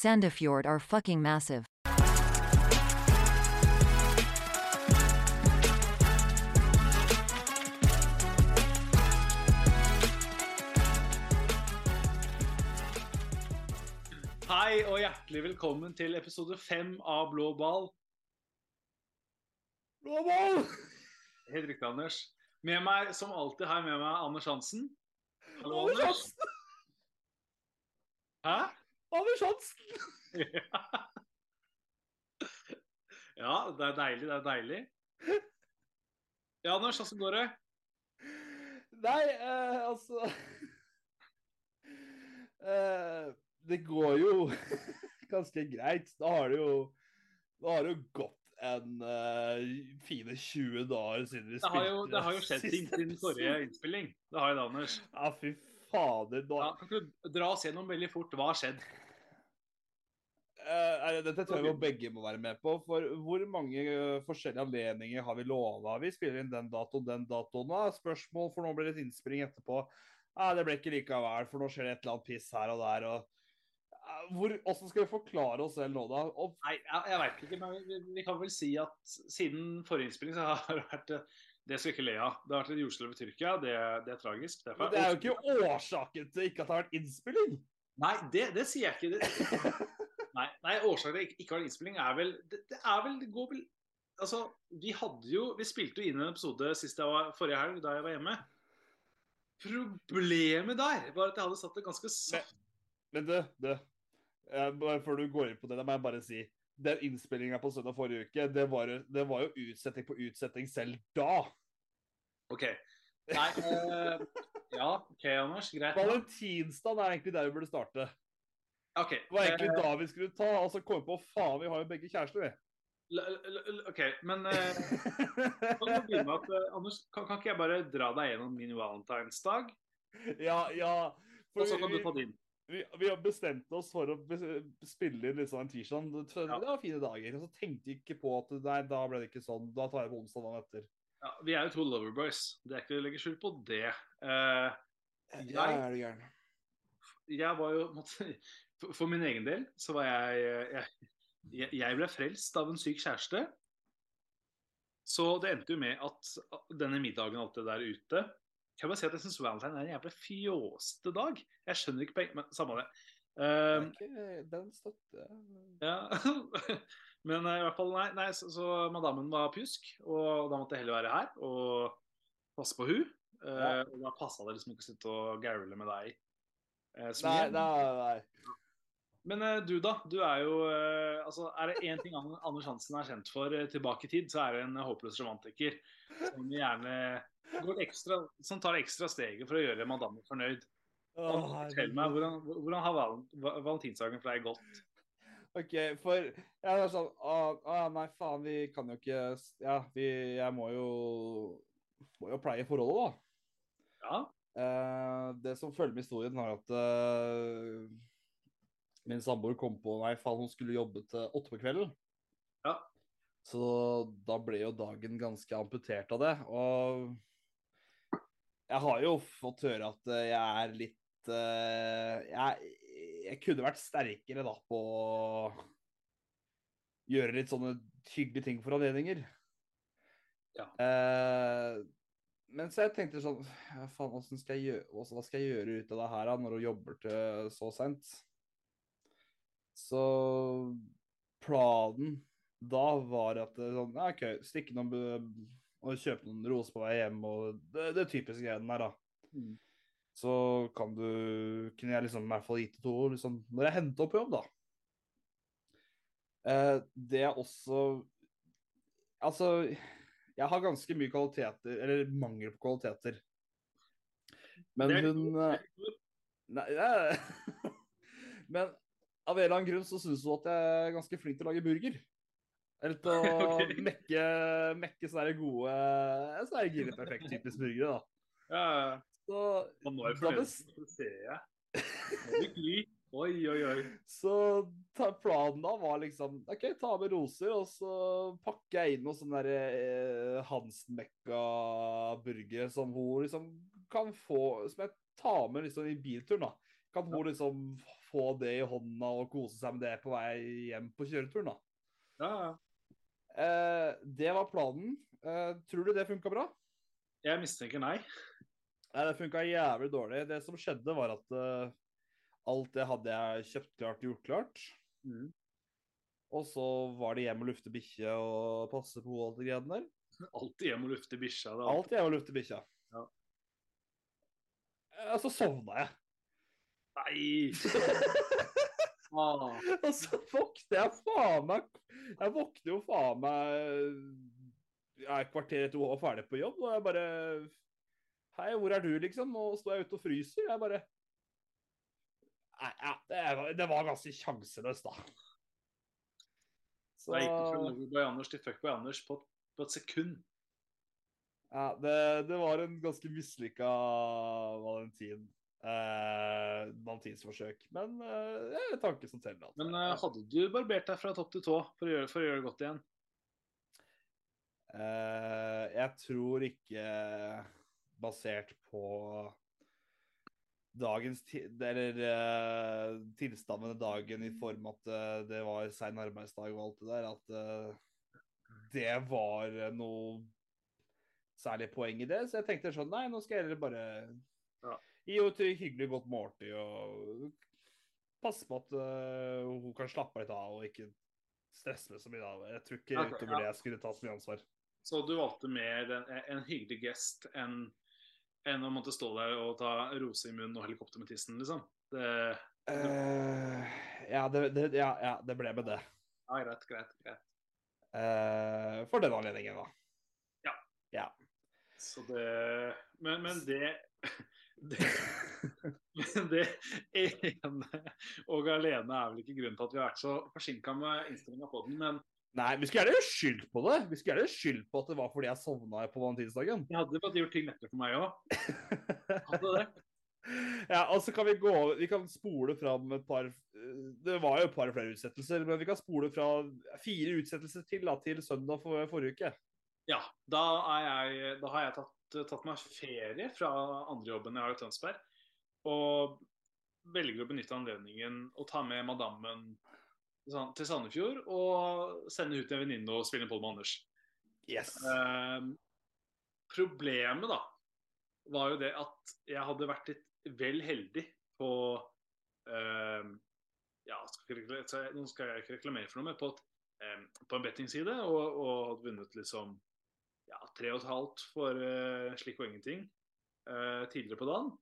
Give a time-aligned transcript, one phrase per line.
[0.00, 1.66] Sandefjord are fucking massive.
[14.48, 17.92] Hei og hjertelig velkommen til episode fem av Blå ball.
[20.00, 20.64] Blå ball!
[21.52, 22.22] Helt riktig, Anders.
[22.64, 24.88] Med meg, som alltid, har jeg med meg Anders Hansen.
[25.60, 26.06] Hallo, Anders.
[26.08, 26.54] Hansen!
[28.48, 28.79] Hæ?
[29.10, 29.86] Anders Hansen!
[33.40, 34.26] Ja, det er deilig.
[34.28, 34.80] Det er deilig.
[36.64, 37.44] Ja, Anders, åssen går det?
[39.00, 40.26] Nei, eh, altså
[42.68, 43.30] eh,
[43.70, 44.34] Det går jo
[45.32, 46.12] ganske greit.
[46.20, 46.74] Da har det jo
[47.62, 49.56] Da har det jo gått en uh,
[50.04, 53.14] fine 20 dager siden vi Det har jo, spilte det har jo skjedd ting siden
[53.22, 54.10] forrige innspilling.
[54.28, 54.96] Det har jo det, Anders.
[55.14, 55.54] Ja, fy
[55.88, 56.42] fader.
[56.50, 56.58] Da...
[56.66, 58.84] Ja, kan du dra oss gjennom veldig fort hva har skjedd?
[60.66, 62.76] Det- dette tror jeg begge må være med på.
[62.86, 65.98] For hvor mange uh, forskjellige anledninger har vi lova?
[66.02, 67.68] Vi spiller inn den datoen, den datoen.
[67.70, 67.90] Da.
[67.96, 69.82] Spørsmål, for nå blir det et innspilling etterpå.
[70.38, 72.82] Nei, det ble ikke likevel, for nå skjer det et eller annet piss her og
[72.84, 73.06] der.
[73.10, 73.28] og
[73.92, 76.24] uh, hvor, Hvordan skal vi forklare oss selv nå, da?
[76.30, 80.12] Og, Nei, jeg, jeg veit ikke, men vi, vi kan vel si at siden forrige
[80.12, 81.16] innspilling så har det vært
[81.70, 82.38] Det skal ikke le av.
[82.46, 83.56] Det har vært et jordskjelv i Tyrkia.
[83.62, 83.74] Det,
[84.06, 84.64] det er tragisk.
[84.64, 87.58] Det er men det er jo ikke årsaken til ikke at det har vært innspilling!
[88.00, 89.18] Nei, det, det sier jeg ikke.
[89.20, 90.00] Det,
[90.36, 93.30] nei, nei, årsaken til ikke ikke har innspilling er vel det, det er vel Det
[93.34, 93.66] går vel
[94.20, 94.40] Altså,
[94.82, 97.94] vi hadde jo Vi spilte jo inn en episode sist jeg var forrige helg, da
[97.96, 98.34] jeg var hjemme.
[100.08, 102.56] Problemet der var at jeg hadde satt det ganske saft
[103.12, 106.22] Men du, du eh, bare Før du går inn på det, da må jeg bare
[106.24, 106.44] si
[106.80, 110.96] Den innspillinga på søndag forrige uke, det var, det var jo utsetting på utsetting selv
[111.16, 111.42] da.
[112.48, 112.64] OK.
[113.34, 114.22] Nei eh,
[114.72, 115.68] Ja, OK, Anders.
[115.74, 115.98] Greit.
[115.98, 118.06] Valentinsdagen er egentlig der vi burde starte.
[118.98, 119.10] OK.
[119.10, 121.68] Det var egentlig eh, da vi skulle ta, og så kom vi på faen, vi
[121.70, 122.50] har jo begge kjærester, vi.
[123.16, 124.80] l- l- l- OK, men eh,
[125.78, 128.74] kan du med at, eh, Anders, kan, kan ikke jeg bare dra deg gjennom min
[128.76, 129.70] valentinsdag,
[130.42, 130.92] ja, ja.
[131.54, 132.32] For og så kan du vi, ta din?
[132.70, 134.16] vi, vi har bestemt oss for å
[134.86, 136.10] spille inn liksom en tirsdag.
[136.30, 136.58] Det Ja.
[136.62, 137.34] var fine dager.
[137.38, 139.72] Og så tenkte vi ikke på at nei, da ble det ikke sånn.
[139.74, 140.84] Da tar jeg på onsdag dagen etter.
[141.22, 142.42] Ja, vi er jo to loverboys.
[142.64, 143.82] Det er ikke å legge skjul på det.
[144.22, 144.70] Eh,
[145.34, 146.22] Jeg- er det gæren.
[147.28, 148.28] jeg var jo måtte,
[148.80, 150.84] for, for min egen del så var jeg, jeg
[151.60, 153.46] jeg- Jeg ble frelst av en syk kjæreste.
[155.08, 156.28] Så det endte jo med at
[156.78, 158.20] denne middagen og alt det der ute
[158.78, 161.40] Kan jeg bare si at jeg syns valentine er en jævlig fjåsete dag.
[161.66, 162.86] Jeg skjønner ikke poenget, men samme det.
[163.40, 165.26] Eh, ikke- Den støtter
[165.82, 165.96] ja.
[167.28, 170.72] Men eh, i hvert fall, nei, nei så, så madammen var pjusk, og da måtte
[170.78, 171.92] jeg heller være her og
[172.56, 173.04] passe på hun.
[173.44, 173.82] Ja.
[173.84, 176.16] Uh, Og da passa det liksom ikke å sitte og gaule med deg.
[176.96, 178.54] Uh, nei, Nei, nei, nei.
[179.28, 179.96] Men eh, du, da?
[180.08, 183.52] Du er jo eh, altså, Er det én ting An- Anders Hansen er kjent for
[183.56, 185.76] eh, tilbake i tid, så er det en håpløs romantiker.
[186.22, 186.94] Som gjerne
[187.60, 190.64] går ekstra, som tar ekstra steget for å gjøre madammen fornøyd.
[191.20, 194.82] Å, Fortell meg, hvordan, hvordan har valen, valentinsdagen for deg gått?
[195.58, 199.16] OK, for jeg var sånn Å, å, nei, faen, vi kan jo ikke
[199.58, 200.04] Ja, vi
[200.36, 200.84] Jeg må jo
[202.22, 204.04] Må jo pleie forholdet, da.
[204.06, 204.20] Ja,
[204.58, 207.84] Eh, det som følger med historien, er at eh,
[209.10, 211.90] min samboer kom på Nei, faen, hun skulle jobbe til åtte på kvelden.
[212.66, 212.76] Ja.
[213.46, 213.64] Så
[214.28, 216.34] da ble jo dagen ganske amputert av det.
[216.46, 218.22] Og
[218.70, 222.72] jeg har jo fått høre at eh, jeg er litt eh, jeg,
[223.26, 225.44] jeg kunne vært sterkere da på å
[227.10, 227.74] gjøre litt sånne
[228.12, 229.24] hyggelige ting for anledninger.
[230.58, 230.68] Ja.
[230.82, 231.80] Eh,
[232.54, 233.42] men så jeg tenkte sånn
[233.96, 236.66] faen, skal jeg gjøre, hva skal jeg gjøre ut av det her da, når hun
[236.66, 238.14] jobber til så sent?
[239.76, 240.02] Så
[241.44, 242.18] planen
[242.60, 244.92] da var at sånn, OK, stikke noen
[245.80, 248.90] og kjøpe noen roser på vei hjem og det, det typiske greiene der, da.
[249.32, 249.54] Mm.
[250.20, 250.32] Så
[250.76, 253.76] kan du Kunne jeg liksom i hvert fall gitt det to ord liksom, når jeg
[253.78, 254.42] henter opp jobb, da.
[256.50, 257.80] Eh, det er også
[259.20, 259.48] Altså,
[260.36, 263.18] jeg har ganske mye kvaliteter, eller mangel på kvaliteter.
[264.80, 265.66] Men hun eh,
[266.56, 267.72] Nei, nei.
[268.54, 268.72] Men
[269.28, 271.50] av en eller annen grunn så syns hun at jeg er ganske flink til å
[271.50, 271.98] lage burger.
[272.80, 273.76] Eller til å okay.
[273.84, 274.22] mekke,
[274.80, 275.72] mekke sånne gode
[276.48, 278.54] Sånne Gilly Perfect typisk burgere, da.
[278.54, 278.94] ja, ja.
[279.28, 279.42] Så,
[279.84, 281.82] Og nå er bes- ser jeg.
[282.32, 282.88] Nå blir.
[283.10, 283.80] Oi, oi, oi.
[284.06, 284.32] så
[284.94, 287.94] ta, planen da var liksom OK, ta med roser, og så
[288.46, 291.40] pakker jeg inn noe sånn derre eh, Hansen-mekka
[292.22, 293.48] burger som hun liksom
[293.90, 296.76] kan få Som jeg tar med liksom i bilturen, da.
[296.94, 297.64] Kan hun liksom
[298.10, 300.34] få det i hånda og kose seg med det på vei
[300.70, 301.52] hjem på kjøreturen.
[301.52, 301.56] da.
[302.20, 302.50] Ja, ja.
[303.40, 304.96] Eh, det var planen.
[305.22, 306.46] Eh, tror du det funka bra?
[307.24, 307.98] Jeg mistenker nei.
[308.90, 310.24] Nei, det funka jævlig dårlig.
[310.30, 311.70] Det som skjedde, var at uh,
[312.50, 314.62] alt det hadde jeg kjøpt klart og gjort klart.
[315.06, 315.28] Mm.
[316.34, 316.64] Og så
[316.98, 319.86] var det hjem og lufte bikkje og passe på alt det greiene der.
[320.36, 321.54] Alltid hjem og lufte bikkja.
[321.70, 322.58] Alt hjem og lufte bikkja.
[322.96, 323.04] Ja.
[324.96, 325.94] Eh, Og så sovna jeg.
[326.98, 327.52] Nei!
[329.10, 329.56] Ah.
[329.82, 331.64] Og så våkner jeg faen meg
[332.12, 336.76] Jeg våkner jo faen meg Jeg er et kvarter etter være ferdig på jobb, og
[336.76, 337.02] jeg bare
[338.38, 339.34] Hei, hvor er du, liksom?
[339.34, 340.46] Og står jeg ute og fryser?
[340.46, 340.78] Jeg bare
[342.60, 344.94] Nei, ja, det, det var ganske sjanseløst, da.
[347.00, 349.18] Så Jeg gikk fra Norway Anders til Fuckboy Anders på,
[349.56, 350.18] på et sekund.
[351.50, 351.98] ja, det,
[352.30, 353.74] det var en ganske mislykka
[354.62, 355.24] valentin.
[355.60, 357.66] Eh, valentinsforsøk.
[357.76, 359.50] Men uh, det er en tanke som teller.
[359.50, 359.60] altså.
[359.60, 362.28] Men uh, hadde du barbert deg fra topp til tå for å gjøre, for å
[362.28, 362.80] gjøre det godt igjen?
[364.70, 366.86] Uh, jeg tror ikke
[368.00, 368.86] basert på
[370.80, 376.82] dagens eller uh, tilstanden dagen i form at eh, det var sein arbeidsdag og alt
[376.82, 380.20] det der, at eh, det var eh, noe
[381.40, 382.22] særlig poeng i det.
[382.28, 383.84] Så jeg tenkte sånn, nei, nå skal jeg heller bare
[384.60, 384.76] Ja.
[385.10, 387.28] Gi henne et hyggelig godt måltid og
[388.20, 390.88] passe på at uh, hun kan slappe litt av og ikke
[391.56, 392.22] stresse med så mye.
[392.22, 392.54] da.
[392.54, 393.38] Jeg tror ikke okay, utover ja.
[393.38, 394.42] det jeg skulle ta så mye ansvar.
[394.86, 397.66] Så du valgte mer en, en hyggelig gest enn
[398.48, 401.60] enn å måtte stå der og ta rose i munnen og helikopter med tissen, liksom?
[401.92, 402.06] Det,
[402.70, 403.74] uh,
[404.08, 405.76] ja, det, det, ja, ja, det ble med det.
[405.76, 407.26] ja, greit, greit, greit.
[407.92, 409.66] Uh, for den anledningen, da.
[410.46, 410.54] Ja.
[410.96, 411.06] Ja.
[411.80, 412.24] Så det
[413.00, 413.74] Men, men det
[414.70, 414.78] det,
[416.30, 416.46] det
[417.00, 417.82] ene
[418.28, 421.48] og alene er vel ikke grunnen til at vi har vært så forsinka med innstillinga
[421.50, 421.78] på den.
[421.80, 422.00] Men
[422.38, 423.76] Nei, vi skulle gjerne skyldt på det.
[423.90, 426.66] Vi skulle gjerne skyldt på at det var fordi jeg sovna på valentinsdagen.
[426.70, 429.70] jeg hadde bare gjort ting lettere for meg òg.
[430.68, 434.40] Ja, og så kan vi gå Vi kan spole fram et par eh, Det var
[434.40, 436.26] jo et par flere utsettelser, men vi kan spole fra
[436.84, 439.32] fire utsettelser til da, til søndag for, forrige uke.
[439.88, 439.98] Ja,
[440.30, 440.42] da,
[440.76, 443.50] er jeg, da har jeg tatt, tatt meg ferie fra
[443.92, 445.00] andre jobben jeg har i Tønsberg.
[445.70, 446.18] Og
[446.94, 449.50] velger å benytte anledningen å ta med madammen
[450.56, 453.74] til Sandefjord og sende ut en venninne og spille Pål med Anders.
[454.50, 454.72] Yes.
[454.84, 455.48] Eh,
[456.50, 457.40] problemet da
[458.30, 460.06] var jo det at jeg hadde vært litt
[460.38, 461.04] vel heldig
[461.40, 461.50] på
[462.50, 463.10] eh,
[463.88, 466.42] ja, nå skal jeg ikke reklamere for noe, men på, et,
[466.84, 469.56] eh, på en bettingside og, og hadde vunnet liksom
[470.30, 472.84] ja, tre og et halvt for uh, slik og ingenting
[473.50, 474.52] uh, tidligere på dagen.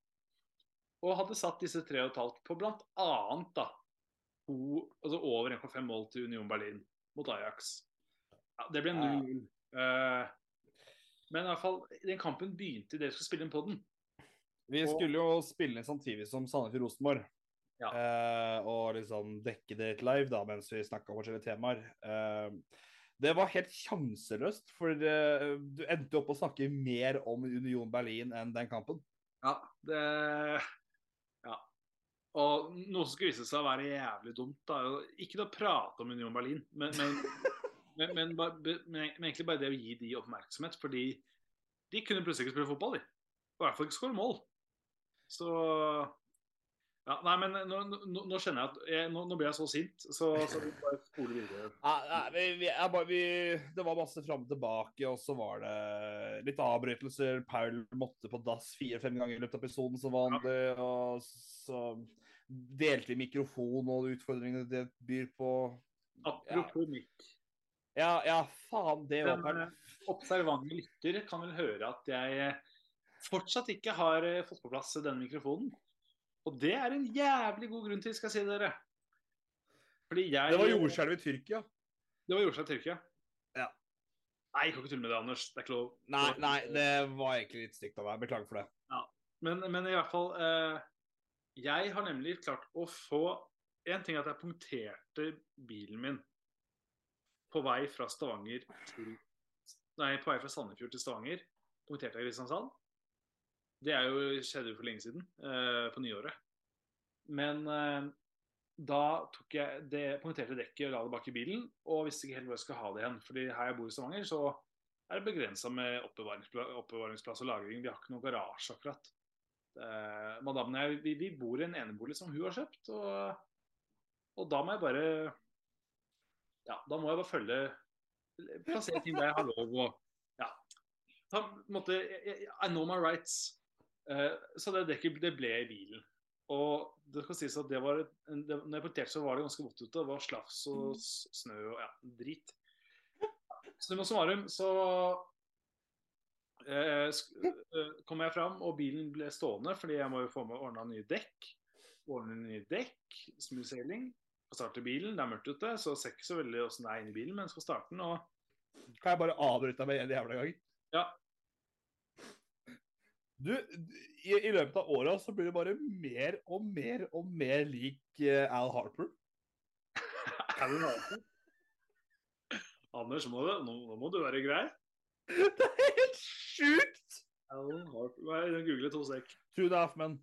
[1.06, 3.68] Og hadde satt disse tre og et halvt på blant annet da,
[4.48, 4.56] to,
[5.04, 6.80] altså over 1,5 mål til Union Berlin
[7.18, 7.76] mot Ajax.
[8.32, 9.46] Ja, det ble 0-0.
[9.76, 10.26] Uh,
[11.30, 13.80] men i hvert fall, den kampen begynte idet vi skulle spille inn på den.
[14.68, 17.24] Vi skulle jo spille samtidig som Sandefjord-Rosenborg.
[17.78, 17.90] Ja.
[17.94, 21.82] Eh, og liksom dekke det litt live da, mens vi snakka om forskjellige temaer.
[22.02, 22.80] Eh,
[23.18, 28.30] det var helt sjanseløst, for eh, du endte opp å snakke mer om Union Berlin
[28.36, 29.00] enn den kampen.
[29.44, 30.02] Ja, det
[31.46, 31.56] Ja.
[32.38, 34.78] Og noe som skulle vise seg å være jævlig dumt, da.
[35.18, 37.16] Ikke å prate om Union Berlin, men, men,
[37.98, 40.76] men, men, bare- men, men egentlig bare det å gi de oppmerksomhet.
[40.78, 41.06] Fordi
[41.90, 43.02] de kunne plutselig ikke spille fotball, de.
[43.58, 44.36] Og i hvert fall ikke skåre mål.
[45.32, 45.48] Så
[47.08, 49.66] ja, Nei, men nå, nå, nå kjenner jeg at jeg, nå, nå blir jeg så
[49.70, 51.70] sint, så, så vi bare spoler videre.
[52.12, 53.22] Nei, vi, vi, bare, vi,
[53.78, 57.40] det var masse fram og tilbake, og så var det litt avbrytelser.
[57.48, 60.58] Paul måtte på dass fire-fem ganger i løpet av episoden som vanlig.
[60.84, 61.82] Og så
[62.48, 65.50] delte vi mikrofon og utfordringene det byr på.
[66.28, 67.28] Apropos mikk.
[67.96, 69.64] Ja, ja, faen, det var Paul.
[69.64, 72.76] eh, observante lytter kan vel høre at jeg eh,
[73.26, 75.72] fortsatt ikke har eh, fått på plass denne mikrofonen.
[76.48, 78.72] Og det er en jævlig god grunn til, skal jeg si dere.
[80.16, 81.60] Jeg Det var jordskjelv i Tyrkia.
[82.24, 82.94] Det var jordskjelv i Tyrkia.
[83.58, 83.66] Ja.
[84.56, 85.44] Nei, jeg kan ikke tulle med det, Anders.
[85.52, 85.90] Det er ikke lov.
[86.14, 86.88] Nei, nei, det
[87.18, 88.22] var egentlig litt stygt av meg.
[88.24, 88.64] Beklager for det.
[89.44, 90.78] Men, men i hvert fall eh,
[91.62, 93.20] Jeg har nemlig klart å få
[93.86, 95.28] En ting er at jeg punkterte
[95.68, 96.18] bilen min
[97.54, 99.14] på vei fra Stavanger til
[99.98, 101.40] Nei, på vei fra Sandefjord til Stavanger.
[101.88, 102.68] Punkterte jeg i Kristiansand.
[103.84, 106.34] Det er jo, skjedde jo for lenge siden, eh, på nyåret.
[107.30, 108.08] Men eh,
[108.78, 109.02] da
[109.34, 112.48] tok jeg det punkterte dekket og la det bak i bilen, og visste ikke helt
[112.50, 113.20] hvor jeg skulle ha det igjen.
[113.26, 114.40] Fordi her jeg bor i Stavanger, så
[115.08, 117.82] er det begrensa med oppbevaringsplass, oppbevaringsplass og lagring.
[117.84, 119.12] Vi har ikke noen garasje, akkurat.
[119.78, 123.44] Eh, Madammen og jeg vi, vi bor i en enebolig som hun har kjøpt, og,
[124.42, 125.04] og da må jeg bare
[126.68, 127.58] Ja, da må jeg bare følge
[128.66, 129.86] Plassere ting der jeg har lov å
[130.38, 130.48] Ja.
[131.30, 131.40] Da
[131.74, 133.58] måtte jeg- I know my rights.
[134.08, 136.04] Eh, så det dekket det ble i bilen.
[136.54, 139.36] Og det skal sies at det var et, en- det, når jeg punkterte, så var
[139.36, 139.92] det ganske vått ute.
[139.98, 141.88] Det var slafs og snø og ja,
[142.22, 142.54] drit.
[143.84, 144.68] Summa summarum så
[146.66, 150.58] eh, eh, kom jeg fram, og bilen ble stående fordi jeg må jo få med
[150.58, 151.52] ordna nye dekk.
[152.08, 154.08] Ordne nye dekk, smoothsailing.
[154.56, 157.12] Starte bilen, det er mørkt ute, så ser ikke så veldig åssen det er inni
[157.12, 158.00] bilen, men skal starte den.
[158.00, 160.54] og Kan jeg bare avbryte deg med en jævla gang?
[160.96, 161.02] Ja.
[163.38, 163.52] Du,
[164.24, 168.00] i, i løpet av åra så blir du bare mer og mer og mer lik
[168.18, 169.06] eh, Al Harper.
[170.64, 171.22] Alan Harper.
[172.98, 174.64] Anders, må du, nå, nå må du være grei.
[175.30, 177.20] Det er helt sjukt!
[177.54, 178.58] Alan Harper er?
[178.66, 179.30] Google to sek.
[179.54, 180.18] Two and a half men.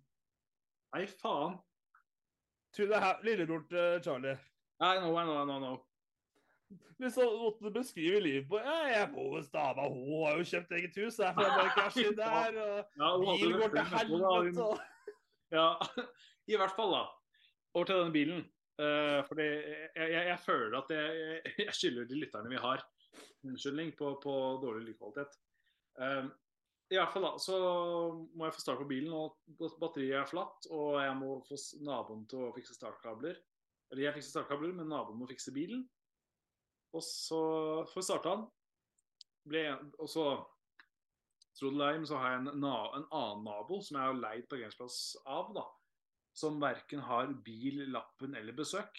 [0.92, 1.56] Nei, faen.
[2.76, 4.36] Lillebror til Charlie.
[4.84, 5.76] Nei, no, no, no, no.
[6.98, 10.96] Liksom måtte beskrive livet på ja, Jeg bor hos dama, hun har jo kjøpt eget
[10.96, 12.56] hus, derfor jeg bare inn der.
[12.62, 14.64] og Ja, jo går til helvete.
[14.64, 14.80] og-
[15.56, 15.66] Ja,
[16.52, 17.02] i hvert fall, da.
[17.76, 18.40] Over til denne bilen.
[18.80, 22.82] Uh, fordi jeg, jeg, jeg føler at jeg, jeg, jeg skylder de lytterne vi har,
[23.46, 24.32] unnskyldning på, på
[24.64, 25.36] dårlig lydkvalitet.
[26.00, 26.26] Uh,
[26.90, 27.56] I hvert fall da, så
[28.36, 29.38] må jeg få start på bilen, og
[29.80, 30.66] batteriet er flatt.
[30.72, 31.56] Og jeg må få
[31.86, 33.38] naboen til å fikse startkabler.
[33.92, 35.86] Eller jeg fikser startkabler, men naboen må fikse bilen.
[36.94, 37.40] Og så
[37.90, 38.44] får vi starta den.
[39.46, 39.64] Ble,
[40.02, 40.26] og så
[41.56, 45.64] tro så har jeg en, en annen nabo som jeg har leid parkeringsplass av, da.
[46.36, 48.98] Som verken har bil, lappen eller besøk.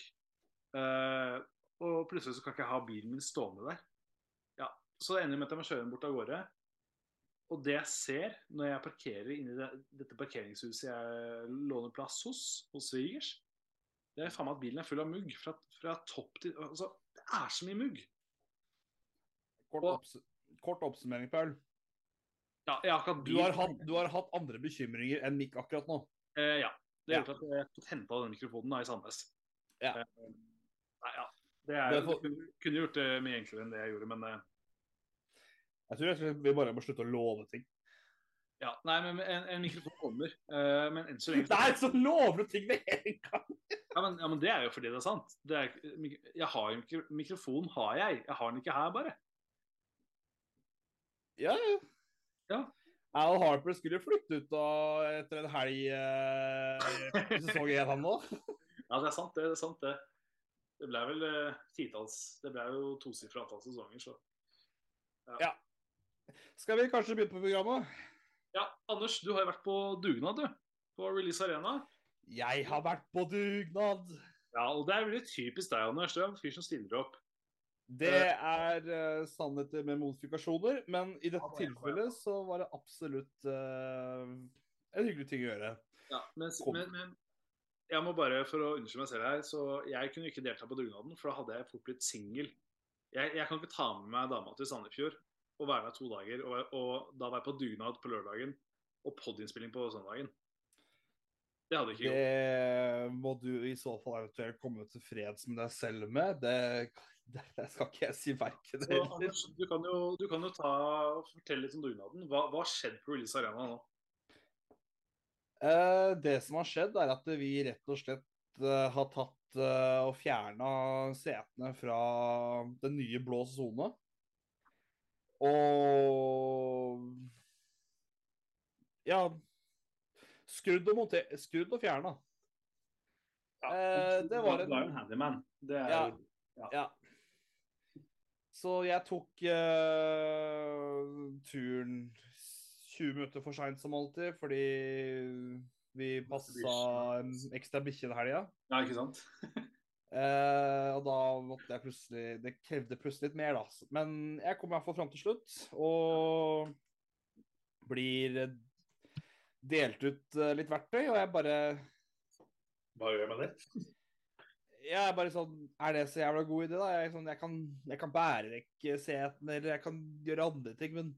[0.77, 1.37] Eh,
[1.85, 3.81] og plutselig så kan ikke jeg ha bilen min stående der.
[4.63, 6.39] Ja, Så det ender med at jeg må kjøre den bort av gårde.
[7.53, 9.67] Og det jeg ser når jeg parkerer inni det,
[10.01, 12.41] dette parkeringshuset jeg låner plass hos,
[12.73, 13.29] hos svigers,
[14.17, 15.29] det er faen meg at bilen er full av mugg.
[15.37, 16.89] Fra, fra topp til Altså,
[17.33, 17.99] er så mye mugg.
[19.71, 20.17] Kort, Og- opps
[20.63, 21.55] kort oppsummering, Paul.
[22.67, 25.55] Ja, jeg har ikke hatt Du har, hatt, du har hatt andre bekymringer enn Mikk
[25.55, 26.01] akkurat nå.
[26.37, 26.69] Eh, ja.
[27.07, 27.21] Det Ja.
[27.23, 29.21] gjorde at jeg fikk henta den mikrofonen da, i Sandnes.
[29.81, 29.93] Ja.
[29.95, 31.25] Eh, nei, ja.
[31.67, 34.39] Det, er, for- kunne, kunne gjort det mye enklere enn det jeg gjorde, men eh,
[35.89, 37.63] Jeg tror jeg, vi bare må slutte å love ting.
[38.63, 38.71] Ja.
[38.89, 40.31] Nei, men en, en mikrofon kommer.
[40.49, 43.45] Uh, men enn så lenge Nei, så lover du ting med en gang!
[43.97, 45.37] ja men, ja, men det er jo fordi det er sant.
[45.47, 45.77] Det er,
[46.37, 48.23] jeg har jo mikro, Mikrofon har jeg.
[48.25, 49.13] Jeg har den ikke her, bare.
[51.37, 51.77] Ja, ja.
[52.49, 52.63] Ja.
[53.17, 54.65] Al Harper skulle flytte ut da
[55.17, 56.89] etter en helg eh,
[57.33, 58.19] i sesong én, han nå.
[58.87, 59.49] Ja, det er sant, det.
[59.51, 59.95] er sant det.
[60.79, 64.13] Det ble vel eh, titalls Det ble jo tosifra antall sesonger, så
[66.61, 67.89] Skal vi kanskje begynne på programmet?
[68.57, 70.47] Ja, Anders, du har jo vært på dugnad, du.
[70.97, 71.77] På Release Arena.
[72.33, 74.09] Jeg har vært på dugnad.
[74.55, 76.15] Ja, og det er veldig typisk deg, Anders.
[76.15, 77.19] Du er en fyr som stiller opp.
[77.87, 83.47] Det er uh, sannheter med modifikasjoner, men i dette Ja, tilfellet så var det absolutt
[83.47, 85.71] uh, en hyggelig ting å gjøre.
[86.11, 87.13] Ja, men, men, men
[87.93, 90.75] jeg må bare, for å unnskylde meg selv her, så jeg kunne ikke delta på
[90.79, 92.51] dugnaden, for da hadde jeg fort blitt singel.
[93.15, 95.15] Jeg, jeg kan ikke ta med meg dama til Sandefjord
[95.57, 98.53] og være der to dager, og, og da være på dugnad på lørdagen
[99.07, 100.29] og podinnspilling på søndagen.
[101.67, 102.15] Det hadde ikke gjort.
[102.15, 106.39] Det må du i så fall eventuelt komme til freds med deg selv med.
[106.43, 106.55] Det,
[107.33, 109.27] det, skal ikke jeg si verken eller.
[109.57, 110.71] Du kan jo, du kan jo ta,
[111.33, 112.27] fortelle litt om dugnaden.
[112.31, 113.77] Hva har skjedd på Release Arena nå?
[115.57, 120.01] Eh, det som har skjedd, er at vi rett og slett eh, har tatt eh,
[120.05, 120.69] og fjerna
[121.17, 121.99] setene fra
[122.83, 123.91] den nye blå sone.
[125.39, 127.03] Og
[129.07, 129.27] Ja
[130.47, 132.15] Skrudd og, skrudd og fjerna.
[133.67, 135.43] Eh, det var en- Du er jo en handyman.
[135.61, 136.05] Det er Ja.
[136.07, 136.17] jo
[136.71, 136.85] Ja.
[138.53, 141.03] Så jeg tok eh,
[141.51, 142.11] turen
[142.97, 145.61] 20 minutter for seint som alltid, fordi
[145.93, 148.47] vi passa en ekstra bikkje den helga.
[148.71, 149.21] Ja, ikke sant?
[150.07, 153.87] Eh, og da måtte jeg plutselig Det krevde plutselig litt mer, da.
[153.91, 156.71] Men jeg kom iallfall fram til slutt, og
[157.87, 158.39] blir
[159.67, 161.57] delt ut eh, litt verktøy, og jeg bare
[162.95, 163.51] Hva gjør jeg med det?
[164.87, 166.91] Jeg er bare sånn Er det så jævla god idé, da?
[166.95, 167.57] Jeg, sånn, jeg, kan,
[167.91, 169.97] jeg kan bære vekk seten, eller jeg kan
[170.27, 171.11] gjøre andre ting, men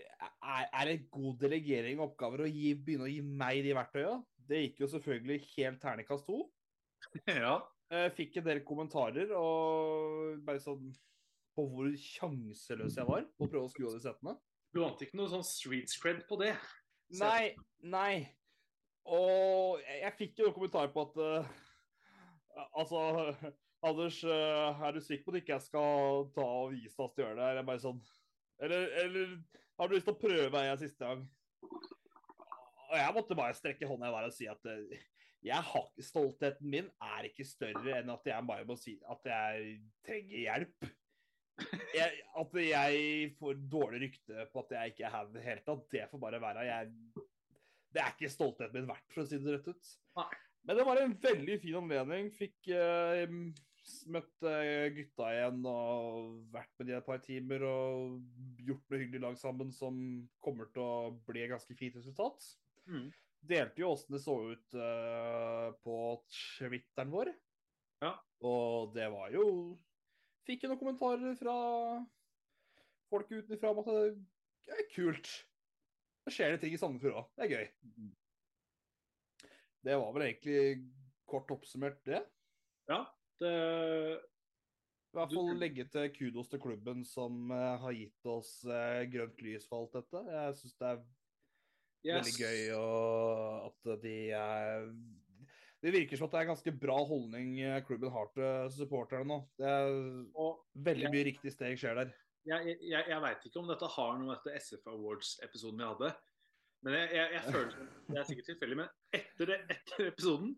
[0.00, 4.14] er, er det god delegering av oppgaver å gi, begynne å gi meg de verktøya?
[4.50, 6.40] Det gikk jo selvfølgelig helt terningkast to.
[7.28, 7.58] ja.
[7.90, 10.92] Jeg fikk en del kommentarer og bare sånn
[11.56, 14.36] på hvor sjanseløs jeg var på å prøve å skru av de setene.
[14.70, 16.52] Du vant ikke noe sånn street cred på det.
[17.18, 18.28] Nei, nei.
[19.10, 21.50] Og jeg, fikk jo noen kommentarer på at uh,
[22.78, 23.00] Altså,
[23.86, 27.16] Anders, uh, er du sikker på at ikke jeg skal ta og vise deg at
[27.16, 27.48] du gjør det?
[27.56, 28.00] Jeg bare sånn
[28.60, 29.34] Eller, eller
[29.80, 31.24] har du lyst til å prøve en siste gang?
[32.90, 35.02] Og jeg måtte bare strekke hånda i været og si at eh, jeg
[35.48, 40.42] har, stoltheten min er ikke større enn at jeg bare må si at jeg trenger
[40.42, 40.90] hjelp.
[41.92, 45.64] Jeg, at jeg får dårlig rykte på at jeg ikke er her i det hele
[45.64, 46.66] tatt, det får bare være.
[46.68, 46.92] Jeg,
[47.92, 49.90] det er ikke stoltheten min verdt, for å si det rett ut.
[50.68, 52.30] Men det var en veldig fin anledning.
[52.36, 53.24] Fikk uh,
[54.12, 58.20] møtt eh, gutta igjen og vært med de et par timer og
[58.60, 59.96] gjort noe hyggelig lag sammen som
[60.44, 62.52] kommer til å bli et ganske fint resultat.
[62.90, 63.08] Mm.
[63.40, 65.96] Delte jo åssen det så ut uh, på
[66.58, 67.32] Twitteren vår.
[68.04, 68.14] Ja.
[68.44, 69.44] Og det var jo
[70.48, 71.54] Fikk jo noen kommentarer fra
[73.10, 75.28] folk utenfra om at det er kult.
[76.24, 77.28] Da skjer det ting i Sandefjord òg.
[77.36, 78.08] Det er gøy.
[79.86, 80.62] Det var vel egentlig
[81.30, 82.20] kort oppsummert, det.
[82.90, 83.04] Ja,
[83.40, 83.52] det
[85.10, 89.40] I hvert fall legge til kudos til klubben som eh, har gitt oss eh, grønt
[89.44, 90.24] lys for alt dette.
[90.34, 91.00] Jeg syns det er
[92.04, 94.86] veldig gøy og at de er
[95.80, 99.38] Det virker som at det er ganske bra holdning eh, klubben har til supporterne nå.
[99.56, 99.92] Det er
[100.36, 102.10] Og veldig jeg, mye riktig steg skjer der.
[102.48, 106.12] jeg, jeg, jeg veit ikke om dette har noe etter SF Awards-episoden vi hadde.
[106.84, 107.72] Men jeg, jeg, jeg føler
[108.08, 110.54] Det er sikkert tilfeldig, men etter, det, etter episoden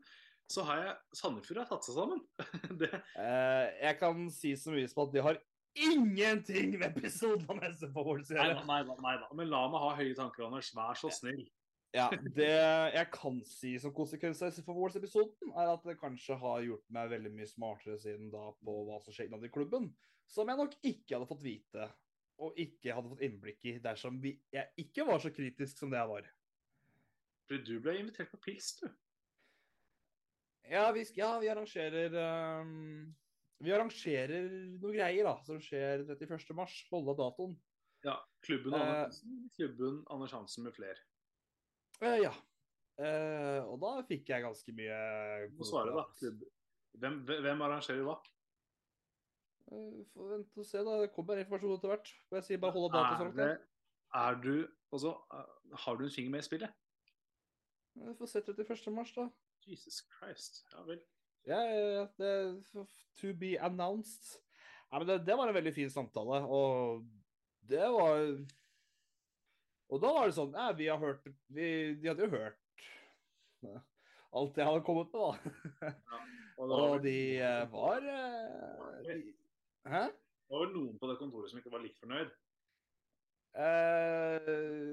[0.53, 2.21] så har jeg Sandefjord har tatt seg sammen.
[2.83, 5.39] Det, Eh, jeg kan si så mye som at de har
[5.75, 8.63] ingenting ved episoden om SF Awards å gjøre.
[8.69, 9.29] nei, da.
[9.35, 10.73] Men la meg ha høye tanker, Anders.
[10.77, 11.45] Vær så snill.
[11.93, 12.07] Ja,
[12.39, 16.87] det jeg kan si som konsekvens av SFO Awards-episoden, er at det kanskje har gjort
[16.97, 19.91] meg veldig mye smartere siden da på hva som skjer innad i klubben,
[20.31, 21.91] som jeg nok ikke hadde fått vite
[22.43, 26.01] og ikke hadde fått innblikk i dersom vi, jeg ikke var så kritisk som det
[26.01, 26.31] jeg var.
[27.51, 28.89] For du ble invitert på pils, du.
[30.71, 33.13] Ja, vi, ja, vi arrangerer ehm,
[33.63, 34.49] Vi arrangerer
[34.83, 36.55] noe greier da, som skjer 31.
[36.59, 36.75] mars.
[36.91, 37.53] Holde av datoen.
[38.03, 38.81] Ja, Klubben Eh.
[38.81, 40.99] Anders Hansen, klubben Anders Hansen med flere.
[42.03, 42.33] Eh, ja.
[42.99, 44.97] Eh, og da fikk jeg ganske mye
[45.53, 46.05] Du må svare, da.
[46.99, 48.17] Hvem, hvem arrangerer hva?
[49.71, 50.99] Eh, Får vente og se, da.
[51.05, 52.11] Det kommer informasjon etter hvert.
[52.29, 53.31] Får jeg sier bare holde datoen.
[53.31, 53.31] dato.
[53.31, 53.53] Er, sånn, det,
[54.23, 54.55] er du
[54.93, 56.75] Altså, eh, har du en finger med i spillet?
[58.03, 58.91] Vi får se 31.
[58.93, 59.31] mars, da.
[59.65, 60.65] Jesus Christ.
[60.75, 60.99] Ja vel.
[61.49, 62.05] Ja, ja, ja,
[62.71, 64.39] f- to be announced.
[64.91, 67.03] Ja, men det, det var en veldig fin samtale, og
[67.67, 68.21] det var
[69.93, 72.87] Og da var det sånn Ja, vi har hørt vi, De hadde jo hørt
[73.63, 73.79] ja,
[74.35, 75.93] alt jeg hadde kommet med, da.
[76.59, 79.17] Og da Og de eh, var eh, de,
[79.87, 80.05] Hæ?
[80.11, 82.33] det var vel noen på det kontoret som ikke var like fornøyd.
[83.53, 84.93] Uh,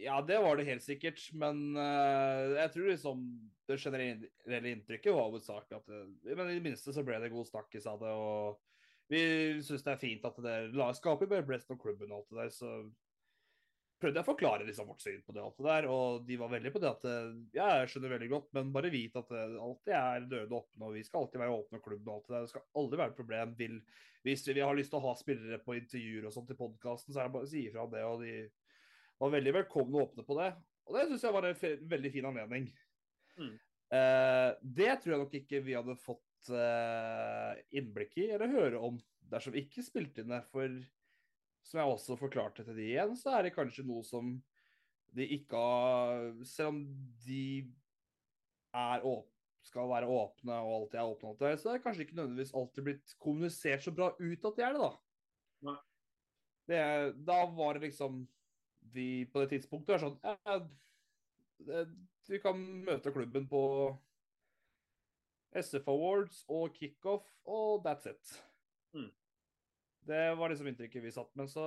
[0.00, 1.20] ja, det var det helt sikkert.
[1.36, 3.24] Men uh, jeg tror liksom
[3.68, 7.48] det generelle inntrykket var hovedsakelig at det, Men i det minste så ble det god
[7.48, 8.10] snakkis av det.
[8.10, 9.22] Og vi
[9.64, 10.56] syns det er fint at det
[10.98, 12.52] skaper bare blest om klubben og alt det der.
[12.56, 12.72] Så
[14.02, 15.88] prøvde jeg å forklare liksom vårt syn på det alt det der.
[15.92, 18.92] Og de var veldig på det at eh, ja, jeg skjønner veldig godt, men bare
[18.92, 20.88] vit at det alltid er døde åpne.
[20.88, 22.46] Og vi skal alltid være åpne klubben og alt det der.
[22.46, 23.54] Det skal aldri være et problem.
[23.60, 23.78] Vil,
[24.26, 27.22] hvis vi har lyst til å ha spillere på intervjuer og sånt i podkasten, så
[27.22, 28.04] er det bare å si ifra det.
[28.08, 28.36] Og de
[29.22, 30.50] var veldig velkomne og åpne på det.
[30.88, 32.72] Og det syns jeg var en veldig fin anledning.
[33.40, 33.54] Mm.
[33.92, 39.00] Eh, det tror jeg nok ikke vi hadde fått eh, innblikk i eller høre om
[39.32, 40.42] dersom vi ikke spilte inn det.
[40.52, 40.80] For
[41.66, 44.34] som jeg også forklarte til de igjen, så er det kanskje noe som
[45.12, 46.78] de ikke har Selv om
[47.26, 47.44] de
[48.72, 49.28] er åp
[49.62, 52.54] skal være åpne og alltid er åpne, alt det, så er det kanskje ikke nødvendigvis
[52.58, 54.90] alltid blitt kommunisert så bra ut at de er det, da.
[56.66, 56.80] Det,
[57.26, 58.24] da var det liksom
[58.94, 61.84] Vi på det tidspunktet er sånn ja,
[62.30, 63.62] Vi kan møte klubben på
[65.58, 68.36] SF Awards og kickoff, og that's it.
[68.96, 69.10] Mm.
[70.06, 71.50] Det var liksom inntrykket vi satt med.
[71.50, 71.64] Så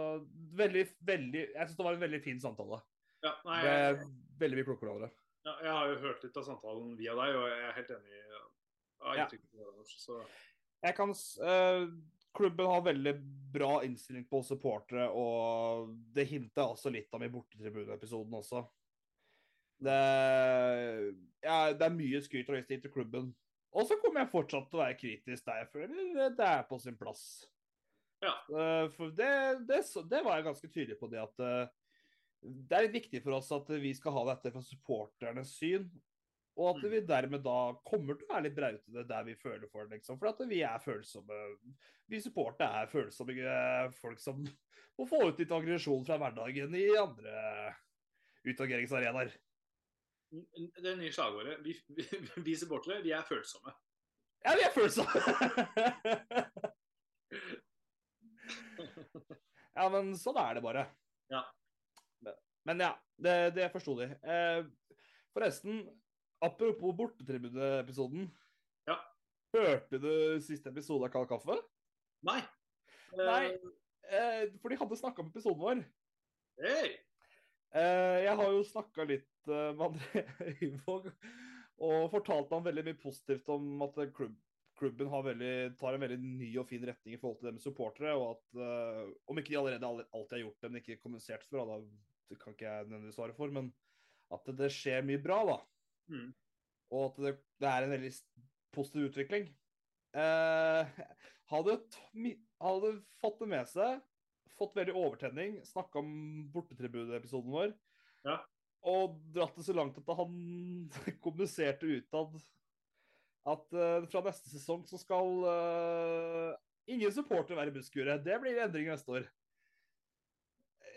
[0.58, 2.82] veldig, veldig Jeg syns det var en veldig fin samtale.
[3.26, 4.10] Ja, nei, jeg,
[4.42, 5.12] veldig mye klokere av det.
[5.46, 8.18] ja, jeg har jo hørt litt av samtalen via deg, og jeg er helt enig
[8.18, 8.24] i
[9.20, 9.26] ja,
[9.86, 10.20] Så
[10.82, 11.84] Jeg kan eh,
[12.36, 13.14] Klubben har veldig
[13.54, 16.26] bra innstilling på supportere, og det
[16.66, 18.66] jeg også litt om i bortetribuneepisoden også.
[19.86, 23.32] Det, ja, det er mye skryt og høyest til klubben.
[23.76, 26.80] Og så kommer jeg fortsatt til å være kritisk der jeg føler det er på
[26.80, 27.26] sin plass.
[28.24, 28.32] Ja.
[28.50, 29.32] Eh, For det,
[29.68, 31.68] det, det var jeg ganske tydelig på det at eh,
[32.46, 35.90] det er viktig for oss at vi skal ha dette fra supporternes syn.
[36.56, 36.92] Og at Mm.
[36.94, 39.98] vi dermed da kommer til å være litt brautete der vi føler for det.
[40.00, 40.16] Liksom.
[40.22, 41.40] For at vi er følsomme.
[42.08, 44.40] Vi supportere er følsomme eh, folk som
[44.96, 47.74] må få ut litt aggresjon fra hverdagen i andre
[48.48, 49.34] utageringsarenaer.
[50.32, 51.60] Det nye slagordet.
[51.64, 52.06] Vi, vi,
[52.48, 53.72] vi supportere, vi er følsomme.
[54.46, 55.22] Ja, vi er følsomme!
[59.78, 60.84] ja, men sånn er det bare.
[61.34, 61.42] Ja.
[62.66, 64.08] Men ja, det, det forsto de.
[64.26, 64.62] Eh,
[65.34, 65.84] forresten,
[66.46, 68.30] apropos bortetribuneepisoden.
[68.90, 68.98] Ja.
[69.56, 71.58] Hørte du siste episode av Kald kaffe?
[72.26, 72.42] Nei.
[73.18, 73.44] Nei.
[74.10, 75.84] Eh, for de hadde snakka om episoden vår.
[76.62, 76.90] Hei!
[77.76, 80.26] Eh, jeg har jo snakka litt eh, med André
[80.62, 81.10] Øyvåg
[81.86, 84.36] og fortalt ham veldig mye positivt om at klubb,
[84.80, 87.66] klubben har veldig, tar en veldig ny og fin retning i forhold til det med
[87.66, 88.16] supportere.
[88.16, 91.64] Og at eh, om ikke de allerede alltid har gjort det, men ikke kommunisert for,
[91.68, 91.82] da
[92.32, 93.70] det kan ikke jeg nødvendigvis svare for, men
[94.34, 95.60] at det skjer mye bra, da.
[96.16, 96.32] Mm.
[96.96, 98.12] Og at det, det er en veldig
[98.76, 99.52] positiv utvikling.
[100.16, 101.00] Eh,
[101.52, 101.76] hadde,
[102.64, 104.00] hadde fått det med seg,
[104.60, 106.12] fått veldig overtenning, snakka om
[106.54, 107.74] bortetribuneepisoden vår,
[108.26, 108.40] Ja.
[108.86, 110.36] og dratt det så langt at han
[111.24, 112.38] kommuniserte utad
[113.46, 116.54] at uh, fra neste sesong så skal uh,
[116.90, 118.24] ingen supporter være busskuret.
[118.26, 119.28] Det blir endring neste år.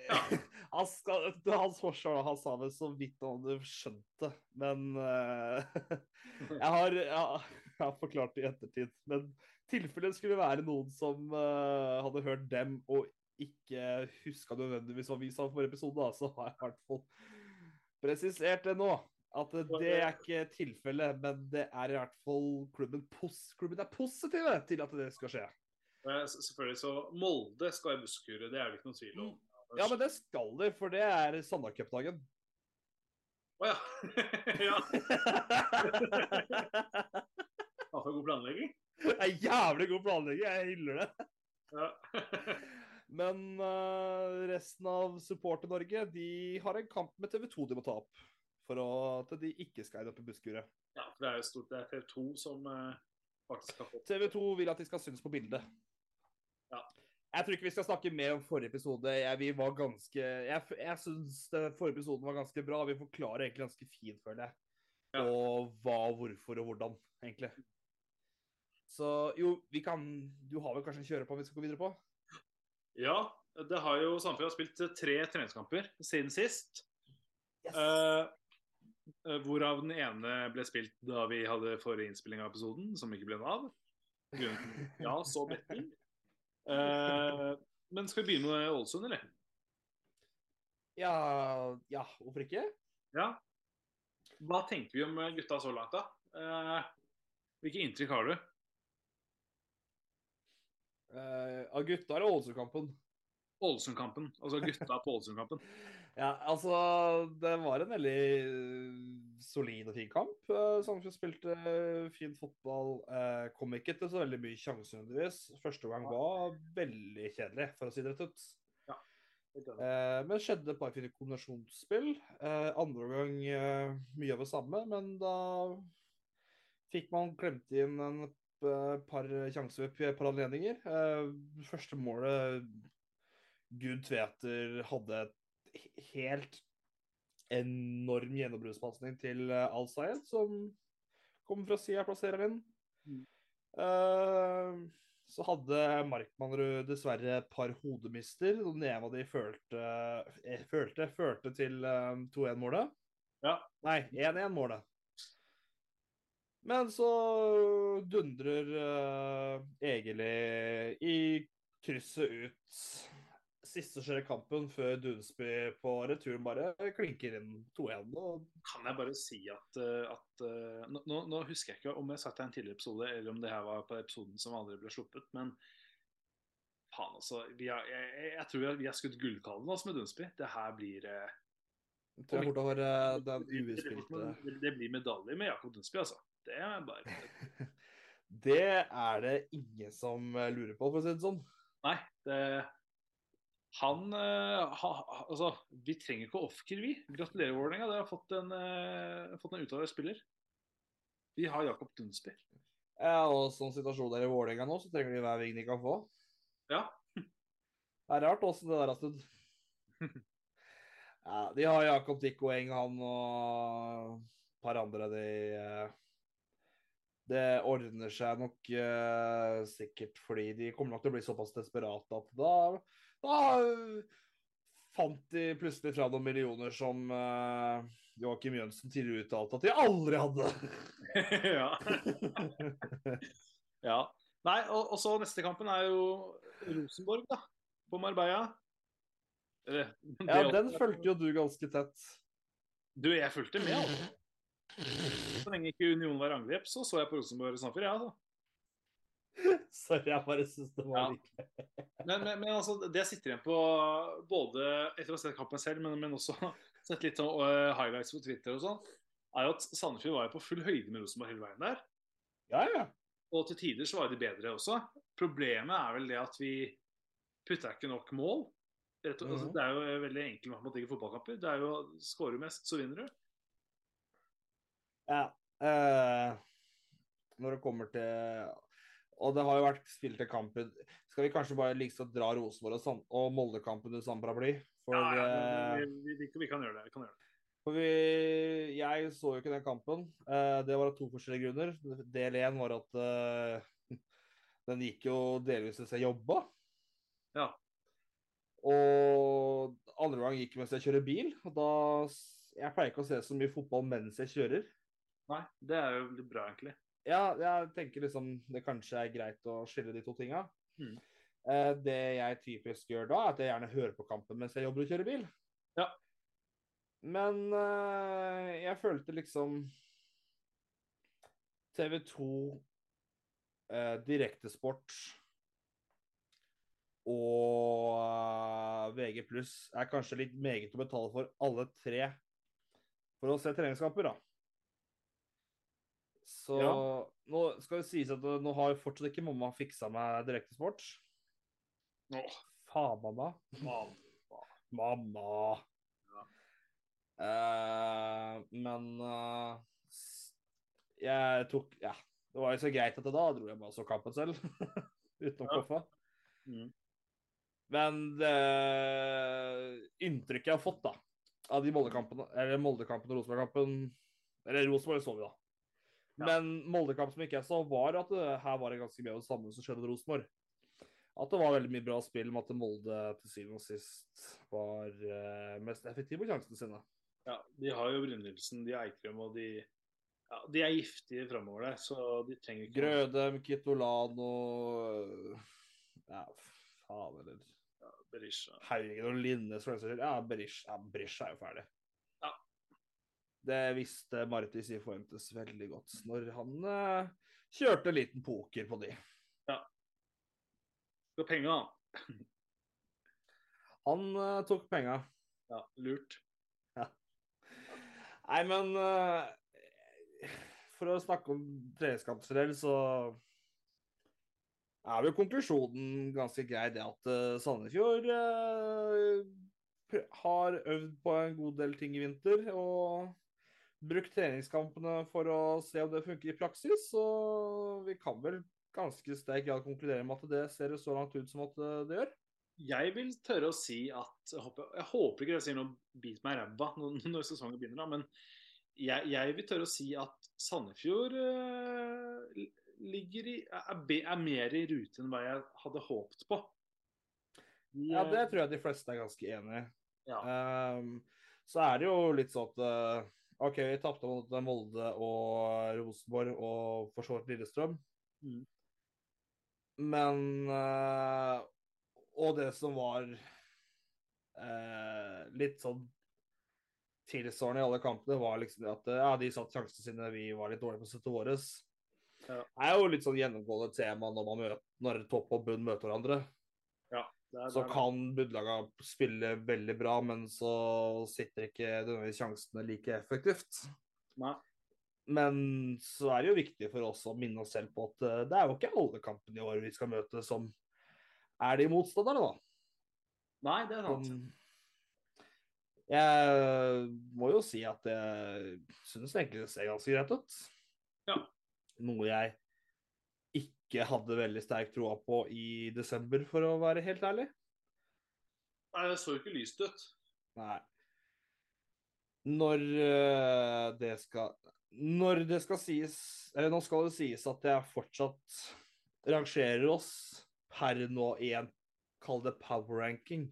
[0.08, 0.22] Ja.
[0.68, 4.28] Han skal, det hans forsvar, han sa vel så vidt han hadde skjønt det.
[4.60, 5.64] Men uh,
[6.60, 8.92] jeg, har, jeg, jeg har forklart det i ettertid.
[9.08, 9.30] Men
[9.72, 13.08] tilfellet skulle være noen som uh, hadde hørt dem og
[13.44, 17.02] ikke huska nødvendigvis hva vi sa for episode, da, så har jeg i hvert fall
[18.02, 18.90] presisert det nå.
[19.38, 23.90] At det er ikke tilfellet, men det er i hvert fall klubben, pos klubben er
[23.92, 25.44] positive til at det skal skje.
[26.32, 29.36] Selvfølgelig så Molde skal i busskure, det er det ikke noen tvil om.
[29.76, 32.22] Ja, men det skal de, for det er Sandar-cupdagen.
[33.58, 33.76] Å ja.
[34.68, 34.76] ja.
[37.90, 38.70] Hva for god planlegging.
[39.02, 41.28] Det er jævlig god planlegging, jeg hyller det.
[41.76, 41.88] Ja.
[43.08, 47.96] Men eh, resten av Support-Norge de har en kamp med TV 2 de må ta
[48.02, 48.24] opp.
[48.68, 50.68] For at de ikke skal eide opp i busskuret.
[50.98, 51.70] ja, for det er jo stort.
[51.70, 52.98] Det er TV 2 som eh,
[53.48, 55.64] faktisk har fått TV 2 vil at de skal synes på bildet.
[56.74, 56.82] Ja.
[57.32, 59.14] Jeg tror ikke vi skal snakke mer om forrige episode.
[59.16, 61.40] Jeg, vi var ganske, jeg, jeg syns
[61.80, 62.82] forrige episoden var ganske bra.
[62.88, 64.56] Vi forklarer egentlig ganske fint, føler jeg.
[65.16, 65.24] Ja.
[65.24, 67.50] Og hva, hvorfor og hvordan, egentlig.
[68.88, 70.04] Så jo, vi kan
[70.50, 71.90] Du har vel kanskje en kjøre på vi skal gå videre på?
[72.98, 73.18] Ja,
[73.68, 76.82] det har jo Sandefjord spilt tre treningskamper siden sist.
[77.66, 77.76] Yes.
[77.78, 78.24] Eh,
[79.28, 83.30] eh, hvorav den ene ble spilt da vi hadde forrige innspilling av episoden, som ikke
[83.30, 83.68] ble noe av.
[85.00, 85.88] Ja, så betting.
[86.68, 87.50] Eh,
[87.94, 89.22] men skal vi begynne med Ålesund, eller?
[90.98, 92.64] ja, ja, hvorfor ikke?
[93.14, 93.30] Ja.
[94.38, 96.02] Hva tenker vi om gutta så langt, da?
[96.38, 96.88] Eh,
[97.62, 98.34] hvilke inntrykk har du?
[101.14, 102.90] Uh, av gutta eller det Ålesundkampen.
[103.60, 104.28] Ålesund-kampen.
[104.40, 105.62] Altså gutta på Ålesund-kampen.
[106.18, 106.70] Ja, altså
[107.38, 108.94] Det var en veldig eh,
[109.44, 110.40] solid og fin kamp.
[110.50, 112.96] Uh, Sandefjord spilte uh, fin fotball.
[113.06, 115.38] Uh, kom ikke til så veldig mye sjanser nødvendigvis.
[115.62, 118.48] Første gang var veldig kjedelig, for å si det rett ut.
[119.58, 122.10] Eh, men skjedde et par fine kombinasjonsspill.
[122.42, 125.32] Andre gang mye av det samme, men da
[126.94, 128.20] fikk man klemt inn en
[129.10, 130.80] par sjanser ved par anledninger.
[130.86, 131.32] Eh,
[131.68, 132.66] første målet
[133.68, 136.62] Gud Tveter hadde et helt
[137.52, 140.54] enorm gjennombruddspasning til uh, Al-Sayed, som
[141.48, 142.58] kommer fra sida og plasserer den.
[143.08, 143.22] Mm.
[143.78, 144.80] Eh,
[145.28, 148.62] så hadde Markmannrud dessverre et par hodemister.
[148.64, 149.82] og av de følte,
[150.70, 152.94] følte, følte til eh, 2-1-målet.
[153.44, 153.58] Ja.
[153.86, 154.84] Nei, 1-1-målet.
[156.66, 157.10] Men så
[158.04, 160.32] dundrer uh, Egeli
[161.00, 161.18] i
[161.84, 162.80] krysset ut
[163.68, 165.48] siste skjer i kampen før Dunsby
[165.82, 168.14] på returen bare klinker inn 2-1.
[168.18, 172.14] og Kan jeg bare si at, eh, at eh, nå, nå- husker jeg ikke om
[172.14, 174.56] jeg sagt det i en tidligere episode, eller om det her var på episoden som
[174.58, 175.52] aldri ble sluppet, men
[176.94, 180.00] faen altså vi har, jeg, jeg, tror vi har, vi har skutt gullkalven altså, med
[180.00, 180.30] Dunsby.
[180.38, 181.36] Det her blir eh,
[182.18, 182.54] Jeg tror jeg
[182.88, 183.46] eh, den
[184.46, 186.18] det, det blir medalje med Jakob Dunsby, altså.
[186.48, 187.68] Det er bare
[188.48, 191.38] Det er det ingen som eh, lurer på, for å si det sånn.
[191.86, 191.94] Nei,
[192.28, 192.40] det
[193.78, 194.90] Han eh, ha,
[195.24, 195.52] Altså,
[195.86, 196.92] vi trenger ikke off-kill, vi.
[197.16, 197.88] Gratulerer, Vålerenga.
[197.88, 200.20] Dere har fått en, uh, fått en uttaler spiller.
[201.38, 202.34] Vi har Jakob Dunsby.
[202.98, 205.80] Ja, og sånn situasjonen er i Vålerenga nå, så trenger de hver ving de kan
[205.80, 206.00] få.
[206.72, 206.84] Ja.
[207.14, 209.22] Det er rart åssen det der har snudd.
[211.28, 215.96] Ja, de har Jakob Dikko Eng, han og et par andre, de eh,
[217.28, 222.16] Det ordner seg nok uh, sikkert fordi de kommer nok til å bli såpass desperate
[222.16, 222.54] at da,
[223.24, 223.40] da
[224.98, 227.84] fant de plutselig fra noen millioner som uh,
[228.18, 230.48] Joakim Jønsen tidligere uttalte at de aldri hadde.
[231.58, 231.68] ja.
[233.86, 234.00] ja.
[234.48, 236.02] Nei, og, og, så neste kampen er jo
[236.66, 237.40] Rosenborg, da.
[237.88, 238.46] På Marbella.
[239.68, 239.92] Eller,
[240.24, 242.08] ja, den fulgte jo du ganske tett.
[242.98, 244.08] Du, jeg fulgte med, altså.
[244.78, 248.10] Så lenge ikke Union var angrep, så så jeg på Rosenborg Sandefjord, ja, altså.
[249.84, 251.08] Sorry, jeg bare syns det var ja.
[252.04, 253.58] men, men, men, altså, det jeg sitter igjen på,
[254.30, 254.64] både
[254.96, 256.34] etter å ha sett kampen selv, men, men også
[256.88, 258.80] sett litt sånn uh, highlights på Twitter og sånn,
[259.38, 261.82] er jo at Sandefjord var jo på full høyde med Rosenborg hele veien der.
[262.54, 262.84] Ja, ja.
[263.36, 264.78] Og til tider så var de bedre også.
[265.18, 266.52] Problemet er vel det at vi
[267.48, 268.46] putta ikke nok mål.
[269.04, 269.30] Mm -hmm.
[269.30, 269.52] altså, mhm.
[269.54, 271.36] det er jo veldig enkel matematikk i fotballkamper.
[271.36, 273.08] Det er jo Skårer du mest, så vinner du.
[275.08, 275.24] Ja.
[275.58, 276.36] Uh,
[277.42, 278.50] når det kommer til
[279.18, 282.78] Og det har jo vært spilt en kamp Skal vi kanskje bare liksom dra Rosenborg
[282.78, 284.52] og, og Molde-kampen under samme paraply?
[284.86, 286.84] For, ja, ja vi, vi, vi, kan gjøre det.
[286.86, 287.28] Vi kan gjøre det.
[287.66, 287.88] For vi,
[288.78, 290.06] jeg så jo ikke den kampen.
[290.24, 291.74] Uh, det var av to forskjellige grunner.
[292.14, 293.98] Del én var at uh,
[294.70, 296.38] den gikk jo delvis mens jeg jobba.
[297.36, 297.50] Ja.
[298.64, 301.32] Og andre gang gikk mens jeg kjører bil.
[301.44, 301.70] Og da
[302.58, 304.64] Jeg pleier ikke å se så mye fotball mens jeg kjører.
[305.28, 306.74] Nei, det er jo litt bra, egentlig.
[307.08, 310.42] Ja, jeg tenker liksom det kanskje er greit å skille de to tinga.
[310.80, 310.96] Mm.
[311.48, 314.66] Eh, det jeg typisk gjør da, er at jeg gjerne hører på kampen mens jeg
[314.66, 315.26] jobber og kjører bil.
[315.78, 315.86] Ja.
[317.16, 319.62] Men eh, jeg følte liksom
[321.78, 322.28] TV 2,
[323.72, 324.96] eh, Direktesport
[327.08, 332.02] og uh, VG er kanskje litt meget å betale for alle tre
[333.18, 334.27] for å se treningskamper, da.
[336.28, 336.72] Så ja.
[337.32, 340.82] nå skal det sies at uh, nå har fortsatt ikke mamma fiksa meg direktesport.
[342.68, 343.30] Faen, mamma.
[343.64, 344.42] Mamma.
[344.76, 345.30] mamma.
[346.12, 346.26] Ja.
[347.18, 349.56] Uh, men uh,
[351.02, 351.94] jeg tok Ja,
[352.34, 354.36] det var jo så greit at det da dro jeg bare så kampen selv.
[355.24, 355.54] Utenom ja.
[355.56, 355.82] koffa.
[356.48, 356.68] Mm.
[357.72, 358.36] Men det
[360.04, 360.94] inntrykket jeg har fått da,
[361.52, 363.74] av de Molde-kampene, eller Molde-kampen og Rosenborg-kampen
[364.48, 365.32] Eller Rosenborg så vi, da.
[366.18, 366.26] Ja.
[366.26, 369.22] Men Molde-kamp som ikke jeg så, var at det, her var det ganske mye av
[369.22, 370.28] det samme som skjedde med Rosenborg.
[371.18, 374.92] At det var veldig mye bra spill, med at Molde til syvende og sist var
[374.92, 376.80] uh, mest effektive på sjansene sine.
[377.28, 381.80] Ja, de har jo Brynildsen, de Eikrem, og de, ja, de er giftige framover der,
[381.82, 384.30] så de trenger ikke Grødem, Kitolano
[386.08, 386.22] Ja,
[386.86, 387.42] faen, eller
[388.12, 388.54] Berisha.
[388.70, 390.04] Haugen og Linnes for den saks skyld.
[390.06, 391.64] Ja, Berisha, ja, Berisha er jo ferdig.
[393.46, 397.10] Det visste Martis i Fuentes veldig godt når han uh,
[397.54, 398.90] kjørte liten poker på de.
[399.48, 399.58] Ja.
[401.14, 402.18] Skal penga, han.
[403.88, 404.98] han uh, tok penga.
[405.48, 406.18] Ja, lurt.
[406.76, 406.88] Ja.
[408.28, 409.24] Nei, men uh,
[410.76, 411.46] For å snakke om
[411.78, 412.74] treningskampsrell, så
[414.88, 417.08] er vel konklusjonen ganske grei, det at
[417.42, 418.06] Sandefjord
[420.22, 422.46] har øvd på en god del ting i vinter.
[422.52, 423.08] Og
[423.78, 426.88] brukt treningskampene for å se om det funker i praksis.
[426.98, 428.40] Og vi kan vel
[428.74, 432.00] ganske sterk grad konkludere med at det ser så langt ut som at uh, det
[432.00, 432.16] gjør.
[432.68, 436.18] Jeg vil tørre å si at Jeg håper, jeg håper ikke jeg sier noe bit
[436.24, 436.72] meg i ræva
[437.14, 438.02] når, sesongen begynner, da, men
[438.78, 441.14] jeg, jeg, vil tørre å si at Sandefjord
[442.78, 446.38] ligger i, er, er, mer i rute enn hva jeg hadde håpet på.
[447.74, 449.64] De, ja, det tror jeg de fleste er ganske enig i.
[450.08, 450.20] Ja.
[450.78, 450.92] Um,
[451.48, 456.34] så er det jo litt sånn at uh, OK, vi tapte mot Molde og Rosenborg
[456.34, 457.76] og for så vidt Lillestrøm.
[458.26, 458.40] Mm.
[459.78, 461.38] Men uh,
[462.18, 463.18] Og det som var uh,
[465.38, 465.86] litt sånn
[467.08, 470.60] tilsvarende i alle kampene, var liksom at ja, de satt sjansene sine, vi var litt
[470.60, 471.46] dårlige på settet vårt.
[472.26, 472.42] Ja.
[472.42, 475.88] Det er jo litt sånn gjennomgående tema når, man møter, når topp og bunn møter
[475.88, 476.18] hverandre.
[476.92, 480.52] Ja, er, så kan bunnlaga spille veldig bra, men så
[481.10, 483.62] sitter ikke nødvendigvis sjansene like effektivt.
[484.22, 484.34] Nei.
[485.08, 485.36] Men
[485.80, 488.36] så er det jo viktig for oss å minne oss selv på at eh, det
[488.36, 490.50] er jo ikke alle kampene i år vi skal møte som
[491.44, 492.32] er de motstanderne, da.
[493.48, 494.10] Nei, det er sant.
[494.10, 494.26] Som,
[495.88, 500.38] jeg må jo si at jeg syns egentlig det ser ganske greit ut.
[501.08, 501.16] Ja.
[501.88, 502.34] Noe jeg
[503.68, 507.28] ikke hadde veldig sterk troa på i desember, for å være helt ærlig.
[508.74, 509.86] Nei, det så jo ikke lyst ut.
[510.40, 510.58] Nei.
[512.28, 514.34] Når uh, det skal
[514.74, 515.94] Når det skal sies
[516.36, 518.40] Eller nå skal det sies at jeg fortsatt
[519.08, 519.88] rangerer oss
[520.52, 521.48] per nå i en
[522.04, 523.28] Kall det power ranking.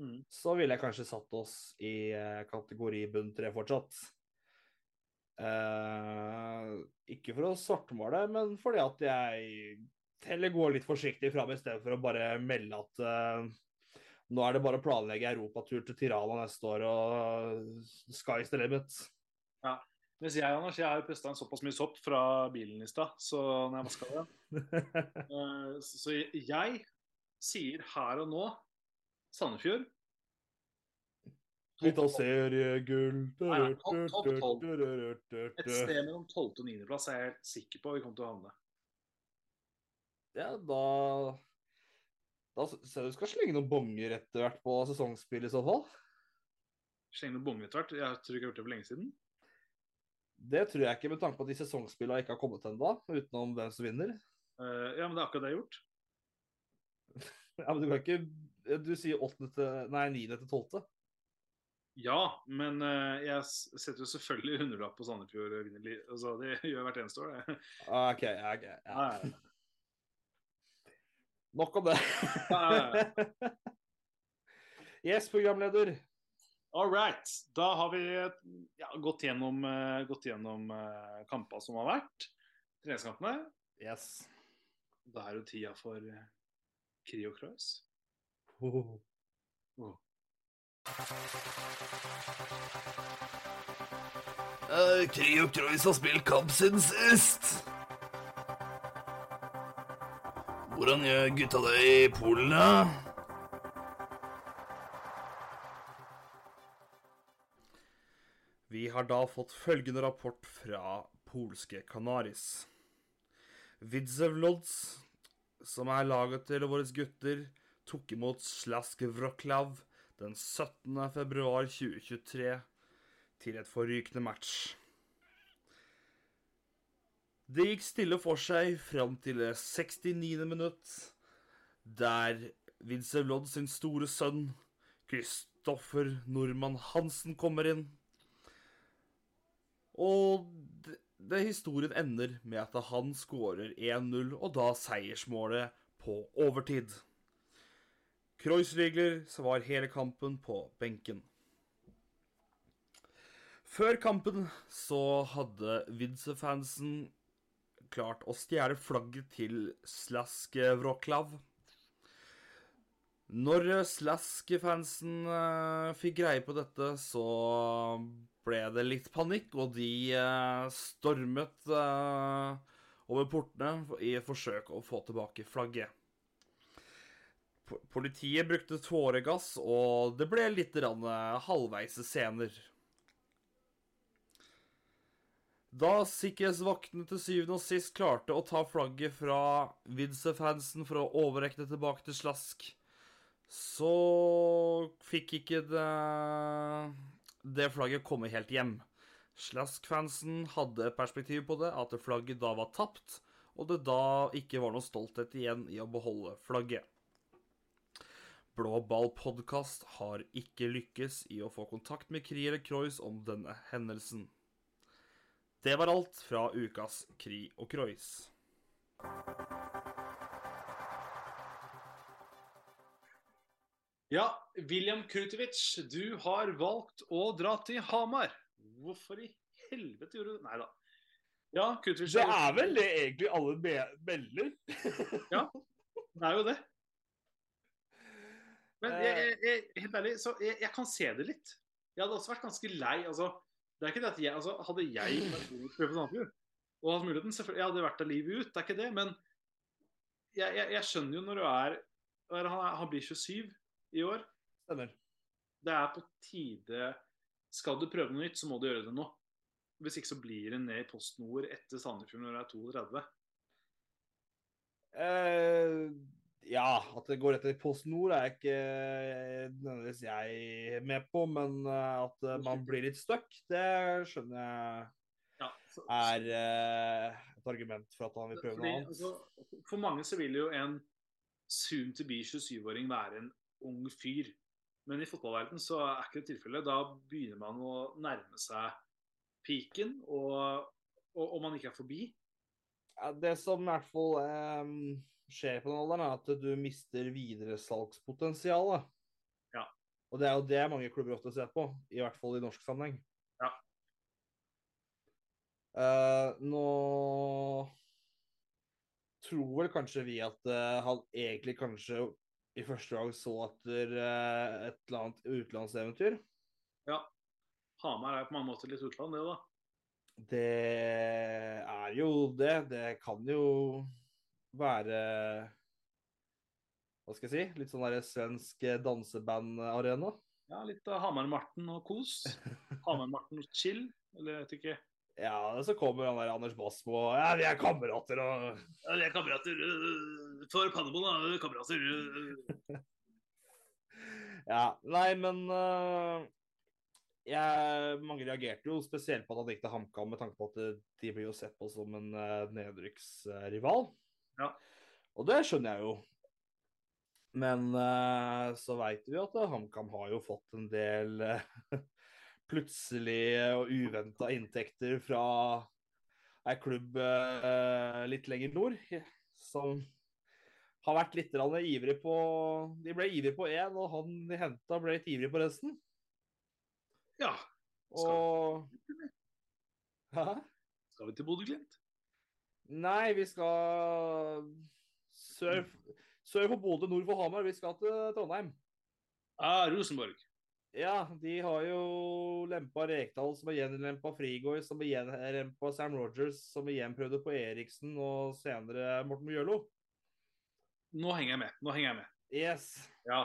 [0.00, 0.22] Mm.
[0.32, 1.52] så ville jeg kanskje satt oss
[1.84, 3.98] i eh, kategori bunn tre fortsatt.
[5.40, 6.72] Eh,
[7.14, 9.78] ikke for å svartmale, men fordi at jeg
[10.28, 14.00] heller går litt forsiktig fram i stedet for å bare melde at uh,
[14.30, 18.98] nå er det bare å planlegge europatur til Tirana neste år og sky's the limit.
[19.64, 19.78] Ja.
[20.20, 22.20] Mens jeg, Anders, jeg har jo pusta en såpass mye sopp fra
[22.52, 23.40] bilen i stad, så
[23.72, 24.24] når jeg vaska det.
[25.30, 26.82] Eh, Så jeg
[27.40, 28.44] sier her og nå
[29.32, 29.88] Sandefjord.
[31.80, 33.20] Litt av seriegull.
[33.40, 33.60] Et
[35.70, 36.44] sted mellom 12.
[36.44, 36.74] og 9.
[36.88, 38.52] plass er jeg sikker på vi kommer til å havne.
[40.38, 40.82] Ja, da
[42.58, 45.82] Da syns jeg du skal slenge noen bonger etter hvert på sesongspill i så fall.
[47.16, 47.96] Slenge noen bonger etter hvert.
[47.96, 49.08] Jeg tror ikke jeg har gjort det for lenge siden.
[50.50, 53.50] Det tror jeg ikke, med tanke på at de sesongspillene ikke har kommet ennå, utenom
[53.56, 54.10] hvem som vinner.
[54.60, 55.76] Uh, ja, men det er akkurat det jeg har gjort.
[57.60, 58.18] Ja, men du kan ikke
[58.80, 59.48] Du sier 8.
[59.56, 60.20] til Nei, 9.
[60.40, 60.80] til 12.
[62.00, 65.52] Ja, men eh, jeg setter jo selvfølgelig hundrelapp på Sandefjord.
[65.52, 67.56] eh, Altså, det gjør hvert eneste år, det.
[67.88, 68.24] Ah, OK.
[68.54, 69.04] Ok, ja.
[71.60, 71.98] Nok om det.
[75.02, 75.94] Yes, programleder.
[76.76, 77.24] All right.
[77.56, 78.02] Da har vi
[78.76, 80.66] ja, gått gjennom, eh, gått gjennom
[81.30, 82.26] kampene som har vært.
[82.84, 83.46] Treningskampene.
[83.80, 84.26] Yes.
[85.08, 86.04] Da er jo tida for
[87.08, 87.70] Krio Cross.
[88.60, 89.00] Oh.
[89.80, 89.96] Oh.
[94.70, 97.48] Uh, Kri og Krois har spilt kamp siden sist.
[100.76, 102.86] Hvordan gjør gutta det i Polen, da?
[108.70, 112.68] Vi har da fått følgende rapport fra polske Kanaris.
[113.82, 114.72] Widzewlods,
[115.66, 117.48] som er laget til våre gutter,
[117.90, 119.74] tok imot Slask Wroclaw
[120.20, 120.98] den 17.
[121.14, 122.60] februar 2023
[123.40, 124.76] til et forrykende match.
[127.50, 130.44] Det gikk stille for seg fram til det 69.
[130.44, 130.92] minutt,
[131.82, 132.44] der
[132.84, 134.50] Widzewlod sin store sønn,
[135.10, 137.86] Kristoffer Nordmann Hansen, kommer inn.
[139.96, 140.46] Og
[140.84, 145.72] det, det historien ender med at han skårer 1-0, og da seiersmålet
[146.04, 146.92] på overtid.
[148.40, 151.20] Kreuzrigler var hele kampen på benken.
[153.70, 157.10] Før kampen så hadde Widze-fansen
[157.92, 161.36] klart å stjele flagget til Slask Wroclaw.
[163.30, 167.22] Når Slask-fansen eh, fikk greie på dette, så
[168.46, 172.80] ble det litt panikk, og de eh, stormet eh,
[173.12, 175.99] over portene i forsøk å få tilbake flagget.
[177.70, 182.50] Po- Politiet brukte tåregass, og det ble litt eh, halvveise scener.
[185.70, 189.38] Da sikkerhetsvaktene til syvende og sist klarte å ta flagget fra
[189.86, 192.66] Widze-fansen for å overrekne tilbake til Slask,
[193.50, 193.92] så
[195.06, 195.86] fikk ikke det,
[197.58, 198.80] det flagget komme helt hjem.
[199.40, 203.20] Slask-fansen hadde perspektiv på det, at flagget da var tapt,
[203.54, 204.00] og det da
[204.42, 206.89] ikke var noe stolthet igjen i å beholde flagget.
[208.60, 208.76] Blå
[209.96, 214.26] har ikke lykkes i å få kontakt med Krier Kreuz om denne hendelsen.
[215.64, 218.28] Det var alt fra ukas Kri og Kreuz.
[224.12, 224.28] Ja,
[224.68, 225.56] William Krutovic,
[225.88, 228.28] du har valgt å dra til Hamar.
[228.84, 229.30] Hvorfor i
[229.70, 230.48] helvete gjorde du det?
[230.50, 230.68] Nei da.
[231.56, 233.56] Ja, Krutovic Det er vel det egentlig alle
[234.04, 234.52] melder?
[235.32, 235.46] ja,
[236.12, 236.60] Det er jo det.
[238.80, 241.54] Men jeg, jeg, jeg, helt ærlig, så jeg, jeg kan se det litt.
[241.96, 242.98] Jeg hadde også vært ganske lei.
[243.04, 243.28] altså,
[243.76, 246.30] det er ikke det at jeg, altså, Hadde jeg vært Sandefjord
[246.80, 248.88] og hatt muligheten selvfølgelig, Jeg hadde vært der livet ut, det er ikke det.
[248.96, 249.12] Men
[250.38, 251.78] jeg, jeg, skjønner jo når du er
[252.48, 253.50] Han, han blir 27
[253.98, 254.24] i år.
[254.64, 254.92] Stemmer.
[255.60, 256.92] Det er på tide
[257.52, 259.08] Skal du prøve noe nytt, så må du gjøre det nå.
[259.80, 263.04] Hvis ikke så blir det ned i PostNord etter Sandefjord når du er 32.
[265.00, 265.84] Eh,
[266.48, 268.54] ja, at det går etter Post Nord er ikke
[269.60, 273.66] nødvendigvis jeg med på, men eh, at eh, man blir litt stuck, det
[274.10, 274.86] skjønner jeg
[275.40, 278.94] Ja, så, er eh, et argument for at han vil prøve Fordi, noe annet.
[278.94, 280.78] altså, for mange så vil jo en
[281.50, 283.30] soon to be 27-åring være en
[283.66, 284.30] ung fyr.
[284.88, 286.66] Men i fotballverdenen så er ikke det tilfellet.
[286.66, 286.76] Da
[287.10, 288.70] begynner man å nærme seg
[289.46, 290.66] peaken, og,
[291.14, 292.00] og, og man ikke er forbi.
[293.00, 294.72] Ja, det som i hvert fall eh,
[295.32, 298.86] skjer på den alderen, er at du mister videresalgspotensialet.
[299.56, 299.66] Ja.
[300.10, 302.64] Og det er jo det mange klubber ofte ser på, i hvert fall i norsk
[302.66, 302.96] sammenheng.
[303.42, 303.50] Ja.
[305.80, 306.64] Eh, nå
[309.28, 312.08] tror vel kanskje vi at eh, han egentlig kanskje
[312.58, 316.18] i første gang så etter eh, et eller annet utenlandseventyr.
[317.80, 319.36] Hamar er på mange måter litt utland, det da.
[320.30, 320.40] Det
[321.64, 322.56] er jo det.
[322.68, 323.44] Det kan jo
[324.56, 325.00] være
[327.04, 327.60] Hva skal jeg si?
[327.60, 330.12] Litt sånn der svensk dansebandarena.
[330.50, 332.22] Ja, litt av Hamar-Marten og kos.
[332.86, 333.84] Hamar-Marten og chill,
[334.18, 334.78] eller jeg vet ikke.
[335.20, 339.04] Ja, så kommer han der Anders Basmo og Ja, vi er kamerater og Ja, vi
[339.04, 341.40] er kamerater øh, for Pannebånd, da.
[341.42, 341.82] Kamerater.
[341.82, 342.78] øh.
[344.48, 346.24] Ja, nei, men uh,
[347.28, 350.80] jeg, Mange reagerte jo spesielt på at han gikk til HamKam, med tanke på at
[351.02, 353.90] de blir jo sett på som en uh, nedrykksrival.
[354.38, 354.52] Ja.
[355.18, 355.94] Og det skjønner jeg jo.
[357.40, 361.44] Men uh, så veit vi at øh, HamKam har jo fått en del uh,
[362.50, 365.22] plutselige og uventa inntekter fra
[366.50, 368.78] ei klubb uh, litt lenger nord,
[369.38, 369.78] som
[370.88, 372.14] har vært litt ivrig på
[372.82, 375.76] De ble ivrige på én, og han de henta, ble litt ivrig på resten.
[377.20, 377.34] Ja.
[377.90, 378.66] Og
[380.16, 380.40] Hæ?
[380.94, 381.79] Skal vi til Bodø-Glimt?
[382.70, 384.44] Nei, vi skal
[385.16, 385.64] sør,
[386.22, 387.42] sør for Bodø, nord for Hamar.
[387.46, 388.52] Vi skal til Trondheim.
[389.40, 390.14] Ah, Rosenborg.
[390.76, 391.80] Ja, de har jo
[392.46, 397.34] lempa Rekdal, som har gjenlempa Frigård, som har gjenlempa Sam Rogers, som igjen prøvde på
[397.34, 399.64] Eriksen, og senere Morten Mjølo.
[400.94, 401.58] Nå henger jeg med.
[401.66, 402.14] Nå henger jeg med.
[402.30, 402.70] Yes.
[403.08, 403.24] Ja.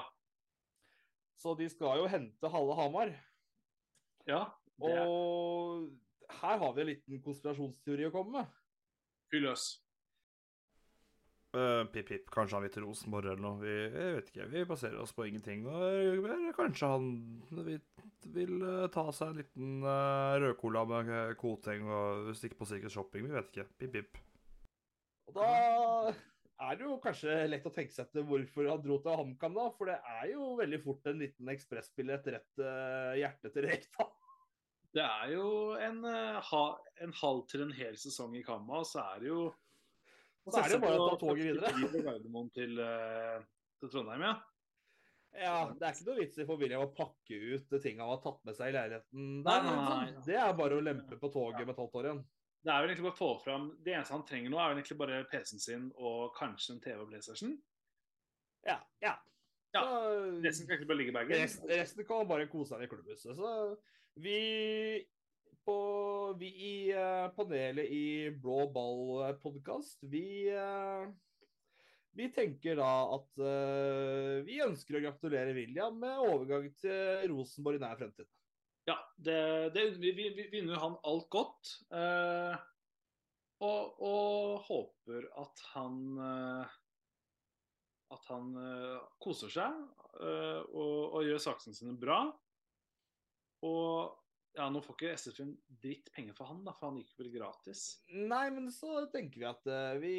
[1.38, 3.14] Så de skal jo hente halve Hamar.
[4.26, 4.48] Ja.
[4.82, 5.92] Det Og
[6.42, 8.65] her har vi en liten konspirasjonsteori å komme med.
[9.44, 9.66] Løs.
[11.56, 12.28] Uh, pip, pip.
[12.34, 13.60] Kanskje han vil til Rosenborg eller noe.
[13.62, 14.48] Vi, jeg vet ikke.
[14.52, 15.64] Vi baserer oss på ingenting.
[15.72, 16.28] Og
[16.58, 17.06] kanskje han
[17.56, 17.80] vil,
[18.36, 23.30] vil uh, ta seg en liten uh, rødcola med Koteng og stikke på Circus Shopping.
[23.30, 23.68] Vi vet ikke.
[23.80, 24.20] Pip, pip.
[25.30, 25.48] Og da
[26.66, 29.70] er det jo kanskje lett å tenke seg til hvorfor han dro til HamKam, da.
[29.80, 34.12] For det er jo veldig fort en liten ekspressbillett rett til hjerte til Rekdal.
[34.96, 36.52] Det er jo en, eh,
[37.04, 39.54] en halv til en hel sesong i Kamma, så er det jo
[40.46, 41.72] Så er det jo bare å ta toget videre.
[42.56, 43.42] Til, eh,
[43.82, 44.36] til Trondheim, ja.
[45.36, 48.08] Ja, det er ikke noe vits i for William å pakke ut det ting han
[48.08, 49.26] har tatt med seg i leiligheten.
[49.44, 49.90] Nei, nei, liksom.
[49.90, 50.24] nei.
[50.30, 52.22] Det er bare å lempe på toget med et halvt år igjen.
[52.66, 54.80] Det er vel egentlig bare å få fram Det eneste han trenger nå, er vel
[54.80, 57.52] egentlig bare PC-en sin og kanskje en TV og PlayStation.
[58.66, 58.80] Ja.
[59.04, 59.18] ja.
[59.76, 61.36] Ja, Så- Resten kan egentlig bare ligge i bagen.
[61.44, 63.36] Resten, resten kan bare kose seg i klubbhuset.
[63.36, 63.78] Så
[64.16, 65.06] vi
[65.66, 65.78] på
[66.40, 71.08] Vi i eh, panelet i Blå ball-podkast, vi eh,
[72.16, 77.84] Vi tenker da at eh, vi ønsker å gratulere William med overgang til Rosenborg i
[77.84, 78.30] nær fremtid.
[78.86, 79.40] Ja, det,
[79.74, 81.74] det, vi, vi, vi vi unner han alt godt.
[81.90, 82.56] Eh,
[83.66, 86.74] og, og håper at han eh,
[88.14, 89.78] At han eh, koser seg
[90.20, 92.20] eh, og, og gjør saksene sine bra.
[93.64, 94.16] Og
[94.56, 95.54] ja, nå får ikke SF en
[95.84, 97.84] dritt penger for han, da, for han gikk vel gratis.
[98.16, 100.16] Nei, men så tenker vi at uh, vi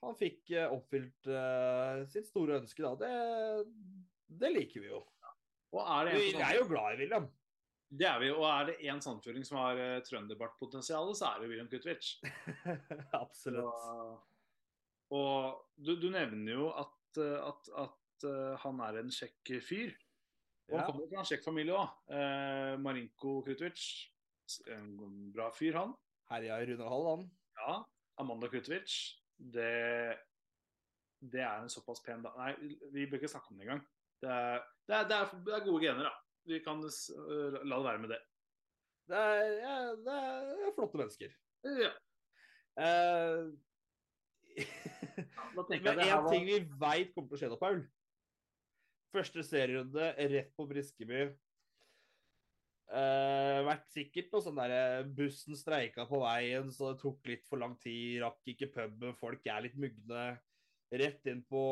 [0.00, 2.94] Han fikk uh, oppfylt uh, sitt store ønske, da.
[2.96, 5.02] Det, det liker vi jo.
[5.76, 7.28] Og er Vi er jo glad i William.
[7.90, 11.52] Det er vi, og er det én sandfjording som har uh, trønderbartpotensial, så er det
[11.52, 12.16] William Kutwitz.
[13.22, 13.66] Absolutt.
[13.66, 18.28] Og, og du, du nevner jo at, at, at
[18.62, 19.92] han er en kjekk fyr.
[20.70, 22.16] Og han kommer fra en kjekk familie òg.
[22.82, 23.84] Marinko Krutovic.
[24.70, 25.94] en bra fyr, han.
[26.30, 27.24] Herja i Rune Hall, han.
[27.60, 27.76] Ja,
[28.22, 28.96] Amanda Krutovic.
[29.36, 30.18] det,
[31.20, 32.50] det er en såpass pen da Nei,
[32.92, 33.86] vi bør ikke snakke om det engang.
[34.20, 36.14] Det er, det, er, det, er, det er gode gener, da.
[36.50, 38.20] Vi kan uh, la det være med det.
[39.10, 39.74] Det er, ja,
[40.06, 41.34] det er flotte mennesker.
[41.64, 41.90] Ja,
[42.78, 43.50] Eh,
[45.56, 47.82] da men én ting vi veit kommer til å skje da, Paul.
[49.10, 51.30] Første serierunde rett på Briskeby.
[52.90, 57.62] Uh, vært sikkert noe sånn derre Bussen streika på veien, så det tok litt for
[57.62, 58.20] lang tid.
[58.24, 60.24] Rakk ikke puben, folk er litt mugne.
[60.90, 61.64] Rett inn på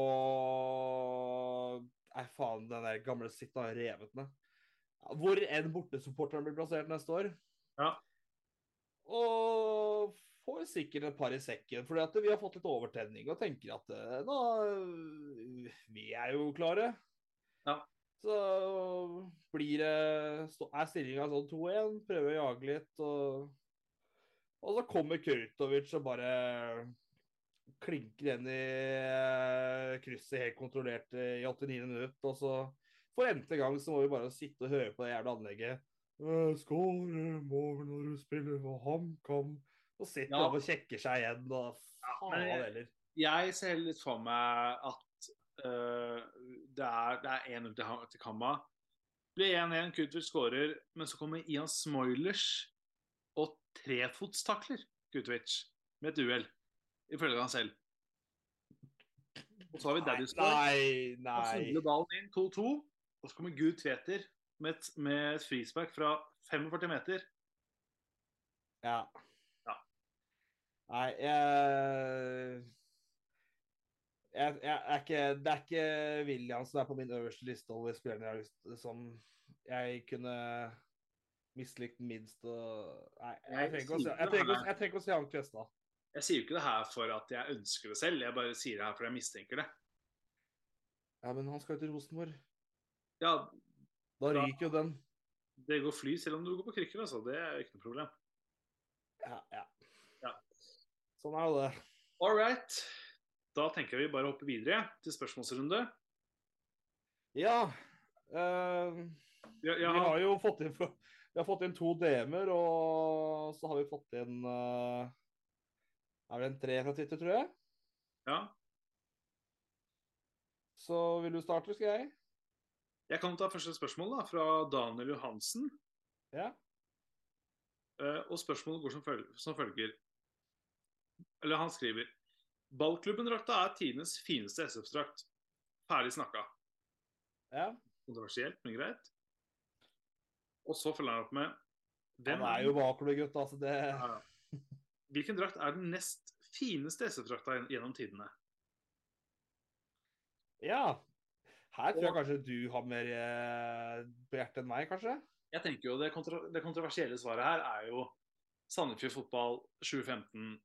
[2.19, 4.31] Nei, faen, den der gamle sitt har revet ned.
[5.19, 7.29] Hvor enn bortesupporteren blir plassert neste år.
[7.79, 7.93] Ja.
[9.07, 13.39] Og får sikkert et par i sekken, fordi at vi har fått litt overtenning og
[13.41, 14.39] tenker at eh, nå
[15.95, 16.91] Vi er jo klare.
[17.69, 17.77] Ja.
[18.19, 18.37] Så
[19.55, 19.91] blir det
[20.75, 23.51] Er stillinga sånn 2-1, prøver å jage litt, og
[24.67, 26.31] Og så kommer Kurtovic og bare
[27.85, 32.53] klinker inn i eh, krysset helt kontrollert eh, i 89 minutter, og så
[33.15, 35.85] for n-te gang så må vi bare sitte og høre på det jævla anlegget.
[36.19, 39.53] «Øh, Skåre mål når du spiller for HamKam.
[39.99, 40.47] Og sitter Ja.
[40.51, 41.47] og kjekker seg igjen.
[41.51, 41.79] Og
[42.21, 42.89] faen heller.
[43.19, 45.08] Jeg ser litt for meg at eh,
[45.65, 47.75] det er, det er 1-0
[48.11, 48.57] til, Kamma.
[49.39, 52.45] Blir 1-1, Kutwitz skårer, men så kommer Ian Smoilers
[53.39, 54.83] og trefotstakler
[55.15, 55.61] Kutwitz
[56.03, 56.47] med et uhell,
[57.15, 57.75] ifølge han selv.
[59.75, 60.49] Og så har vi Daddy Score.
[60.49, 61.83] Nei, Han nei.
[61.85, 62.67] ballen inn 2-2,
[63.23, 64.25] og så kommer Gud Tveter
[64.59, 66.17] med et, med et frispark fra
[66.51, 67.27] 45 meter.
[68.83, 69.03] Ja.
[69.67, 69.77] Ja.
[70.89, 72.65] Nei, jeg
[74.39, 77.93] jeg, jeg er ikke, Det er ikke William som er på min øverste liste over
[77.97, 79.03] spillerne jeg har lyst som
[79.69, 80.35] jeg kunne
[81.59, 82.45] mislikt minst.
[82.45, 85.01] Og, nei, jeg trenger ikke å se, trenger ikke
[85.63, 85.69] å-
[86.15, 88.79] jeg sier jo ikke det her for at jeg ønsker det selv, jeg bare sier
[88.79, 89.67] det her fordi jeg mistenker det.
[91.23, 92.33] Ja, men han skal jo til Rosenborg.
[93.21, 93.33] Ja,
[94.21, 94.95] Da- ryker jo den.
[95.67, 97.21] det går fly selv om du går på krykker, altså.
[97.27, 98.09] Det er ikke noe problem.
[99.27, 99.65] Ja, ja.
[100.23, 100.33] Ja.
[101.23, 101.83] Sånn er jo det.
[102.21, 102.71] All right.
[103.59, 105.81] Da tenker jeg vi bare hopper videre til spørsmålsrunde.
[107.39, 107.65] Ja.
[108.31, 109.01] Øh,
[109.67, 109.93] ja, ja.
[109.93, 113.89] Vi har jo fått inn, vi har fått inn to DM-er, og så har vi
[113.91, 115.11] fått inn eh,
[116.29, 117.51] Er det en tre fra Twitter, tror jeg?
[118.29, 118.39] ja.
[120.79, 122.05] Så vil du starte, skal jeg?
[123.09, 125.67] jeg kan ta første spørsmål da, fra Daniel Johansen.
[126.33, 126.51] Ja.
[127.99, 128.95] Uh, og spørsmålet går
[129.37, 129.93] som følger.
[131.43, 132.07] Eller han skriver
[132.77, 135.25] Ballklubben-drakta er tidenes fineste SF-drakt.
[135.89, 136.45] Ferdig snakka.
[137.53, 137.71] ja.
[138.09, 139.11] Kontroversielt, men greit.
[140.69, 141.49] Og så følger han opp med
[142.29, 143.57] Han er jo baklubbegutt, altså.
[143.61, 144.61] Det Ja, ja.
[145.13, 148.27] Hvilken drakt er den nest fineste SF-drakta gjennom tidene?
[150.65, 150.99] Ja.
[151.79, 155.15] Her tror jeg kanskje du har mer eh, på hjertet enn meg, kanskje?
[155.55, 158.05] Jeg tenker jo Det, kontro det kontroversielle svaret her er jo
[158.69, 160.59] Sandefjord fotball 2015.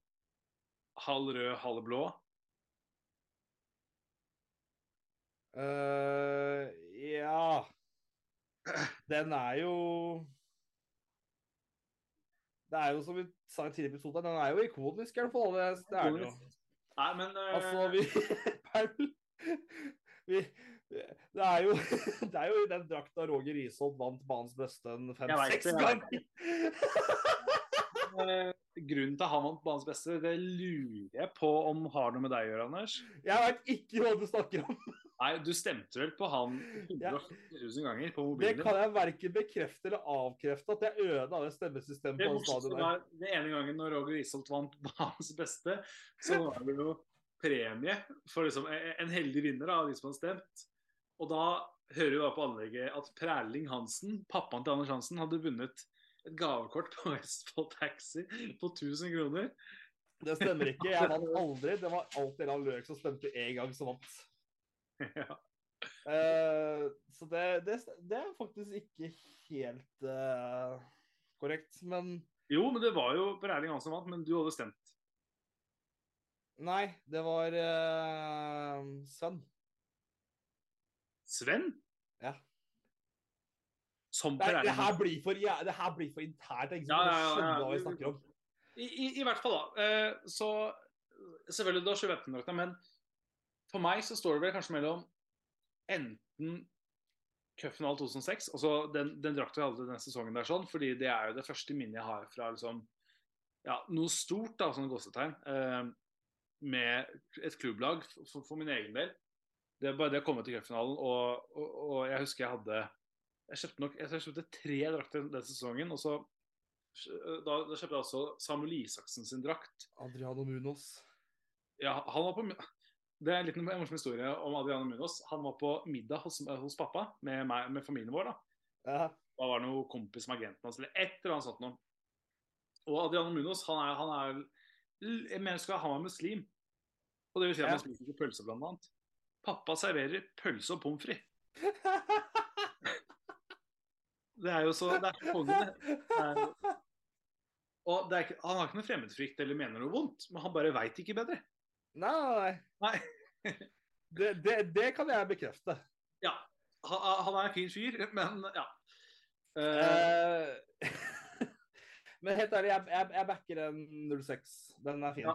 [0.97, 2.03] Halv rød, halv blå.
[5.53, 6.65] Uh,
[7.13, 7.61] ja
[9.09, 9.73] Den er jo
[12.71, 15.21] Det er jo som vi sa i en tidligere episode, den er jo ikonisk, i
[15.21, 15.53] hvert fall.
[15.53, 16.31] Det, det er den jo.
[16.97, 17.55] Nei, men uh...
[17.55, 18.01] Altså, vi
[18.71, 18.89] Paul
[20.25, 20.39] vi,
[21.33, 21.71] det, er jo,
[22.31, 26.23] det er jo i den drakta Roger Risholm vant banens beste en fem-seks det, ganger.
[28.22, 32.24] eh, Grunnen til at han vant banens beste, det lurer jeg på om har noe
[32.24, 32.95] med deg å gjøre, Anders.
[33.22, 34.80] Jeg veit ikke hva du snakker om.
[35.22, 36.55] Nei, du stemte vel på han
[36.89, 41.43] 140 000 ganger på mobilen Det kan jeg verken bekrefte eller avkrefte, at jeg ødela
[41.45, 43.05] det stemmesystemet på den stadion der.
[43.22, 45.78] det ene gangen når Roger Isholt vant banens beste,
[46.18, 46.97] så var det jo
[47.43, 47.99] premie
[48.32, 50.68] for liksom en heldig vinner av de som hadde stemt.
[51.22, 51.45] Og da
[51.93, 55.86] hører vi da på anlegget at Præling Hansen, pappaen til Anders Hansen, hadde vunnet
[56.28, 58.26] et gavekort på Vestfold Taxi
[58.59, 59.49] på 1000 kroner.
[60.24, 60.91] Det stemmer ikke.
[60.93, 61.78] Jeg vant aldri.
[61.82, 64.13] Det var alltid en løk som stemte én gang som vant.
[65.19, 65.39] ja.
[66.07, 69.11] Eh, så det, det, det er faktisk ikke
[69.49, 70.80] helt uh,
[71.41, 71.82] korrekt.
[71.82, 72.15] Men
[72.51, 74.80] Jo, men det var jo Præling Hansen som vant, men du hadde stemt.
[76.63, 79.41] nei, det var uh, Sven.
[81.28, 81.71] Sven?
[84.14, 86.72] Som Det, er- det, her blir for, ja, det her blir for internt.
[86.76, 87.30] Jeg Ja, ja, ja, ja.
[87.34, 88.20] skjønner hva vi snakker om.
[88.76, 89.84] I, i, I hvert fall, da.
[89.84, 90.49] Eh, så
[91.49, 92.72] Selvfølgelig, da 2015-drakta, men
[93.72, 95.03] for meg så står det vel kanskje mellom
[95.91, 96.57] enten
[97.61, 101.30] cupfinalen 2006 Altså den, den drakta jeg hadde den sesongen der, sånn, fordi det er
[101.30, 102.82] jo det første minnet jeg har fra liksom
[103.66, 105.84] ja, noe stort, da, sånn gåsetegn, eh,
[106.68, 109.14] med et klubblag for, for min egen del.
[109.80, 112.82] Det er bare det å komme til cupfinalen, og, og, og jeg husker jeg hadde
[113.51, 116.13] Jeg kjøpte nok jeg kjøpte tre drakter den sesongen, og så
[117.43, 119.87] da, da kjøpte jeg også Samuel Isaksen sin drakt.
[120.01, 120.85] Adriano Munoz.
[121.81, 122.45] Ja, han var på
[123.23, 125.19] Det er en liten morsom historie om Adriano Munoz.
[125.31, 128.29] Han var på middag hos, hos pappa med, meg, med familien vår.
[128.29, 128.35] da.
[128.85, 129.07] Ja.
[129.39, 131.77] Da var det noen kompis med agenten hans, eller et eller annet sånt noe.
[132.85, 134.43] Og Adriano Munoz, han er, han er
[135.33, 136.43] Jeg mener skal han var muslim.
[137.33, 137.77] Og det vil si at Ja.
[137.77, 138.91] han spiser ikke pølse, blant annet.
[139.43, 141.25] Pappa serverer pølse og pommes frites.
[144.34, 145.97] Det er jo så Det er så konge, det.
[146.09, 146.79] det er,
[147.84, 150.71] og det ikke, han har ikke noe fremmedfrykt eller mener noe vondt, men han bare
[150.75, 151.39] veit ikke bedre.
[151.99, 152.53] Nei,
[152.84, 152.97] nei.
[154.13, 155.73] Det, det, det kan jeg bekrefte.
[156.21, 156.36] Ja.
[156.86, 158.65] Han, han er en fin fyr, men ja.
[159.57, 160.51] Eh,
[162.21, 164.53] men helt ærlig, jeg, jeg, jeg backer den 06.
[164.86, 165.25] Den er fin.
[165.25, 165.34] Ja.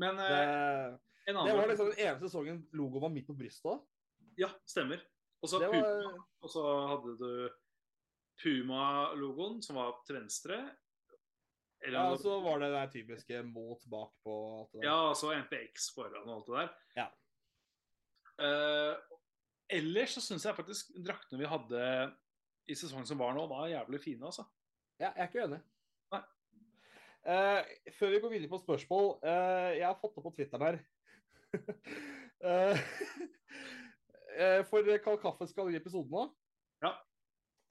[0.00, 0.96] men Det, eh,
[1.28, 3.84] en det var liksom den eneste sesongen logoen var midt på brystet.
[4.40, 5.04] Ja, stemmer.
[5.44, 7.30] Og så var hadde du
[8.42, 10.58] Puma-logoen, som var til venstre.
[11.84, 14.88] Eller, Ja, så var det den typiske mot bak på alt det der.
[14.88, 16.70] ja, og så MPX foran og alt det der.
[16.96, 17.06] Ja.
[18.36, 18.96] Uh,
[19.68, 21.82] ellers så syns jeg faktisk draktene vi hadde
[22.68, 24.44] i sesongen som var nå, var jævlig fine, altså.
[24.98, 25.60] Ja, jeg er ikke uenig.
[26.12, 26.22] Nei.
[27.26, 30.76] Uh, før vi går videre på spørsmål uh, Jeg har fått det på Twitteren her.
[34.68, 36.26] For Kald Kaffe skal i episoden nå.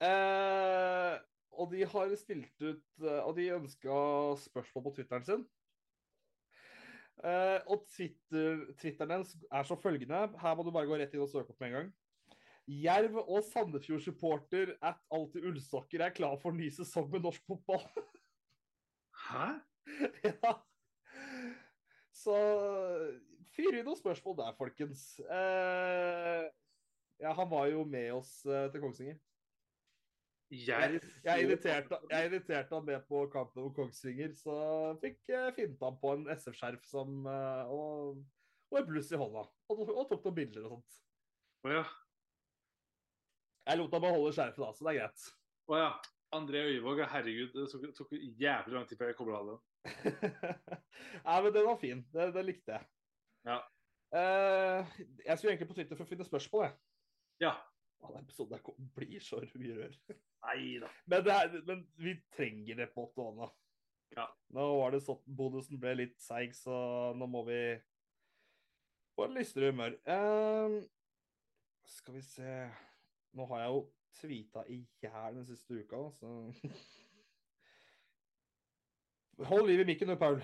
[0.04, 1.14] Eh,
[1.56, 4.00] og de har stilt ut eh, Og de ønska
[4.42, 5.44] spørsmål på Twitteren sin.
[7.24, 11.24] Eh, og Twitter, Twitteren deres er så følgende Her må du bare gå rett inn
[11.24, 11.94] og søke opp med en gang.
[12.66, 17.84] Jerv og Sandefjord-supporter at Alltid Ullsokker er klar for ny sesong med norsk fotball.
[19.26, 19.46] Hæ?
[20.26, 20.56] ja.
[22.16, 22.34] Så
[23.54, 25.04] fyr inn noen spørsmål der, folkens.
[25.22, 26.42] Eh,
[27.22, 29.20] ja, han var jo med oss eh, til Kongsvinger.
[30.50, 34.56] Jeg, Jeg inviterte, jeg inviterte han med på kampen mot Kongsvinger, så
[35.02, 38.20] fikk finta han på en SF-skjerf som eh, og,
[38.70, 39.42] og en bluss i hånda.
[39.72, 41.00] Og, og tok noen bilder og sånt.
[41.66, 41.84] Å ja.
[43.66, 45.28] Jeg lot ham beholde skjerfet da, så det er greit.
[45.66, 45.90] Å ja.
[46.36, 49.60] André Øyvåg, herregud, det tok, tok jævlig lang tid før jeg kobla av den.
[51.26, 52.02] Nei, men den var fin.
[52.12, 52.88] Det, det likte jeg.
[53.46, 53.60] Ja.
[54.14, 56.76] Uh, jeg skulle egentlig på Twitter for å finne spørsmål, jeg.
[57.46, 57.54] Ja.
[58.04, 58.62] Å, episoder
[58.96, 59.94] blir så mye rør.
[60.46, 60.90] Nei da.
[61.10, 63.48] Men, men vi trenger det på Tåna.
[64.14, 64.26] Ja.
[64.54, 66.76] Nå var det sånn bonusen ble litt seig, så
[67.18, 67.60] nå må vi
[69.16, 69.96] få et lystere humør.
[70.06, 70.78] Um,
[71.86, 72.52] skal vi se
[73.36, 73.80] Nå har jeg jo
[74.16, 76.30] tweeta i hjel den siste uka, så
[79.50, 80.38] Hold liv i mikken nå, Paul.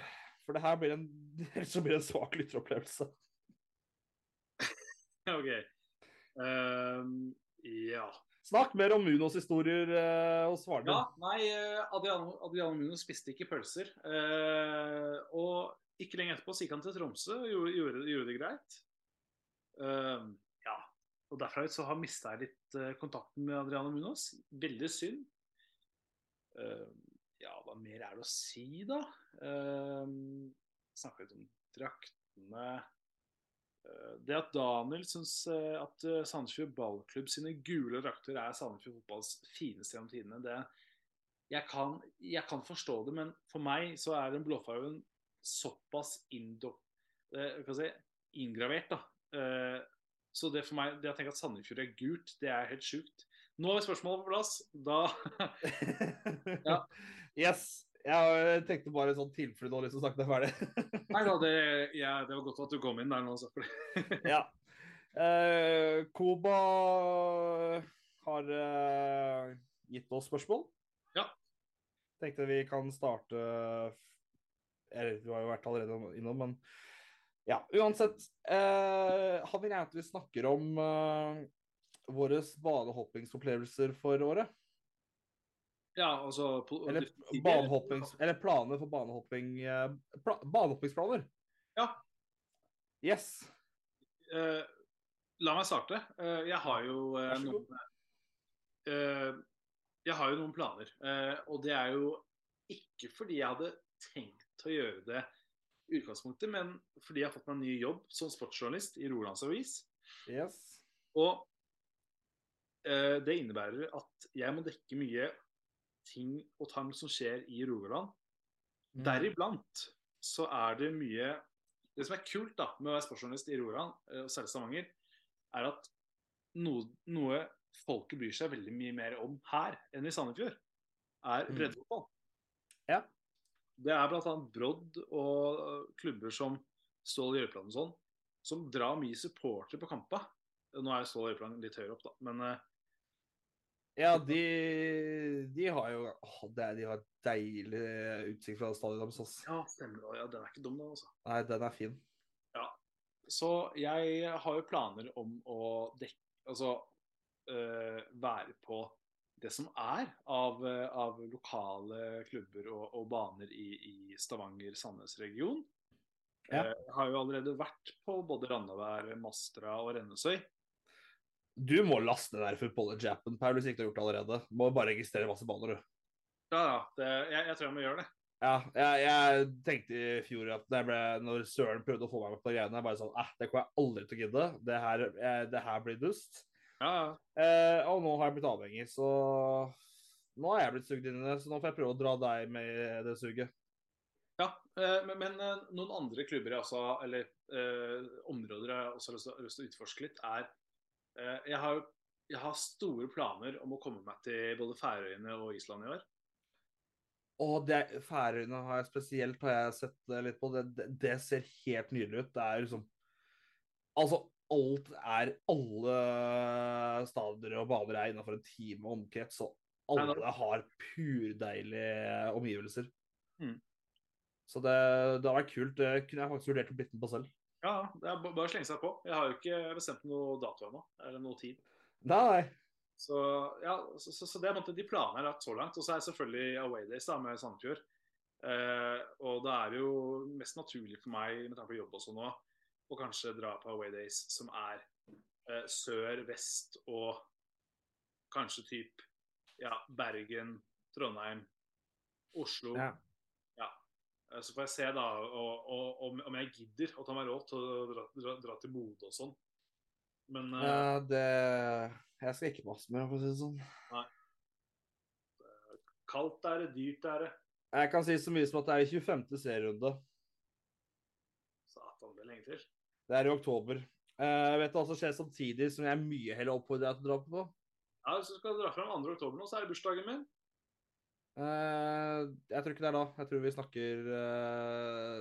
[0.44, 1.06] For det her blir en,
[1.48, 3.06] blir det en svak lytteropplevelse.
[5.38, 5.48] OK.
[6.40, 7.32] Ehm,
[7.92, 8.06] ja.
[8.42, 10.90] Snakk mer om Munos historier eh, hos Svarne.
[10.90, 13.92] Ja, nei, eh, Adriano, Adriano Muno spiste ikke pølser.
[14.02, 18.80] Eh, og ikke lenge etterpå gikk han til Tromsø og gjorde, gjorde, gjorde det greit.
[19.78, 20.26] Eh,
[20.66, 20.78] ja.
[21.32, 24.32] Og derfra ut så har mista jeg litt eh, kontakten med Adriano Munos.
[24.50, 25.22] Veldig synd.
[26.58, 26.88] Eh,
[27.42, 29.00] ja, hva mer er det å si, da?
[29.42, 30.06] Uh,
[30.94, 32.66] Snakka litt om draktene.
[33.86, 39.00] Eh, Det at Daniel syns eh, at eh, Sandefjord ballklubb sine gule drakter er Sandefjord
[39.00, 40.60] fotballs fineste gjennom tidene, det
[41.52, 45.02] jeg kan, jeg kan forstå det, men for meg så er den blåfargen
[45.44, 46.70] såpass indo,
[47.76, 47.90] si,
[48.40, 48.88] inngravert.
[48.94, 49.00] da.
[49.36, 49.80] Eh,
[50.32, 53.26] Så det for meg, det å tenke at Sandefjord er gult, det er helt sjukt.
[53.60, 54.62] Nå er spørsmålet på plass.
[54.72, 55.02] Da
[56.70, 56.78] Ja.
[57.36, 57.84] Yes.
[58.02, 61.06] Jeg tenkte bare sånn tilfelle du har lyst til å snakke deg ferdig.
[61.14, 61.52] Nei da, det,
[61.94, 63.36] ja, det var godt at du kom inn der nå.
[63.38, 63.50] Så.
[64.32, 64.42] ja.
[65.12, 66.56] Eh, Koba
[68.26, 69.52] har eh,
[69.92, 70.64] gitt oss spørsmål.
[71.18, 71.28] Ja.
[72.22, 73.42] Tenkte vi kan starte
[74.92, 76.56] Eller du har jo vært allerede innom, men
[77.48, 78.22] ja, uansett.
[78.46, 81.40] Eh, han vil gjerne at vi snakker om eh,
[82.14, 84.50] våre banehoppingsopplevelser for året.
[85.94, 87.04] Ja, altså Eller.
[88.18, 89.60] Eller planer for banehopping...
[89.64, 89.90] eh,
[90.24, 91.24] Pla, banehoppingsplaner.
[91.76, 91.88] Ja.
[93.04, 93.42] Yes.
[94.32, 94.62] Uh,
[95.42, 95.98] la meg starte.
[96.20, 97.44] Uh, jeg har jo god.
[97.44, 99.42] noen
[100.02, 100.88] Jeg har jo noen planer.
[101.46, 102.16] og det er jo
[102.72, 103.68] ikke fordi jeg hadde
[104.02, 105.20] tenkt å gjøre det
[105.92, 106.72] i utgangspunktet, men
[107.06, 109.76] fordi jeg har fått meg en ny jobb som sportsjournalist i Rolands Avis.
[110.26, 110.58] Yes.
[111.14, 111.44] Og
[112.82, 115.28] det innebærer at jeg må dekke mye
[116.08, 118.10] ting og tang som skjer i Rogaland.
[118.96, 119.04] Mm.
[119.06, 119.86] Deriblant
[120.22, 121.32] så er det mye
[121.92, 124.86] Det som er kult da med å være sportsjournalist i Rogaland, eh, og særlig Stavanger,
[125.52, 125.90] er at
[126.56, 127.42] noe, noe
[127.82, 130.56] folket bryr seg veldig mye mer om her enn i Sandefjord,
[131.28, 132.06] er Mm.
[132.88, 133.02] Ja.
[133.76, 134.32] Det er bl.a.
[134.54, 136.56] Brodd og klubber som
[137.04, 137.92] Stål Jørpeland og sånn,
[138.42, 140.22] som drar mye supportere på kampa.
[140.80, 142.58] Nå er Stål Jørpeland litt høyere opp, da, men øh,
[144.00, 144.38] Ja, de,
[145.52, 147.82] de har jo å, det De har deilig
[148.32, 149.20] utsikt fra stadionet deres.
[149.20, 149.34] ass.
[149.46, 150.16] ja, stemmer.
[150.16, 151.10] Ja, den er ikke dum, den, altså.
[151.28, 151.98] Nei, den er fin.
[153.32, 155.60] Så jeg har jo planer om å
[156.00, 156.18] dekke
[156.50, 156.72] Altså
[157.54, 158.80] øh, være på
[159.40, 165.62] det som er av, av lokale klubber og, og baner i, i Stavanger-Sandnes-region.
[166.50, 166.64] Ja.
[166.64, 170.40] Eh, Jeg har jo allerede vært på både Randavær, Mastra og Rennesøy.
[171.54, 174.38] Du må laste den der footballer-jappen, Paul, hvis ikke du har gjort det allerede.
[174.48, 175.82] Du må bare registrere masse baner, du.
[176.54, 176.78] Ja, ja.
[176.96, 178.06] Det, jeg, jeg tror jeg må gjøre det.
[178.42, 182.32] Ja, jeg, jeg tenkte i fjor at når, ble, når Søren prøvde å få meg
[182.34, 184.46] med på greiene, jeg bare sånn eh, det kommer jeg aldri til å gidde.
[184.66, 186.40] Det her, jeg, det her blir dust.
[186.82, 187.04] Ja, ja.
[187.44, 189.10] Eh, og nå har jeg blitt avhengig, så
[190.42, 191.36] nå har jeg blitt sugd inn i det.
[191.44, 193.52] Så nå får jeg prøve å dra deg med i det suget.
[194.40, 194.48] Ja,
[194.80, 199.44] eh, men, men eh, noen andre klubber jeg også, eller eh, områder jeg også har
[199.46, 200.48] lyst til- å utforske litt, er
[201.18, 201.82] jeg, har,
[202.30, 206.02] jeg har store planer om å komme meg til både Færøyene og Island i år.
[207.42, 210.50] Og det Færøyene har jeg spesielt har jeg sett eh, litt på.
[210.54, 212.34] Det, det, det ser helt nydelig ut.
[212.34, 212.88] Det er liksom
[214.00, 214.22] Altså,
[214.54, 215.96] alt er Alle
[217.10, 219.52] stadioner og baner er innenfor en time omkrets, og
[219.92, 222.86] alle har purdeilige omgivelser.
[223.42, 223.58] Mm.
[224.48, 224.76] Så det,
[225.20, 225.74] det har vært kult.
[225.76, 227.28] Det kunne jeg faktisk vurdert å blitt med på selv.
[227.62, 228.90] Ja, det er bare å slenge seg på.
[229.06, 231.60] Jeg har jo ikke bestemt noe dato ennå, eller noe tid.
[232.10, 232.42] Nei.
[232.98, 233.18] Så,
[233.62, 235.78] ja, så, så, så det er måte de planene jeg har lagt så langt.
[235.78, 237.82] Og så er det selvfølgelig Away Days da, med Sandefjord.
[238.42, 239.90] Eh, og det er jo
[240.34, 242.30] mest naturlig for meg med tanke på jobb også nå,
[242.90, 244.82] å kanskje dra på Away Days som er
[245.12, 247.20] eh, sør, vest og
[248.34, 249.04] kanskje typ
[249.62, 250.56] ja, Bergen,
[250.94, 251.44] Trondheim,
[252.42, 252.74] Oslo.
[252.74, 252.90] Ja.
[254.32, 257.58] Eh, Så får jeg se da og, om, jeg gidder å ta meg råd til
[257.60, 259.34] å dra, dra, dra til Bodø og sånn.
[260.32, 261.22] Men uh, Ja, det
[262.22, 263.56] Jeg skal ikke passe meg, for å si det sånn.
[263.92, 264.04] Nei.
[266.12, 267.32] kaldt er det, dyrt er det.
[267.72, 269.22] Jeg kan si så mye som at det er i 25.
[269.40, 269.94] serierunde.
[271.72, 272.64] Satan, det er lenge til.
[273.08, 273.80] Det er i oktober.
[274.20, 277.10] Uh, vet hva som skjer samtidig, som jeg er mye heller oppfordrer deg til å
[277.10, 277.44] dra på.
[278.02, 279.16] Ja, Hvis du skal dra fram 2.
[279.16, 280.22] oktober nå, så er det bursdagen min.
[281.40, 282.18] Eh,
[282.52, 283.04] jeg tror ikke det er da.
[283.18, 285.20] Jeg tror vi snakker eh,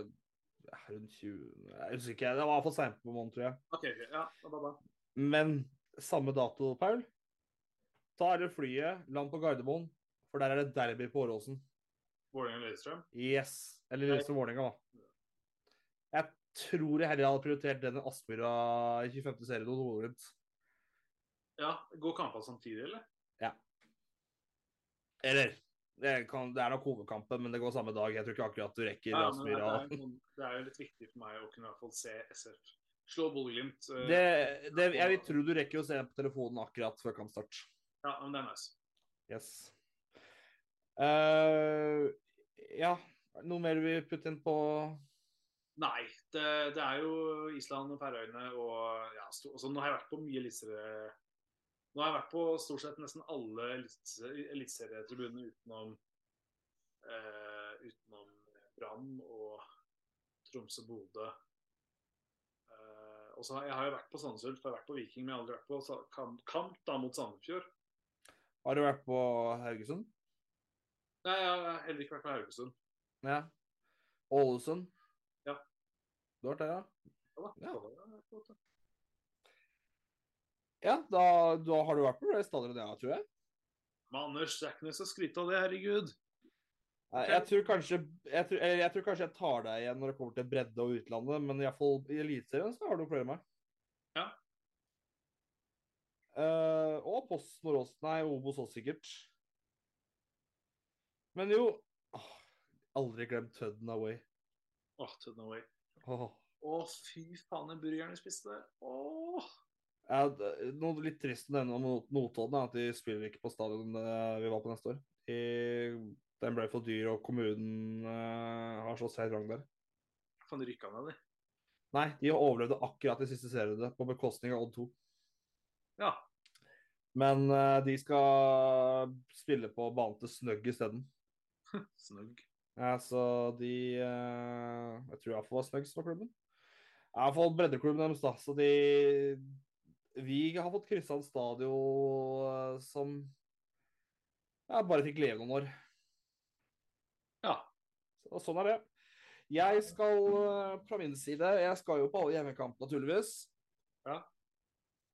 [0.90, 1.38] rundt 20
[1.72, 2.34] Jeg husker ikke.
[2.36, 3.56] Det var i hvert fall seint på måneden, tror jeg.
[3.72, 4.74] Ok, ok, ja, da, da, da.
[5.32, 5.56] Men
[6.00, 7.02] samme dato, Paul.
[8.20, 9.88] Da er det flyet, land på Gardermoen,
[10.30, 11.58] for der er det derby på Åråsen.
[12.36, 13.02] Vålerenga-Lillestrøm.
[13.18, 13.56] Yes.
[13.92, 15.08] Eller Lillestrøm Vålerenga, da.
[16.12, 16.28] Jeg
[16.60, 18.52] tror jeg heller hadde prioritert den Aspmyra
[19.08, 19.48] i 25.
[19.48, 20.30] serie hos Bodø-Glimt.
[21.62, 21.72] Ja,
[22.04, 23.08] Går kampene samtidig, eller?
[25.22, 25.52] Eller
[26.02, 28.16] det, kan, det er nok hovedkampen, men det går samme dag.
[28.16, 30.06] Jeg tror ikke akkurat du rekker Ja, det, er,
[30.38, 32.78] det er jo litt viktig for meg å kunne i se SF
[33.12, 33.92] slå Bodø-Glimt.
[34.08, 34.24] Det,
[34.76, 37.62] det, jeg vil tro du rekker å se på telefonen akkurat før kampstart.
[38.06, 38.68] Ja, men det er nice.
[39.32, 39.50] Yes.
[41.02, 42.10] Uh,
[42.78, 42.96] ja,
[43.48, 44.54] noe mer vi putter putte inn på
[45.82, 46.04] Nei,
[46.36, 46.44] det,
[46.76, 47.14] det er jo
[47.58, 51.14] Island og Færøyene og ja, stå, altså, Nå har jeg vært på mye eliteserie...
[51.92, 55.90] Nå har jeg vært på stort sett nesten alle elitese- eliteserietribunene utenom
[57.04, 58.30] eh, utenom
[58.78, 59.66] Brann og
[60.48, 61.26] Tromsø-Bodø.
[62.72, 64.96] Eh, og så har jeg har jo vært på Sandnes Ulf, jeg har vært på
[65.00, 67.68] Viking, men jeg har aldri vært på kamp, kamp da mot Sandefjord.
[68.66, 69.20] Har du vært på
[69.66, 70.08] Haugesund?
[71.26, 72.74] Nei, jeg har heller ikke vært på Haugesund.
[73.28, 73.40] Ja.
[74.32, 74.88] Ålesund?
[75.50, 75.58] Ja.
[76.40, 76.82] Du har vært der, ja?
[77.42, 77.52] Ja.
[77.68, 77.74] Ja.
[77.74, 78.56] Så det er flott, da.
[80.82, 81.24] Ja, da,
[81.62, 83.24] da har du vært på det stadionet, ja, tror jeg.
[84.12, 86.14] Men Anders, det er ikke noe så skryte av det, herregud.
[87.12, 90.36] Jeg tror, kanskje, jeg, tror, jeg tror kanskje jeg tar deg igjen når det kommer
[90.36, 93.42] til bredde og utlandet, men i, hvert fall i Eliteserien så har du med.
[94.16, 94.28] Ja.
[96.32, 99.10] Uh, og Post Nordås Nei, Obos også sikkert.
[101.36, 101.66] Men jo
[102.16, 102.30] åh,
[103.00, 104.16] Aldri glemt Tødden Away.
[105.04, 105.60] Åh, to Away.
[105.60, 105.68] way.
[106.08, 106.30] Åh.
[106.64, 108.56] oh, fy faen, den burgeren vi spiste.
[108.88, 109.52] Åh.
[110.12, 110.26] Ja,
[110.76, 113.96] noe litt trist å nevne om Not- Notodden er at de spiller ikke på stadion
[113.96, 114.98] eh, vi var på neste år.
[115.32, 115.38] I,
[116.42, 119.62] den ble for dyr, og kommunen uh, har slått seg i der.
[120.50, 121.16] de rykke ned, de.
[121.96, 124.88] Nei, de overlevde akkurat de siste serierunde, på bekostning av Odd 2.
[126.02, 126.12] Ja.
[127.22, 131.06] Men uh, de skal spille på banen til Snøgg isteden.
[132.08, 132.42] snøgg.
[132.80, 133.22] Ja, så
[133.60, 136.32] de uh, Jeg tror iallfall var Snøgg som var klubben.
[137.12, 138.34] Ja, Iallfall breddeklubben deres, da.
[138.40, 138.72] Så de
[140.14, 143.14] Vi har fått Kristian stadion eh, som
[144.72, 145.70] jeg bare fikk leve noen år.
[147.44, 147.58] Ja.
[148.24, 148.78] Så, sånn er det.
[149.52, 153.34] Jeg skal eh, fra min side Jeg skal jo på alle hjemmekamp, naturligvis.
[154.08, 154.22] Ja.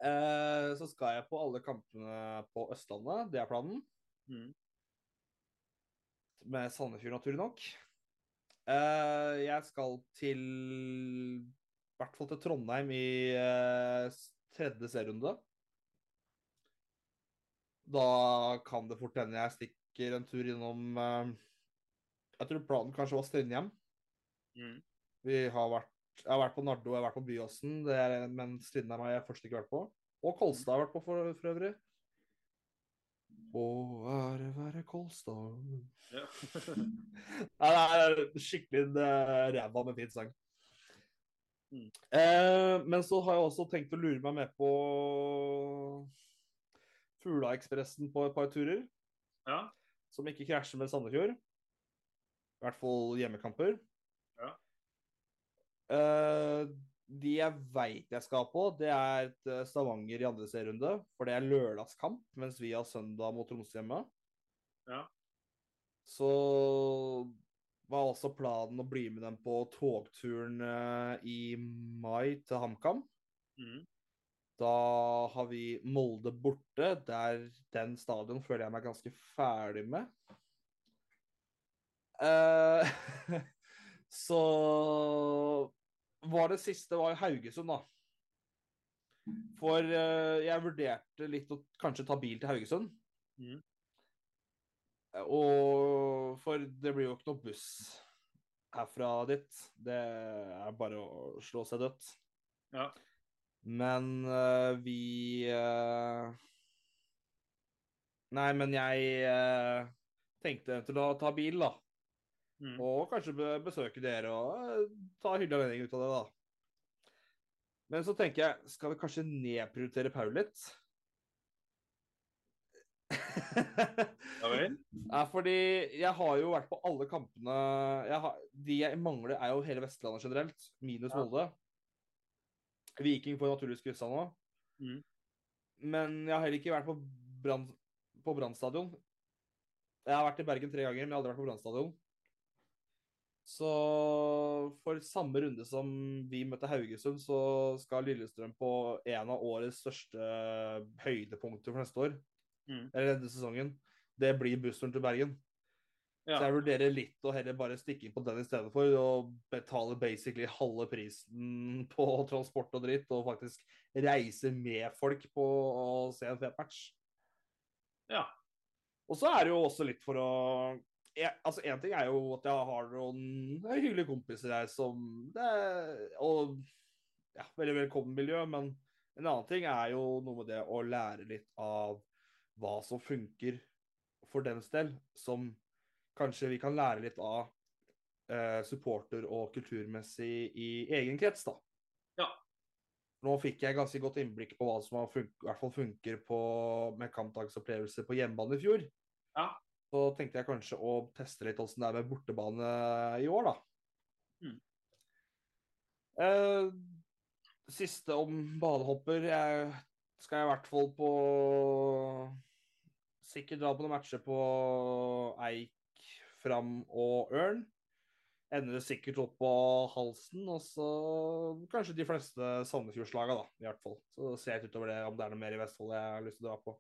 [0.05, 3.31] Eh, så skal jeg på alle kampene på Østlandet.
[3.33, 3.81] Det er planen.
[4.29, 4.49] Mm.
[6.53, 7.65] Med Sandefjord, naturlig nok.
[8.67, 10.41] Eh, jeg skal til
[11.41, 14.09] I hvert fall til Trondheim i eh,
[14.55, 15.33] tredje serierunde.
[17.87, 18.07] Da
[18.67, 21.29] kan det fort hende jeg stikker en tur innom eh,
[22.37, 23.69] Jeg tror planen kanskje var Strindhjem.
[24.57, 24.79] Mm.
[25.27, 25.91] Vi har vært,
[26.23, 29.15] jeg har vært på Nardo jeg har vært på Byåsen, det er, men Strindheim har
[29.15, 29.83] jeg først ikke vært på.
[30.25, 31.73] Og Kolstad har jeg vært på for, for øvrig.
[33.57, 33.65] Å
[34.13, 35.55] ære være Kolstad
[36.11, 36.23] Ja.
[37.61, 37.79] Nei, det
[38.11, 40.29] er skikkelig eh, ræva med fin sang.
[41.73, 41.89] Mm.
[42.15, 44.69] Eh, men så har jeg også tenkt å lure meg med på
[47.23, 48.85] Fuglaekspressen på et par turer,
[49.47, 49.69] Ja.
[50.09, 51.33] som ikke krasjer med Sandefjord.
[51.35, 53.79] I hvert fall hjemmekamper.
[54.39, 54.53] Ja.
[55.93, 56.67] Eh,
[57.07, 61.05] de jeg veit jeg skal på, det er eh, Stavanger i andre serierunde.
[61.17, 64.01] For det er lørdagskamp, mens vi har søndag mot Tromsø hjemme.
[64.87, 65.05] Ja.
[66.07, 67.27] Så
[67.91, 73.03] var også planen å bli med dem på togturen eh, i mai til HamKam.
[73.61, 73.85] Mm.
[74.57, 74.73] Da
[75.33, 76.95] har vi Molde borte.
[77.07, 80.09] Der den stadion føler jeg meg ganske ferdig med.
[82.21, 82.91] Eh,
[84.25, 84.41] så
[86.27, 87.83] var det siste var Haugesund, da.
[89.59, 92.91] For eh, jeg vurderte litt å kanskje ta bil til Haugesund.
[93.39, 93.63] Mhm.
[95.25, 97.67] Og For det blir jo ikke noe buss
[98.77, 99.61] herfra dit.
[99.87, 102.09] Det er bare å slå seg dødt.
[102.75, 102.91] Ja.
[103.67, 106.29] Men uh, vi uh...
[108.37, 109.87] Nei, men jeg uh,
[110.43, 111.71] tenkte til å ta bil, da.
[112.59, 112.75] Mm.
[112.81, 114.89] Og kanskje besøke dere og
[115.23, 117.13] ta hyggelig anledning ut av det, da.
[117.93, 120.65] Men så tenker jeg, skal vi kanskje nedprioritere Paul litt?
[123.37, 124.77] Ja vel?
[125.11, 125.55] Ja, fordi
[125.97, 127.57] jeg har jo vært på alle kampene
[128.09, 131.21] jeg har, De jeg mangler, er jo hele Vestlandet generelt, minus Ja.
[131.23, 131.47] Molde.
[132.97, 134.23] Viking får naturligvis kryssa nå.
[134.81, 135.01] Mm.
[135.93, 136.97] Men jeg har heller ikke vært på
[137.43, 137.67] Brann
[138.25, 138.89] på Brann stadion.
[140.07, 141.91] Jeg har vært i Bergen tre ganger, men jeg har aldri vært på Brann stadion.
[143.47, 143.67] Så
[144.83, 145.87] for samme runde som
[146.27, 147.37] vi møtte Haugesund, så
[147.79, 148.71] skal Lillestrøm på
[149.07, 150.31] en av årets største
[151.05, 152.17] høydepunkter for neste år.
[152.67, 152.89] Mhm.
[152.93, 153.75] Eller denne sesongen.
[154.17, 155.37] Det blir bussturen til Bergen.
[156.27, 156.41] Ja.
[156.41, 159.07] Så jeg vurderer litt å heller bare stikke inn på den i stedet for å
[159.53, 163.63] betale basically halve prisen på transport og dritt, og faktisk
[163.95, 166.81] reise med folk på å se en fet match.
[168.11, 168.25] Ja.
[169.07, 170.29] Og så er det jo også litt for å
[171.17, 173.21] jeg, altså Én ting er jo at jeg har noen
[173.63, 174.99] hyggelige kompiser her som
[175.33, 175.47] det,
[176.21, 176.59] Og
[177.37, 178.69] ja, veldig velkommen miljø, men
[179.17, 181.97] en annen ting er jo noe med det å lære litt av
[182.61, 183.59] hva som funker
[184.31, 185.47] for dems del, som
[186.17, 187.47] kanskje vi kan lære litt av
[188.31, 191.53] eh, supporter- og kulturmessig i egen krets, da.
[192.19, 192.27] Ja.
[193.25, 196.41] Nå fikk jeg ganske godt innblikk på hva som fun i hvert fall funker på,
[196.99, 198.85] med kampdagsopplevelser på hjemmebane i fjor.
[199.37, 199.47] Ja.
[199.87, 202.71] Så tenkte jeg kanskje å teste litt åssen det er med bortebane
[203.23, 203.55] i år, da.
[204.43, 204.57] Mm.
[206.17, 206.71] Eh,
[207.71, 209.29] siste om banehopper.
[209.29, 209.69] Jeg
[210.23, 211.09] skal i hvert fall på
[213.27, 214.37] Sikkert dra på noen matcher på
[215.49, 216.05] Eik,
[216.43, 217.65] Fram og Ørn.
[218.55, 219.49] Ender det sikkert opp på
[219.91, 220.87] halsen, og så
[221.67, 223.97] kanskje de fleste Sandefjordslaga, da, i hvert fall.
[224.15, 226.39] Så ser jeg utover det om det er noe mer i Vestfold jeg har lyst
[226.39, 226.77] til å dra på.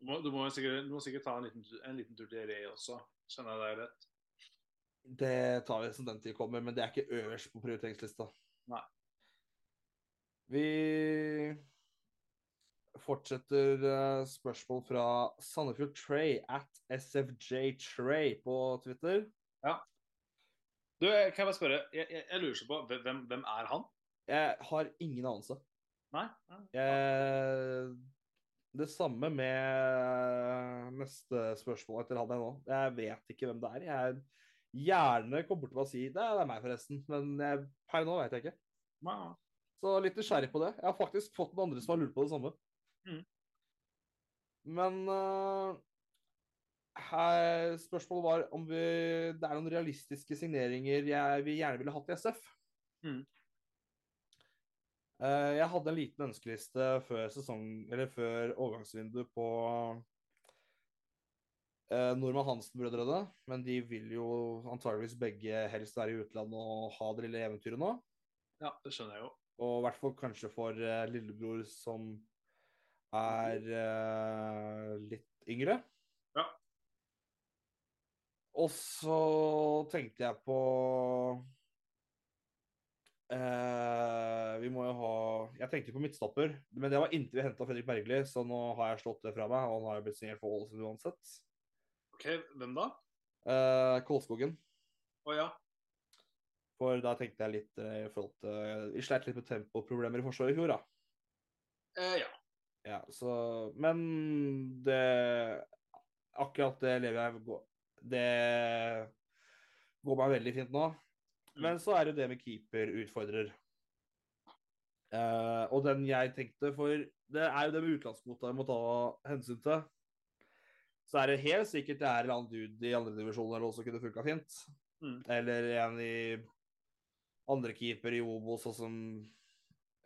[0.00, 2.46] Du må, du må, sikkert, du må sikkert ta en liten, en liten tur til
[2.48, 2.96] Re også.
[3.28, 4.06] Skjønner jeg deg rett?
[5.20, 8.24] Det tar vi som den tid kommer, men det er ikke øverst på prioriteringslista.
[8.72, 8.80] Nei.
[10.50, 10.64] Vi
[13.04, 15.04] fortsetter eh, spørsmål fra
[15.42, 19.24] Sandefjord Tray at SFJ Tray på Twitter.
[19.64, 19.78] Ja.
[21.00, 23.84] Du, kan jeg bare spørre, jeg, jeg, jeg lurer på, hvem, hvem er han?
[24.28, 25.56] Jeg har ingen anelse.
[26.14, 26.26] Nei?
[26.50, 26.60] Nei.
[26.76, 27.92] Jeg,
[28.78, 32.50] det samme med neste spørsmål etter han jeg nå.
[32.68, 33.86] Jeg vet ikke hvem det er.
[33.88, 37.00] Jeg gjerne kommer bort til å si det er meg, forresten.
[37.10, 38.58] Men per nå vet jeg ikke.
[39.08, 39.22] Nei.
[39.80, 40.74] Så litt nysgjerrig på det.
[40.76, 42.52] Jeg har faktisk fått noen andre som har lurt på det samme.
[43.08, 43.22] Mm.
[44.76, 45.76] Men uh,
[47.10, 48.84] her, spørsmålet var om vi,
[49.34, 52.40] det er noen realistiske signeringer jeg vi gjerne ville hatt i SF.
[53.06, 53.22] Mm.
[55.20, 59.48] Eh, jeg hadde en liten ønskeliste før sesong, eller før overgangsvinduet på
[61.92, 63.20] uh, Normann Hansen-brødrene.
[63.50, 64.28] Men de vil jo
[64.72, 67.92] antageligvis begge helst være i utlandet og ha det lille eventyret nå.
[68.64, 69.30] Ja, det skjønner jeg jo.
[69.60, 72.14] Og i hvert fall kanskje for eh, lillebror som
[73.16, 75.78] er uh, litt yngre.
[76.36, 76.44] Ja.
[78.62, 79.20] Og så
[79.90, 80.58] tenkte jeg på
[83.34, 85.14] uh, Vi må jo ha
[85.62, 88.92] Jeg tenkte på midtstopper, men det var inntil vi henta Fredrik Bergli, så nå har
[88.94, 91.34] jeg slått det fra meg, og han har jo blitt signert for Ålesund uansett.
[92.14, 92.28] Ok,
[92.60, 92.90] hvem da?
[93.48, 94.54] Uh, Kolskogen.
[95.26, 95.48] Å ja.
[96.80, 100.54] For da tenkte jeg litt i forhold til Vi sleit litt med tempoproblemer i Forsvaret
[100.54, 100.78] i fjor, da.
[102.00, 102.28] Eh, ja.
[102.88, 103.30] Ja, så
[103.76, 103.98] Men
[104.84, 105.00] det
[106.40, 107.58] Akkurat det lever jeg
[108.12, 108.26] Det
[110.06, 110.86] går meg veldig fint nå.
[111.60, 113.50] Men så er det jo det med keeperutfordrer.
[115.10, 117.02] Uh, og den jeg tenkte For
[117.34, 118.78] det er jo det med utenlandskvota jeg må ta
[119.28, 119.82] hensyn til.
[121.10, 123.84] Så er det helt sikkert det er en annen dude i andre divisjoner som også
[123.86, 124.58] kunne funka fint.
[125.02, 125.18] Mm.
[125.36, 126.14] Eller en i
[127.50, 128.96] andre keeper i Obos, sånn som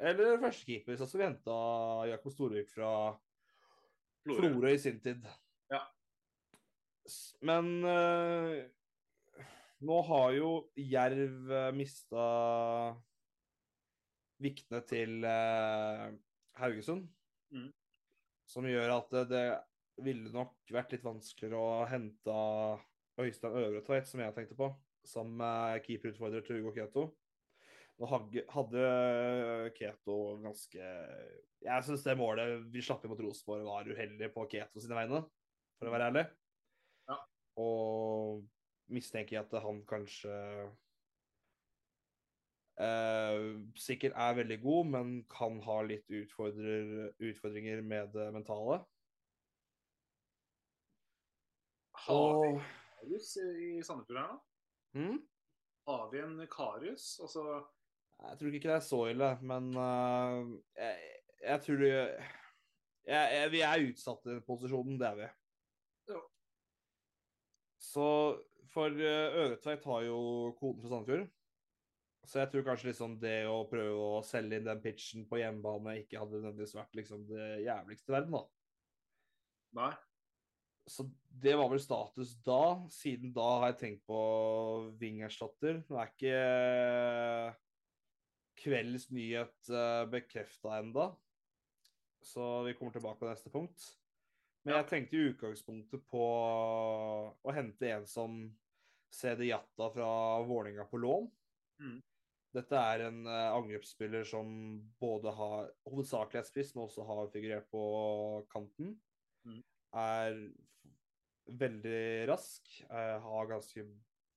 [0.05, 1.59] Eller førstekeeper, sånn som vi henta
[2.11, 2.91] Jakob Storvik fra
[4.25, 4.51] Florø.
[4.51, 5.25] Florø i sin tid.
[5.73, 5.81] Ja.
[7.45, 8.59] Men uh,
[9.85, 10.51] nå har jo
[10.81, 12.27] Jerv uh, mista
[14.45, 16.13] viktene til uh,
[16.61, 17.09] Haugesund.
[17.55, 17.71] Mm.
[18.51, 22.39] Som gjør at det, det ville nok vært litt vanskeligere å hente
[23.25, 24.69] Øystein Øvretveit, som jeg tenkte på,
[25.07, 27.09] som uh, keeperutfordrer til Hugo Keto.
[27.95, 28.87] Nå hadde, hadde
[29.77, 30.87] Keto ganske
[31.63, 35.21] Jeg syns det målet vi slapp inn mot Rosenborg, var uheldig på Keto sine vegne,
[35.79, 36.25] for å være ærlig.
[37.11, 37.19] Ja.
[37.63, 38.43] Og
[38.93, 40.35] mistenker jeg at han kanskje
[42.83, 43.47] eh,
[43.79, 48.83] sikkert er veldig god, men kan ha litt utfordringer med det mentale.
[52.05, 52.59] Har vi en
[52.99, 54.43] Karius i Sandefjord her da?
[54.99, 55.23] mm?
[55.87, 57.07] Har vi en Karius?
[57.23, 57.63] Altså
[58.25, 61.13] Jeg tror ikke det er så ille, men uh, jeg,
[61.45, 61.93] jeg tror det
[63.05, 65.31] jeg, Vi er utsatt i den posisjonen, det er vi.
[66.09, 66.21] Ja.
[67.85, 68.09] Så
[68.73, 70.21] for uh, Øretveit har jo
[70.61, 71.29] koden fra Sandefjord.
[72.25, 75.99] Så jeg tror kanskje liksom det å prøve å selge inn den pitchen på hjemmebane
[76.01, 78.45] ikke hadde nødvendigvis vært liksom det jævligste i verden, da.
[79.81, 79.93] Nei.
[80.89, 81.07] Så
[81.43, 82.63] det var vel status da.
[82.93, 84.19] Siden da har jeg tenkt på
[85.01, 85.81] Wingerstatter.
[85.81, 87.61] Det Nå er ikke eh,
[88.65, 91.11] kveldens nyhet uh, bekrefta enda.
[92.25, 93.85] Så vi kommer tilbake på neste punkt.
[94.65, 98.39] Men jeg tenkte i utgangspunktet på å hente en som
[99.13, 100.11] CD Jatta fra
[100.49, 101.29] Vålerenga på lån.
[101.85, 101.99] Mm.
[102.55, 104.49] Dette er en eh, angrepsspiller som
[105.03, 107.85] både har hovedsakelig er spiss, men også har figurert på
[108.53, 108.95] kanten.
[109.45, 109.61] Mm.
[110.01, 110.39] Er
[111.61, 112.71] veldig rask.
[112.89, 113.85] eh, har ganske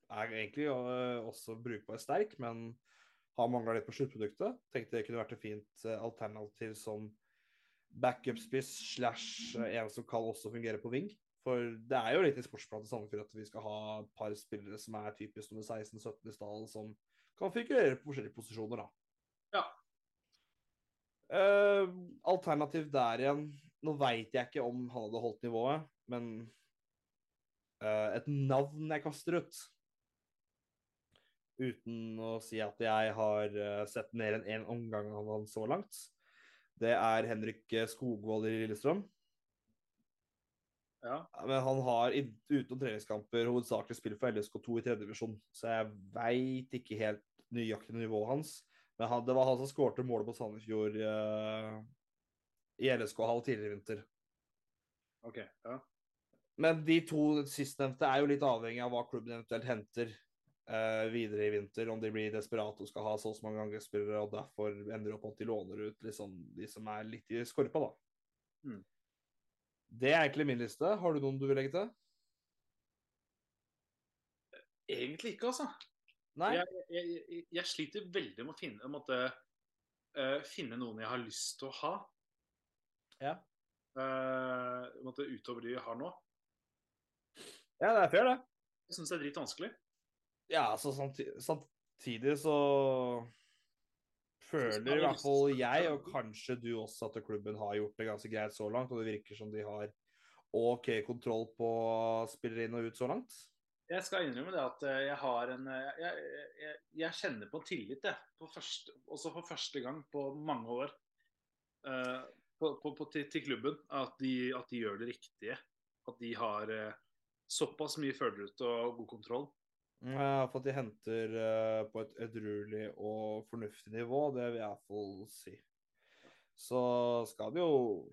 [0.08, 2.72] Er egentlig eh, også brukbar sterk, men
[3.38, 4.58] har mangla litt på sluttproduktet.
[4.74, 7.08] Tenkte det kunne vært et fint eh, alternativ som
[8.02, 11.12] backup-spiss slash eh, en som kan også fungere på wing.
[11.46, 14.34] For det er jo litt i sportsplanen til Sandefjord at vi skal ha et par
[14.36, 16.90] spillere som er typisk nummer 16-17 i stallen, som
[17.38, 18.88] kan figurere på forskjellige posisjoner, da.
[19.56, 19.64] Ja.
[21.28, 21.88] Uh,
[22.32, 23.42] alternativ der igjen
[23.84, 26.30] Nå veit jeg ikke om han hadde holdt nivået, men
[27.84, 29.60] uh, et navn jeg kaster ut
[31.58, 35.66] Uten å si at jeg har eh, sett mer enn én omgang av han så
[35.70, 36.02] langt.
[36.78, 39.02] Det er Henrik eh, Skogvold i Lillestrøm.
[41.06, 41.22] Ja.
[41.46, 46.78] Men han har utenom treningskamper hovedsakelig spilt for LSK2 i tredje divisjon, så jeg veit
[46.80, 48.54] ikke helt nøyaktig nivået hans.
[48.98, 51.78] Men han, det var han som skårte målet på Sandefjord uh,
[52.82, 54.02] i LSK-hall tidligere i vinter.
[55.30, 55.38] OK.
[55.70, 55.78] Ja.
[56.58, 60.16] Men de to sistnevnte er jo litt avhengig av hva klubben eventuelt henter
[60.70, 61.90] eh, videre i vinter.
[61.90, 65.42] Om de blir desperate og skal ha så mange angrepsspillere og derfor ender opp at
[65.42, 67.92] de låner ut liksom, de som er litt i skorpa, da.
[68.68, 68.84] Mm.
[69.88, 70.96] Det er egentlig min liste.
[71.00, 71.90] Har du noen du vil legge til?
[74.88, 75.68] Egentlig ikke, altså.
[76.38, 79.18] Jeg, jeg, jeg sliter veldig med å finne, måtte,
[80.20, 81.94] uh, finne noen jeg har lyst til å ha.
[83.24, 83.34] Ja.
[83.98, 86.12] Uh, måtte, utover de jeg har nå.
[87.82, 88.38] Ja, det er fair, det.
[88.88, 89.72] Jeg syns det er dritvanskelig.
[90.52, 92.58] Ja, så samtidig, samtidig så
[94.48, 98.32] føler i hvert fall jeg, og kanskje du også, at klubben har gjort det ganske
[98.32, 98.94] greit så langt.
[98.94, 99.92] Og det virker som de har
[100.56, 101.70] OK kontroll på
[102.32, 103.36] spillere inn og ut så langt.
[103.88, 106.24] Jeg skal innrømme det at eh, jeg har en eh, Jeg,
[106.60, 108.32] jeg, jeg, kjenner på tillit, jeg.
[108.40, 110.96] På første, også for første gang på mange år.
[111.88, 112.26] Uh,
[112.60, 113.78] på, på, på, til, til klubben.
[113.96, 115.56] At de, at de gjør det riktige.
[116.08, 116.98] At de har uh,
[117.48, 119.48] såpass mye følelse og god kontroll.
[119.98, 124.74] For at de henter eh, på et edruelig og fornuftig nivå, det vil jeg i
[124.74, 125.56] hvert fall si.
[126.58, 126.82] Så
[127.30, 128.10] skal det jo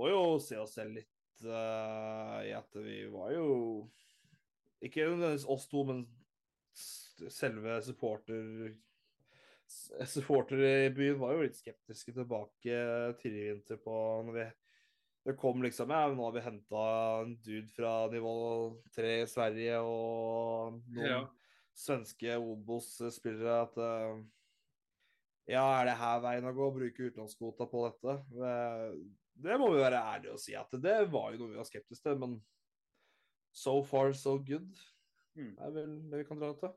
[0.00, 3.48] Må jo se oss selv litt uh, i at vi var jo
[4.80, 6.06] Ikke nødvendigvis oss to, men
[6.78, 8.70] selve supporter
[10.08, 12.76] supporter i byen var jo litt skeptiske tilbake
[13.20, 14.44] tidligere i vinter på når vi
[15.28, 16.82] det kom liksom Ja, nå har vi henta
[17.22, 18.32] en dude fra nivå
[18.94, 21.20] tre i Sverige og noen Ja.
[21.76, 24.22] svenske Obos-spillere at eh,
[25.52, 26.70] Ja, er det her veien å gå?
[26.76, 28.16] Bruke utenlandskvota på dette?
[28.32, 28.56] Det,
[29.48, 32.04] det må vi være ærlige og si at det var jo noe vi var skeptiske
[32.08, 32.34] til, men
[33.56, 34.68] so far so good.
[35.38, 35.54] Mm.
[35.56, 36.74] Det er vel det vi kan dra til.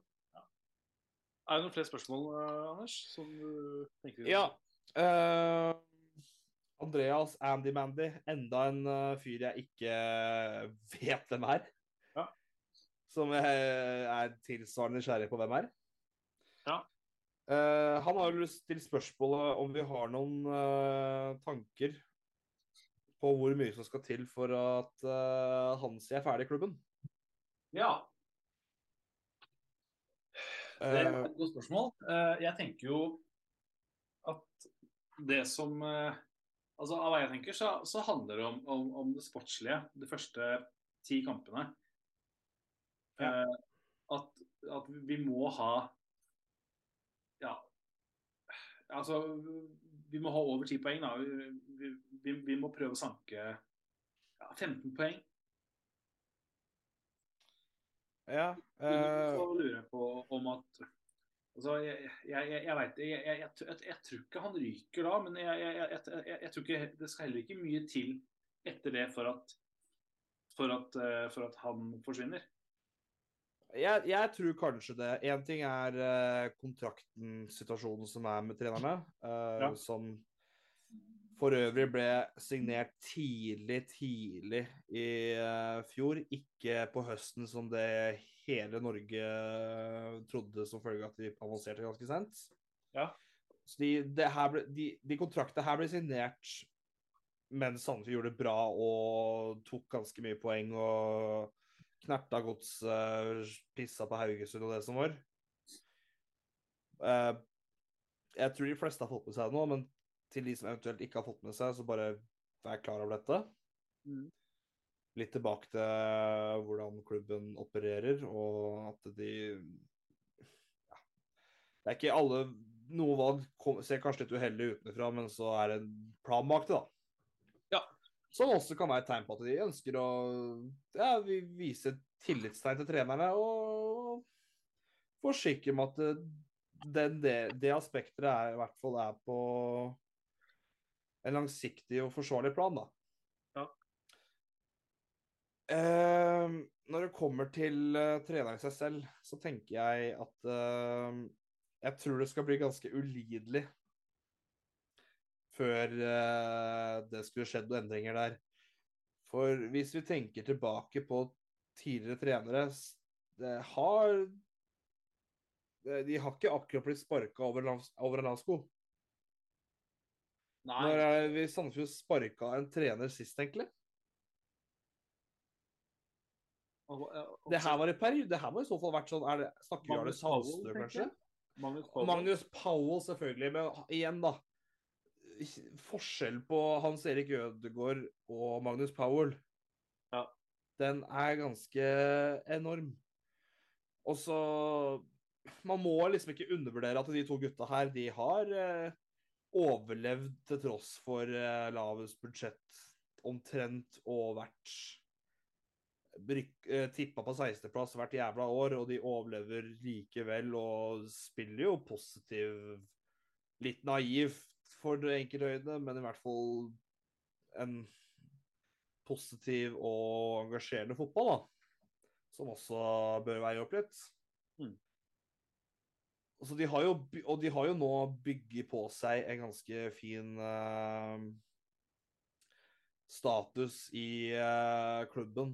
[1.49, 2.95] Er det noen flere spørsmål, eh, Anders?
[3.12, 4.45] Som du tenker Ja.
[4.95, 5.74] eh,
[6.82, 8.08] Andreas Andy Mandy.
[8.30, 9.96] Enda en eh, fyr jeg ikke
[10.96, 11.66] vet hvem er.
[12.18, 12.26] Ja.
[13.12, 15.70] Som jeg er tilsvarende nysgjerrig på hvem er.
[16.70, 16.82] Ja.
[17.52, 21.98] Uh, han har jo lyst til spørsmålet om vi har noen uh, tanker
[23.20, 26.78] på hvor mye som skal til for at uh, Hansi er ferdig i klubben.
[27.76, 27.98] Ja,
[30.82, 31.92] det er Eh, et godt spørsmål.
[32.10, 33.00] Eh, Jeg tenker jo
[34.28, 34.68] at
[35.28, 36.16] det som eh,
[36.82, 40.08] Altså av hva jeg tenker, så, så handler det om, om, om det sportslige de
[40.10, 40.48] første
[41.06, 41.68] ti kampene.
[43.22, 43.58] Eh,
[44.12, 44.32] At,
[44.78, 45.74] at vi må ha
[47.42, 47.54] Ja.
[48.90, 49.20] Altså
[50.12, 51.14] Vi må ha over ti poeng, da.
[51.22, 51.92] Vi,
[52.26, 55.22] vi, vi må prøve å sanke ja, 15 poeng.
[58.28, 58.50] ja.
[58.82, 60.82] Så eh, lurer jeg på om at
[61.56, 63.39] Altså, jeg, jeg, jeg, vet jeg,
[63.88, 67.82] jeg, tror ikke han ryker da, men jeg, tror ikke det skal heller ikke mye
[67.91, 68.14] til
[68.68, 69.58] etter det for at
[70.56, 72.41] for at, eh, for at han forsvinner.
[73.76, 75.12] jeg, jeg tror kanskje det.
[75.24, 79.74] Én ting er eh, kontrakten, situasjonen som er med trenerne, eh, Ja.
[79.76, 80.18] som
[81.39, 85.08] for øvrig ble signert tidlig, tidlig i
[85.89, 86.20] fjor.
[86.30, 91.86] Ikke på høsten som det hele Norge eh, trodde som følge av at de avanserte
[91.86, 92.44] ganske sent.
[92.98, 93.12] Ja.
[93.68, 96.56] Så de, ble, de, de kontraktene her ble signert
[97.52, 101.52] mens Sandefjord gjorde det bra og tok ganske mye poeng og
[102.02, 105.16] knerta godset, pissa på Haugesund og det som var.
[107.02, 107.34] Eh,
[108.39, 109.84] jeg tror de fleste har fått med seg det nå, men
[110.32, 112.14] til de som eventuelt ikke har fått med seg, så bare
[112.66, 113.42] vær klar over dette.
[114.08, 114.30] Mm.
[115.20, 119.32] Litt tilbake til hvordan klubben opererer, og at de
[120.39, 120.99] ja.
[121.82, 122.45] Det er ikke alle
[122.91, 125.91] Noe valg ser kanskje litt uheldig utenfra, men så er det en
[126.28, 127.78] plan bak det, da.
[127.78, 127.80] Ja.
[128.36, 130.07] Som også kan være et tegn på at de ønsker å
[130.99, 131.93] ja, vi vise
[132.26, 134.26] tillitstegn til trenerne og
[135.24, 136.12] forsikre om at det,
[136.84, 139.39] den, det, det aspektet er, i hvert fall er på
[141.28, 142.88] en langsiktig og forsvarlig plan, da.
[145.72, 146.47] Eh,
[146.91, 151.22] når det kommer til uh, treneren i seg selv, så tenker jeg at uh,
[151.82, 153.63] jeg tror det skal bli ganske ulidelig
[155.55, 158.36] før uh, det skulle skjedd noen endringer der.
[159.32, 161.24] For hvis vi tenker tilbake på
[161.80, 162.65] tidligere trenere
[163.39, 164.09] det har
[165.88, 168.57] De har ikke akkurat blitt sparka over, over en lavsko.
[170.67, 173.65] Når er vi Sandefjord sparka en trener sist, egentlig?
[173.65, 173.82] Og- og-
[177.52, 178.30] Det her var i periode.
[178.32, 180.74] Det her må i så fall vært sånn er det, Snakker vi om Powell, Sandstø,
[180.78, 181.10] kanskje?
[181.62, 182.08] Magnus Powell.
[182.10, 183.52] Magnus Powell, selvfølgelig.
[183.56, 184.34] Men igjen, da.
[185.89, 189.34] Forskjell på Hans Erik Ødegaard og Magnus Powell,
[190.14, 190.26] Ja.
[190.80, 191.86] den er ganske
[192.48, 192.92] enorm.
[194.06, 195.02] Og så
[195.66, 198.92] Man må liksom ikke undervurdere at de to gutta her, de har eh,
[199.58, 202.82] overlevd til tross for eh, lavest budsjett
[203.26, 205.01] omtrent og vært eh,
[206.96, 212.80] tippa på 16.-plass hvert jævla år, og de overlever likevel og spiller jo positiv
[213.62, 216.72] Litt naivt for det enkelte øyne, men i hvert fall
[217.62, 217.76] en
[219.06, 221.38] positiv og engasjerende fotball, da.
[222.34, 222.80] Som også
[223.26, 224.02] bør veie opp litt.
[224.62, 224.74] Mm.
[226.42, 227.94] Så de har jo, og de har jo nå
[228.26, 231.22] bygget på seg en ganske fin uh,
[233.12, 235.54] status i uh, klubben.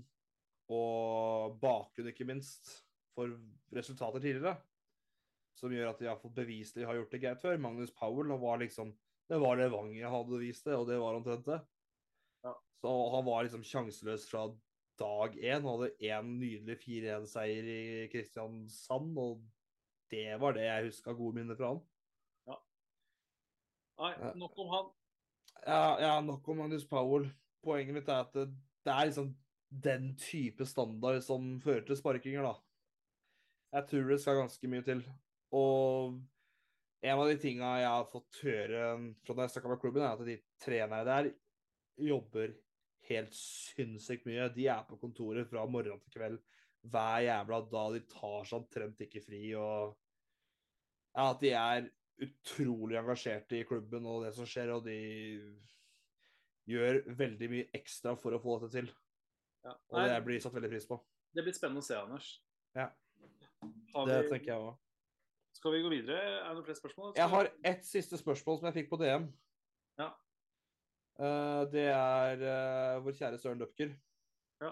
[0.73, 2.71] Og bakgrunn, ikke minst,
[3.15, 3.31] for
[3.75, 4.57] resultater tidligere.
[5.57, 7.57] Som gjør at de har fått bevist det de har gjort det greit før.
[7.61, 8.93] Magnus Powell var liksom
[9.27, 11.57] Det var det Vangen hadde vist det, og det var omtrent det.
[12.45, 12.53] Ja.
[12.79, 14.45] Så han var liksom sjanseløs fra
[15.01, 15.65] dag én.
[15.65, 19.41] Han hadde én nydelig 4-1-seier i Kristiansand, og
[20.11, 21.83] det var det jeg huska gode minner fra han.
[23.97, 24.31] Nei, Ja.
[24.37, 24.89] nok om han.
[25.65, 27.31] Ja, ja, nok om Magnus Powell.
[27.65, 28.47] Poenget mitt er at det,
[28.85, 29.31] det er liksom
[29.69, 32.55] den type standard som fører til sparkinger, da.
[33.77, 35.01] Jeg tror det skal ganske mye til.
[35.55, 36.15] Og
[37.07, 38.85] en av de tinga jeg har fått høre
[39.23, 41.29] fra da jeg snakka med klubben, er at de trenerne der
[42.07, 42.55] jobber
[43.09, 44.49] helt sinnssykt mye.
[44.55, 46.39] De er på kontoret fra morgen til kveld
[46.87, 47.97] hver jævla dag.
[47.97, 49.41] De tar seg omtrent ikke fri.
[49.55, 49.95] og
[51.13, 51.89] ja, At de er
[52.23, 54.97] utrolig engasjerte i klubben og det som skjer, og de
[56.67, 58.89] gjør veldig mye ekstra for å få dette til.
[59.67, 59.75] Ja.
[59.91, 60.97] Og det blir satt veldig pris på.
[61.35, 62.27] det blir spennende å se, Anders.
[62.77, 62.87] Ja.
[63.61, 64.05] Vi...
[64.07, 64.75] Det tenker jeg òg.
[65.57, 66.21] Skal vi gå videre?
[66.21, 67.13] Er det noen flere spørsmål?
[67.17, 69.25] Jeg har ett siste spørsmål som jeg fikk på DM.
[69.97, 70.11] Ja.
[71.17, 73.95] Uh, det er uh, vår kjære Søren Løpker.
[74.61, 74.69] Ja.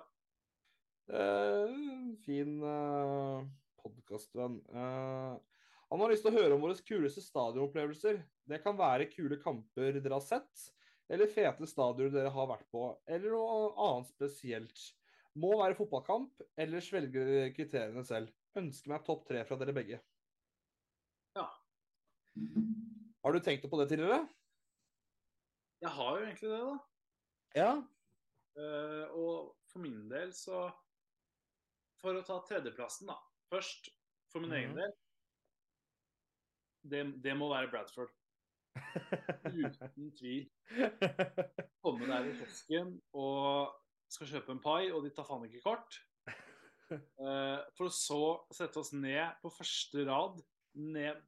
[1.09, 3.41] Uh, fin uh,
[3.81, 4.59] podkastvenn.
[4.75, 8.21] han har lyst til å høre om våre kuleste stadionopplevelser.
[8.45, 10.69] Det kan være kule kamper dere har sett,
[11.11, 14.85] eller fete stadioner dere har vært på, eller noe annet spesielt.
[15.35, 18.31] Må være fotballkamp, ellers velger dere kriteriene selv.
[18.55, 19.99] Ønsker meg topp tre fra dere begge.
[21.35, 21.49] Ja.
[23.25, 24.21] Har du tenkt på det tidligere?
[25.83, 26.77] Jeg har jo egentlig det, da.
[27.59, 27.71] Ja.
[28.55, 29.37] Uh, og
[29.67, 30.69] for min del så
[31.99, 33.15] For å ta tredjeplassen, da.
[33.51, 33.89] Først,
[34.31, 34.77] for min egen Mhm.
[34.77, 34.91] del
[36.85, 38.11] det, det må være Bradford.
[39.45, 40.45] Uten tvil.
[41.83, 43.73] Komme der i kiosken og
[44.11, 45.99] skal kjøpe en pai, og de tar faen ikke kort.
[46.93, 48.21] Eh, for å så
[48.53, 50.41] sette oss ned på første rad,
[50.77, 51.21] ned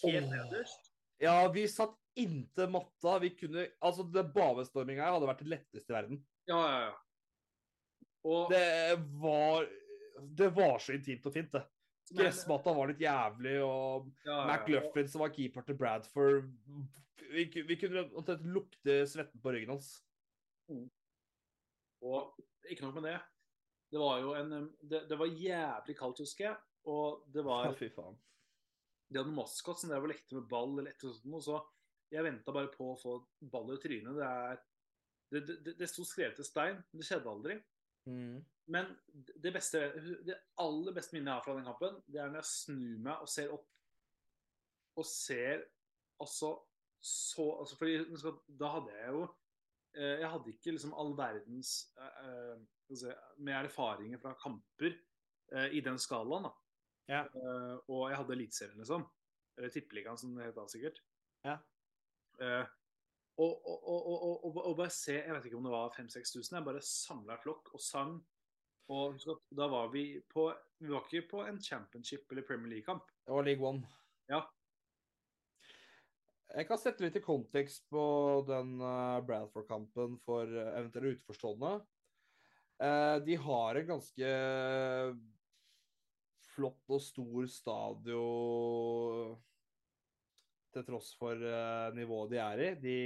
[0.00, 0.92] helt nederst.
[1.20, 3.18] Ja, vi satt inntil matta.
[3.20, 6.22] Vi kunne Altså, det bavestorminga her hadde vært det letteste i verden.
[6.48, 6.94] Ja, ja, ja.
[8.26, 9.66] Og Det var
[10.36, 11.62] Det var så intimt og fint, det.
[12.12, 14.56] Men- Gressmatta var litt jævlig, og ja, ja, ja.
[14.56, 16.44] McLuffin, som var keeper til Bradford
[17.32, 19.88] Vi, vi kunne omtrent lukte svetten på ryggen hans.
[22.06, 22.36] Og
[22.70, 23.16] ikke nok med det.
[23.92, 26.56] Det var jo en um, Det, det var jævlig kaldt, husker jeg.
[26.86, 28.16] Og det var fy faen.
[29.10, 31.34] De hadde maskot som drev og lekte med ball eller et eller annet.
[31.38, 31.60] og Så
[32.14, 33.16] jeg venta bare på å få
[33.50, 34.14] ball i trynet.
[34.18, 34.58] Det er
[35.34, 36.76] Det, det, det sto skrevet i stein.
[36.94, 37.56] Det skjedde aldri.
[38.06, 38.36] Mm.
[38.66, 39.80] Men det beste
[40.26, 43.22] Det aller beste minnet jeg har fra den kampen, det er når jeg snur meg
[43.22, 43.66] og ser opp
[44.96, 45.66] og ser
[46.22, 46.54] altså
[47.06, 47.98] så altså fordi,
[48.58, 49.22] Da hadde jeg jo
[49.96, 52.24] eh, Jeg hadde ikke liksom all verdens eh,
[52.96, 54.96] eh, med erfaringer fra kamper
[55.70, 56.42] i den skalaen.
[56.42, 56.50] da.
[57.06, 57.20] Ja.
[57.86, 59.04] Og jeg hadde Eliteserien, liksom.
[59.56, 60.98] Eller Tippeligaen, som det het da sikkert.
[61.46, 61.54] Ja.
[63.38, 66.56] Og, og, og, og bare se Jeg vet ikke om det var 5000-6000.
[66.56, 68.16] Jeg bare samla flokk og sang.
[68.92, 70.46] Og at da var vi på
[70.78, 73.06] Vi var ikke på en championship eller Premier League-kamp.
[73.26, 73.82] Det var League One.
[74.30, 74.42] Ja.
[76.56, 78.02] Jeg kan sette litt i kontekst på
[78.46, 81.72] den eh, Bradford-kampen for uh, eventuelle utenforstående.
[82.82, 84.30] Eh, de har en ganske
[86.52, 89.34] flott og stor stadion
[90.76, 92.70] til tross for eh, nivået de er i.
[92.80, 92.98] De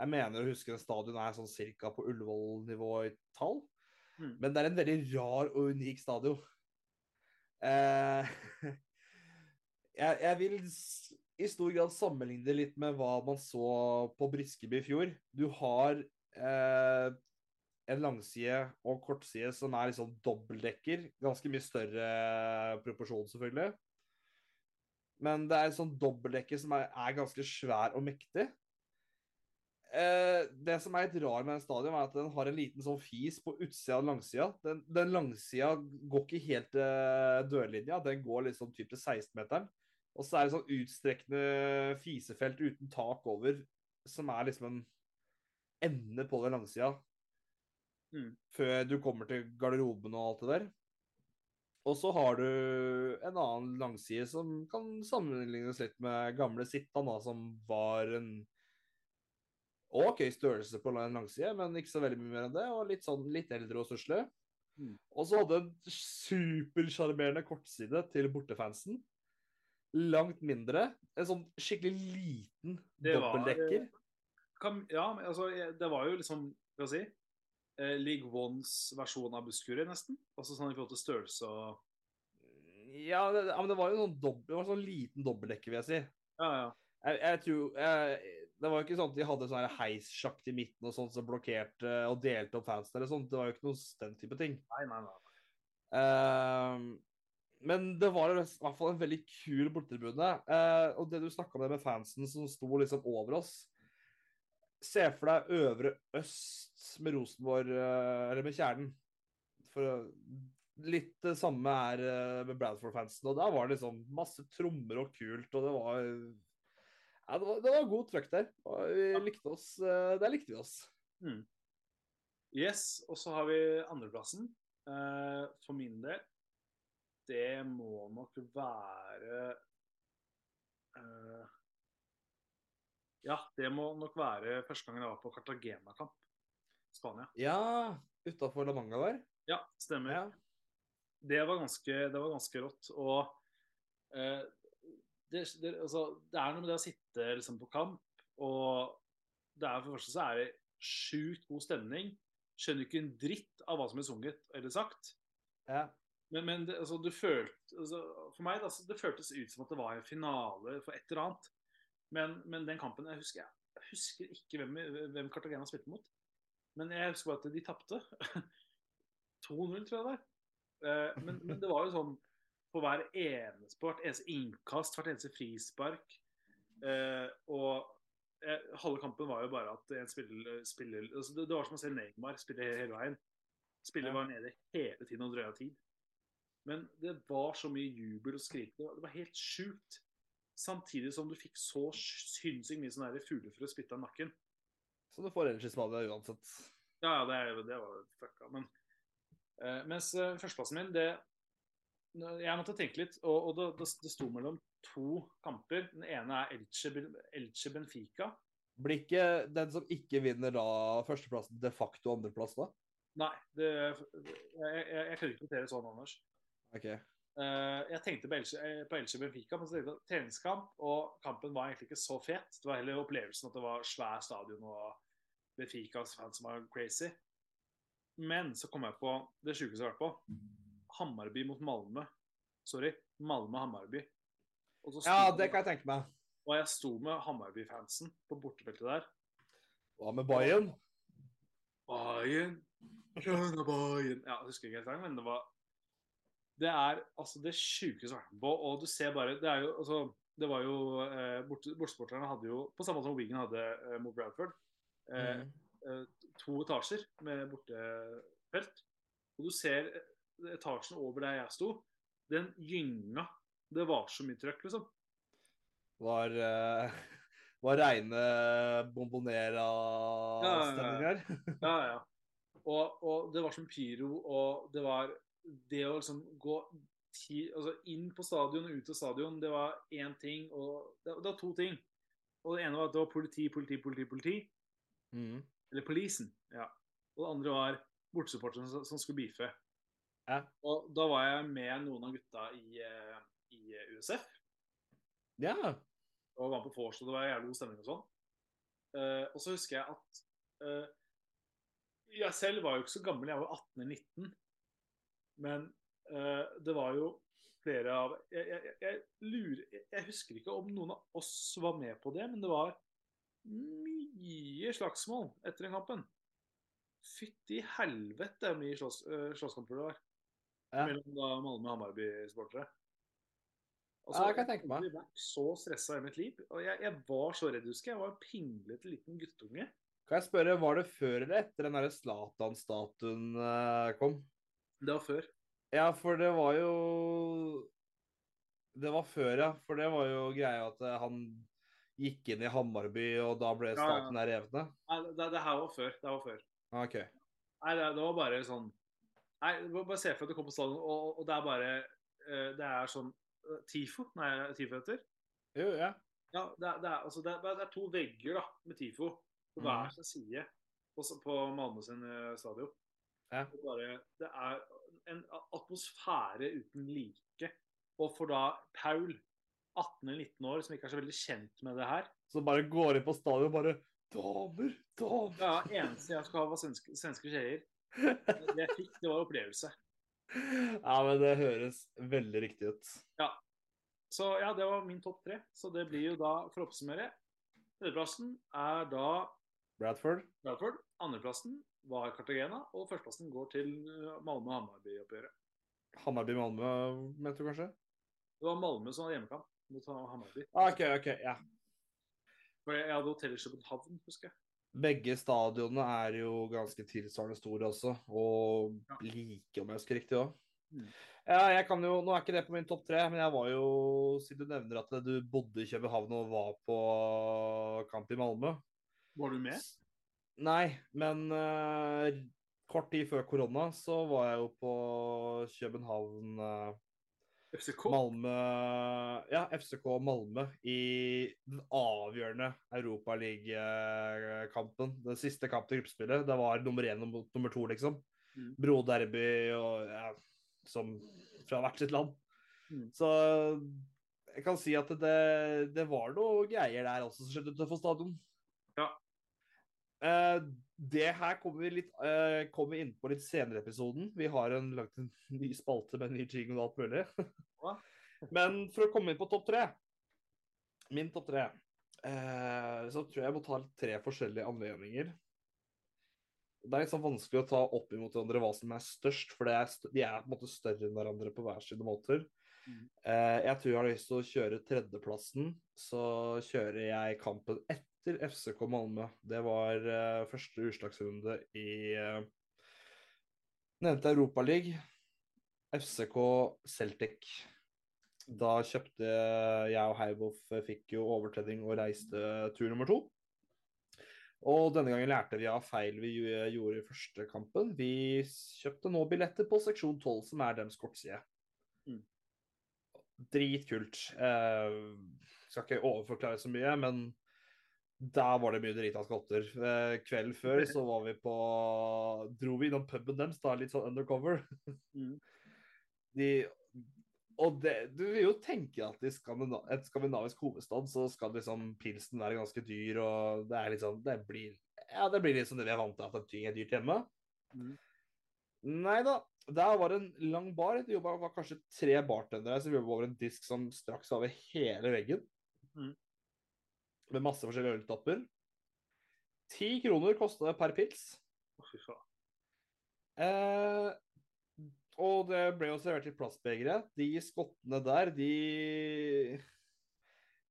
[0.00, 3.60] Jeg mener å huske den stadion er sånn cirka på Ullevål-nivå i tall.
[4.20, 4.36] Mm.
[4.36, 6.40] Men det er en veldig rar og unik stadion.
[7.64, 8.28] Eh,
[10.00, 10.56] jeg, jeg vil
[11.40, 13.72] i stor grad sammenligne litt med hva man så
[14.18, 15.12] på Briskeby i fjor.
[15.32, 16.02] Du har
[16.36, 17.08] eh,
[17.90, 21.08] en langside og kortside som er liksom dobbeltdekker.
[21.24, 22.10] Ganske mye større
[22.84, 23.72] proporsjon, selvfølgelig.
[25.24, 28.46] Men det er en sånn dobbeltdekke som er, er ganske svær og mektig.
[29.90, 32.84] Eh, det som er litt rar med den stadion, er at den har en liten
[32.84, 34.46] sånn fis på utsida og langsida.
[34.62, 35.72] Den, den langsida
[36.12, 39.66] går ikke helt til dørlinja, den går liksom typ til 16-meteren.
[40.18, 41.42] Og så er det sånn utstrekkende
[42.04, 43.58] fisefelt uten tak over,
[44.06, 44.80] som er liksom en
[45.86, 46.92] ende på den langsida.
[48.14, 48.30] Mm.
[48.54, 50.70] Før du kommer til garderoben og alt det der.
[51.88, 52.46] Og så har du
[53.24, 58.32] en annen langside som kan sammenlignes litt med gamle Sittan, da, som var en
[59.90, 62.66] OK størrelse på en langside, men ikke så veldig mye mer enn det.
[62.70, 64.22] Og litt sånn litt eldre og stusslig.
[64.80, 64.96] Mm.
[65.18, 69.00] Og så hadde en supersjarmerende kortside til bortefansen.
[69.98, 70.92] Langt mindre.
[71.18, 73.88] En sånn skikkelig liten Det dobbeltdekker.
[74.92, 77.14] Ja, men altså, det var jo liksom Hva skal jeg si?
[77.80, 80.18] Eh, League Ones versjon av busskuret, nesten.
[80.38, 81.80] Altså sånn i forhold til størrelse og
[82.90, 85.88] Ja, det, men det var jo sånn dobbelt, det var sånn liten dobbeltdekker, vil jeg
[85.88, 86.00] si.
[86.42, 86.70] Ja, ja.
[87.00, 90.54] Jeg, jeg tror jeg, Det var jo ikke sånn at de hadde sånn heissjakt i
[90.56, 93.30] midten og sånt som blokkerte og delte opp fansen eller sånt.
[93.30, 94.58] Det var jo ikke noe den type ting.
[94.74, 95.16] Nei, nei, nei.
[95.90, 96.84] Uh,
[97.70, 100.30] men det var i hvert fall en veldig kul bortetribune.
[100.44, 103.54] Uh, og det du snakka om det med fansen som sto liksom over oss
[104.80, 108.86] Se for deg Øvre Øst med Rosenborg, uh, eller med Kjernen.
[109.74, 110.06] For
[110.88, 113.28] litt det samme er eh, med Bradford-fansen.
[113.30, 116.08] Og der var det liksom masse trommer og kult, og det var
[117.28, 118.48] ja, det var, det var god trøkk der.
[118.94, 119.66] Vi likte oss.
[119.80, 120.76] eh, Der likte vi oss.
[122.56, 123.58] Yes, og så har vi
[123.92, 124.48] andreplassen.
[124.88, 126.18] Eh, for min del
[127.28, 129.40] Det må nok være
[130.96, 131.44] eh,
[133.28, 136.14] Ja, det må nok være første gangen jeg var på Cartagena-kamp.
[136.96, 137.26] Spania.
[137.38, 137.58] Ja,
[138.26, 139.20] utafor La Manga der.
[139.46, 140.10] Ja, stemmer.
[140.16, 140.24] Ja.
[141.20, 142.88] Det var ganske, det var ganske rått.
[142.96, 143.28] Og
[144.16, 144.40] eh,
[145.30, 148.96] det, det, altså, det er noe med det å sitte liksom, på kamp, og
[149.60, 150.50] det er For det første så er det
[150.80, 152.12] sjukt god stemning.
[152.60, 155.14] Skjønner ikke en dritt av hva som er sunget eller sagt.
[155.68, 155.82] Ja.
[156.32, 158.00] Men, men det, altså, du følte, altså,
[158.36, 161.22] for meg da, det føltes ut som at det var en finale for et eller
[161.26, 161.50] annet.
[162.16, 164.78] Men, men den kampen jeg husker, jeg husker ikke hvem,
[165.14, 166.06] hvem Cartagena spilte mot.
[166.78, 168.00] Men jeg husker bare at de tapte.
[169.46, 170.24] 2-0, tror jeg det var.
[170.86, 172.12] Eh, men, men det var jo sånn
[172.72, 176.16] på hver eneste, på hvert eneste innkast, hvert eneste frispark.
[176.86, 177.88] Eh, og
[178.44, 181.76] eh, halve kampen var jo bare at en spiller, spiller altså det, det var som
[181.76, 183.18] å se Neymar spille hele veien.
[183.86, 185.74] Spiller var nede hele tiden og drøya tid.
[186.68, 188.74] Men det var så mye jubel og skrik.
[188.76, 190.02] Det var, helt sjukt.
[190.60, 194.32] Samtidig som du fikk så sinnssykt mye sånn fuglefrø spytta i nakken.
[195.14, 196.52] Så du får Spania uansett.
[197.00, 198.50] Ja, ja, det, det var fucka.
[198.52, 198.66] Men
[199.64, 201.08] eh, mens eh, førsteplassen min, det
[202.18, 205.86] Jeg måtte tenke litt, og, og det, det, det sto mellom to kamper.
[205.92, 206.90] Den ene er Elche,
[207.38, 208.32] Elche Benfica.
[208.80, 210.64] Blir ikke den som ikke vinner da
[211.06, 212.66] førsteplassen, de facto andreplass da?
[213.20, 216.16] Nei, det, jeg, jeg, jeg kunne ikke notere sånn, Anders.
[216.78, 216.86] OK.
[217.38, 221.20] Uh, jeg tenkte på Elche, eh, på Elche Benfica, men så tenkte jeg treningskamp, og
[221.24, 222.58] kampen var egentlig ikke så fet.
[222.58, 224.96] Det var heller opplevelsen at det var svær stadion og
[225.60, 227.10] Benficas fans som var crazy.
[228.20, 229.14] Men så kom jeg på
[229.46, 230.10] det sjukeste jeg har vært på.
[230.98, 232.04] Hammarby mot Malmö.
[232.64, 232.92] Sorry.
[233.20, 234.00] Malmö-Hammarby.
[235.04, 236.02] Ja, det kan jeg tenke meg.
[236.46, 239.04] og jeg sto med Hammarby-fansen på bortefeltet der.
[240.00, 240.70] Hva med Bayern?
[241.90, 242.54] Bayern,
[243.20, 245.42] Kjønne Bayern Ja, jeg husker ikke helt sangen, men det var
[246.60, 248.52] Det er altså det sjukeste jeg har vært med på.
[248.68, 249.98] Og du ser bare Det er jo altså
[250.40, 253.98] Det var jo eh, borte- Bortesporterne hadde jo, på samme måte som Wigan hadde eh,
[254.00, 254.54] mot Bradford,
[255.12, 255.50] eh, Mm.
[255.84, 256.04] eh,
[256.40, 258.80] to etasjer med bortefelt.
[259.38, 259.90] Og du ser
[260.54, 261.68] etasjen over der jeg sto.
[262.30, 263.24] Den gynga.
[263.70, 264.84] Det var så mye trøkk, liksom.
[266.00, 266.90] Var, uh,
[267.66, 268.20] var reine
[268.94, 271.16] bombonera-stemninger.
[271.66, 271.98] Ja, ja.
[272.68, 275.04] Og, og det var som pyro, og det var
[275.70, 276.56] det å liksom gå
[277.14, 281.16] ti, altså inn på stadion og ut av stadion, det var én ting, og det,
[281.16, 281.78] det var to ting.
[282.44, 284.36] Og det ene var at det var politi, politi, politi, politi.
[285.16, 285.40] Mm.
[285.72, 286.30] Eller polisen.
[286.54, 286.66] ja.
[287.16, 287.80] Og det andre var
[288.14, 289.50] bortesupporterne som, som skulle beefe.
[290.28, 290.42] Ja.
[290.66, 293.20] Og da var jeg med noen av gutta i, eh,
[293.56, 293.62] i
[293.96, 294.26] USF.
[295.40, 295.56] ja.
[296.40, 298.06] og var på vors, og det var jævlig god stemning og sånn.
[298.90, 300.20] Uh, og så husker jeg at
[300.66, 300.86] uh,
[302.10, 304.30] Jeg selv var jo ikke så gammel, jeg var 18 eller 19.
[305.46, 305.66] Men
[306.10, 307.10] uh, det var jo
[307.62, 312.00] flere av jeg, jeg, jeg, lurer, jeg, husker ikke om noen av oss var med
[312.02, 312.72] på det, men det var
[313.50, 316.02] mye slagsmål etter den kampen.
[317.04, 319.02] Fytti helvete hvor mye slåss,
[319.38, 320.00] slåsskamper det var
[320.70, 320.86] Ja.
[320.86, 322.66] mellom da Malmö og Hammarby-sportere.
[324.10, 324.76] Ja, jeg kan tenke meg.
[324.76, 326.38] har aldri vært så stressa i mitt liv.
[326.50, 327.96] Og jeg, jeg var så redd, husker jeg.
[327.96, 329.66] Jeg var en pinglete liten guttunge.
[330.10, 334.16] Kan jeg spørre, var det før eller etter den Zlatan-statuen eh, kom?
[334.80, 335.28] Det var før.
[335.70, 336.72] Ja, for det var jo
[338.74, 339.52] Det var før, ja.
[339.68, 341.22] For det var jo greia at eh, han
[342.00, 343.86] gikk inn i Hammarby, og da ble Ja, ja.
[343.86, 344.74] staten der revet ned.
[344.90, 345.94] Nei, det, det her var før.
[346.00, 346.44] Det var før.
[346.86, 347.06] Okay.
[347.60, 348.70] Nei, det, det var bare sånn
[349.40, 351.68] Nei, bare se for deg at du kommer på stadion, og, og det er bare
[352.28, 353.08] uh, Det er sånn
[353.48, 354.04] uh, TIFO?
[354.20, 354.98] Nei, TIFO heter?
[355.56, 355.90] Jo, ja.
[356.34, 359.08] Ja, det er, det, er, altså, det, er, det er to vegger da, med TIFO
[359.10, 359.64] på Mhm.
[359.66, 360.44] hver sin side
[360.94, 362.68] på, på Malmö sin uh, stadion.
[363.32, 363.42] Ja.
[363.50, 364.60] Det, bare, det er
[365.10, 365.24] en
[365.56, 367.50] atmosfære uten like.
[367.98, 369.10] Og for da Paul,
[369.76, 372.64] 18 eller 19 år, som ikke er så veldig kjent med det her Som bare
[372.70, 373.74] går inn på stadion og bare
[374.10, 375.36] Damer, damer.
[375.38, 377.60] Ja, eneste jeg skulle ha, var svenske, svenske skjeer.
[377.96, 379.70] Det jeg fikk, det var opplevelse.
[380.30, 382.92] Ja, men det høres veldig riktig ut.
[383.18, 383.30] Ja.
[384.10, 385.40] Så ja, det var min topp tre.
[385.54, 387.10] Så det blir jo da, for å oppsummere
[387.80, 389.04] Tredjeplassen er da
[389.80, 390.26] Bradford?
[390.44, 390.76] Bradford.
[391.00, 391.54] Andreplassen
[391.88, 392.58] var Cartagena.
[392.76, 395.32] Og førsteplassen går til uh, Malmö-Hammarby-oppgjøret.
[396.04, 396.72] Hammarby-Malmö,
[397.16, 397.70] mente du kanskje?
[398.40, 400.44] Det var Malmö som hadde hjemmekamp mot Hammarby.
[400.52, 401.08] Ah, OK, OK.
[401.24, 401.34] Ja.
[402.66, 404.36] For jeg hadde hotell i København, husker jeg.
[404.70, 410.34] Begge stadionene er jo ganske tilsvarende store også, og like, om jeg husker riktig òg.
[410.70, 410.86] Mm.
[411.26, 413.48] Ja, jeg kan jo, Nå er ikke det på min topp tre, men jeg var
[413.50, 413.64] jo,
[414.22, 416.76] siden du nevner at du bodde i København og var på
[417.90, 418.54] kamp i Malmö
[419.18, 419.66] Var du med?
[420.40, 422.06] Nei, men uh,
[422.70, 424.72] kort tid før korona så var jeg jo på
[425.58, 426.78] København eh,
[427.50, 427.90] FCK?
[427.90, 428.30] Malmö
[429.30, 435.02] Ja, FCK Malmö i den avgjørende Europaligakampen.
[435.04, 436.26] Den siste kampen i gruppespillet.
[436.26, 438.02] Det var nummer én mot nummer to, liksom.
[438.36, 438.54] Mm.
[438.62, 440.14] Broderby og ja,
[440.62, 441.00] som
[441.48, 442.10] fra hvert sitt land.
[442.70, 442.90] Mm.
[442.94, 443.06] Så
[444.30, 445.20] jeg kan si at det,
[445.74, 448.12] det var noe greier der også som skjedde utenfor stadion.
[448.78, 448.88] Ja.
[450.06, 450.38] Eh,
[450.80, 454.08] det her kommer vi, litt, uh, kommer inn på litt senere i episoden.
[454.16, 457.02] Vi har en, lagt en ny spalte med en ny jingle og alt mulig.
[458.32, 459.66] Men for å komme inn på topp tre
[460.92, 461.44] Min topp tre.
[462.00, 465.12] Uh, så tror jeg jeg må ta tre forskjellige anledninger.
[466.60, 469.54] Det er sånn vanskelig å ta opp imot hverandre hva som er størst, for det
[469.56, 472.24] er de er på en måte større enn hverandre på hver sine måter.
[472.64, 472.82] Mm.
[473.04, 475.54] Uh, jeg tror jeg har lyst til å kjøre tredjeplassen.
[475.76, 476.02] Så
[476.48, 479.06] kjører jeg kampen etter FCK Malmö.
[479.22, 482.22] Det var uh, første utslagsrunde i uh,
[483.84, 484.80] nevnte Europaliga.
[485.76, 486.16] FCK
[486.66, 487.28] Celtic.
[488.26, 489.06] Da kjøpte
[489.70, 493.00] jeg og Heiboff fikk jo overtredning og reiste tur nummer to.
[494.48, 496.14] Og denne gangen lærte vi av feil vi
[496.54, 497.74] gjorde i første kampen.
[497.76, 498.22] Vi
[498.62, 501.18] kjøpte nå billetter på seksjon 12, som er deres kortside.
[501.90, 502.00] Mm.
[503.34, 504.00] Dritkult.
[504.16, 504.78] Eh,
[505.50, 507.02] skal ikke overforklare så mye, men
[508.00, 509.44] der var det mye drita skotter.
[509.44, 511.34] Eh, kvelden før så var vi på
[512.40, 514.42] Dro vi innom puben deres, da, litt sånn undercover.
[514.96, 515.18] Mm.
[516.18, 516.26] De,
[517.38, 521.68] og det, du vil jo tenke at i skandina et skandinavisk hovedstad så skal liksom
[521.78, 524.56] pilsen være ganske dyr, og det er litt sånn Det blir,
[524.88, 526.98] ja, det blir litt som det vi er vant til at ting er dyrt hjemme.
[527.54, 527.76] Mm.
[528.82, 529.20] Nei da.
[529.50, 530.82] Der var det en lang bar.
[530.86, 534.92] Det var kanskje tre bartendere som jobba over en disk som straks var over hele
[534.98, 535.22] veggen.
[535.78, 535.94] Mm.
[537.10, 538.22] Med masse forskjellige øltapper.
[539.50, 541.08] Ti kroner kosta det per pils.
[543.20, 543.88] Eh,
[545.00, 546.80] og det ble jo servert i plastbegre.
[546.98, 549.40] De skottene der, de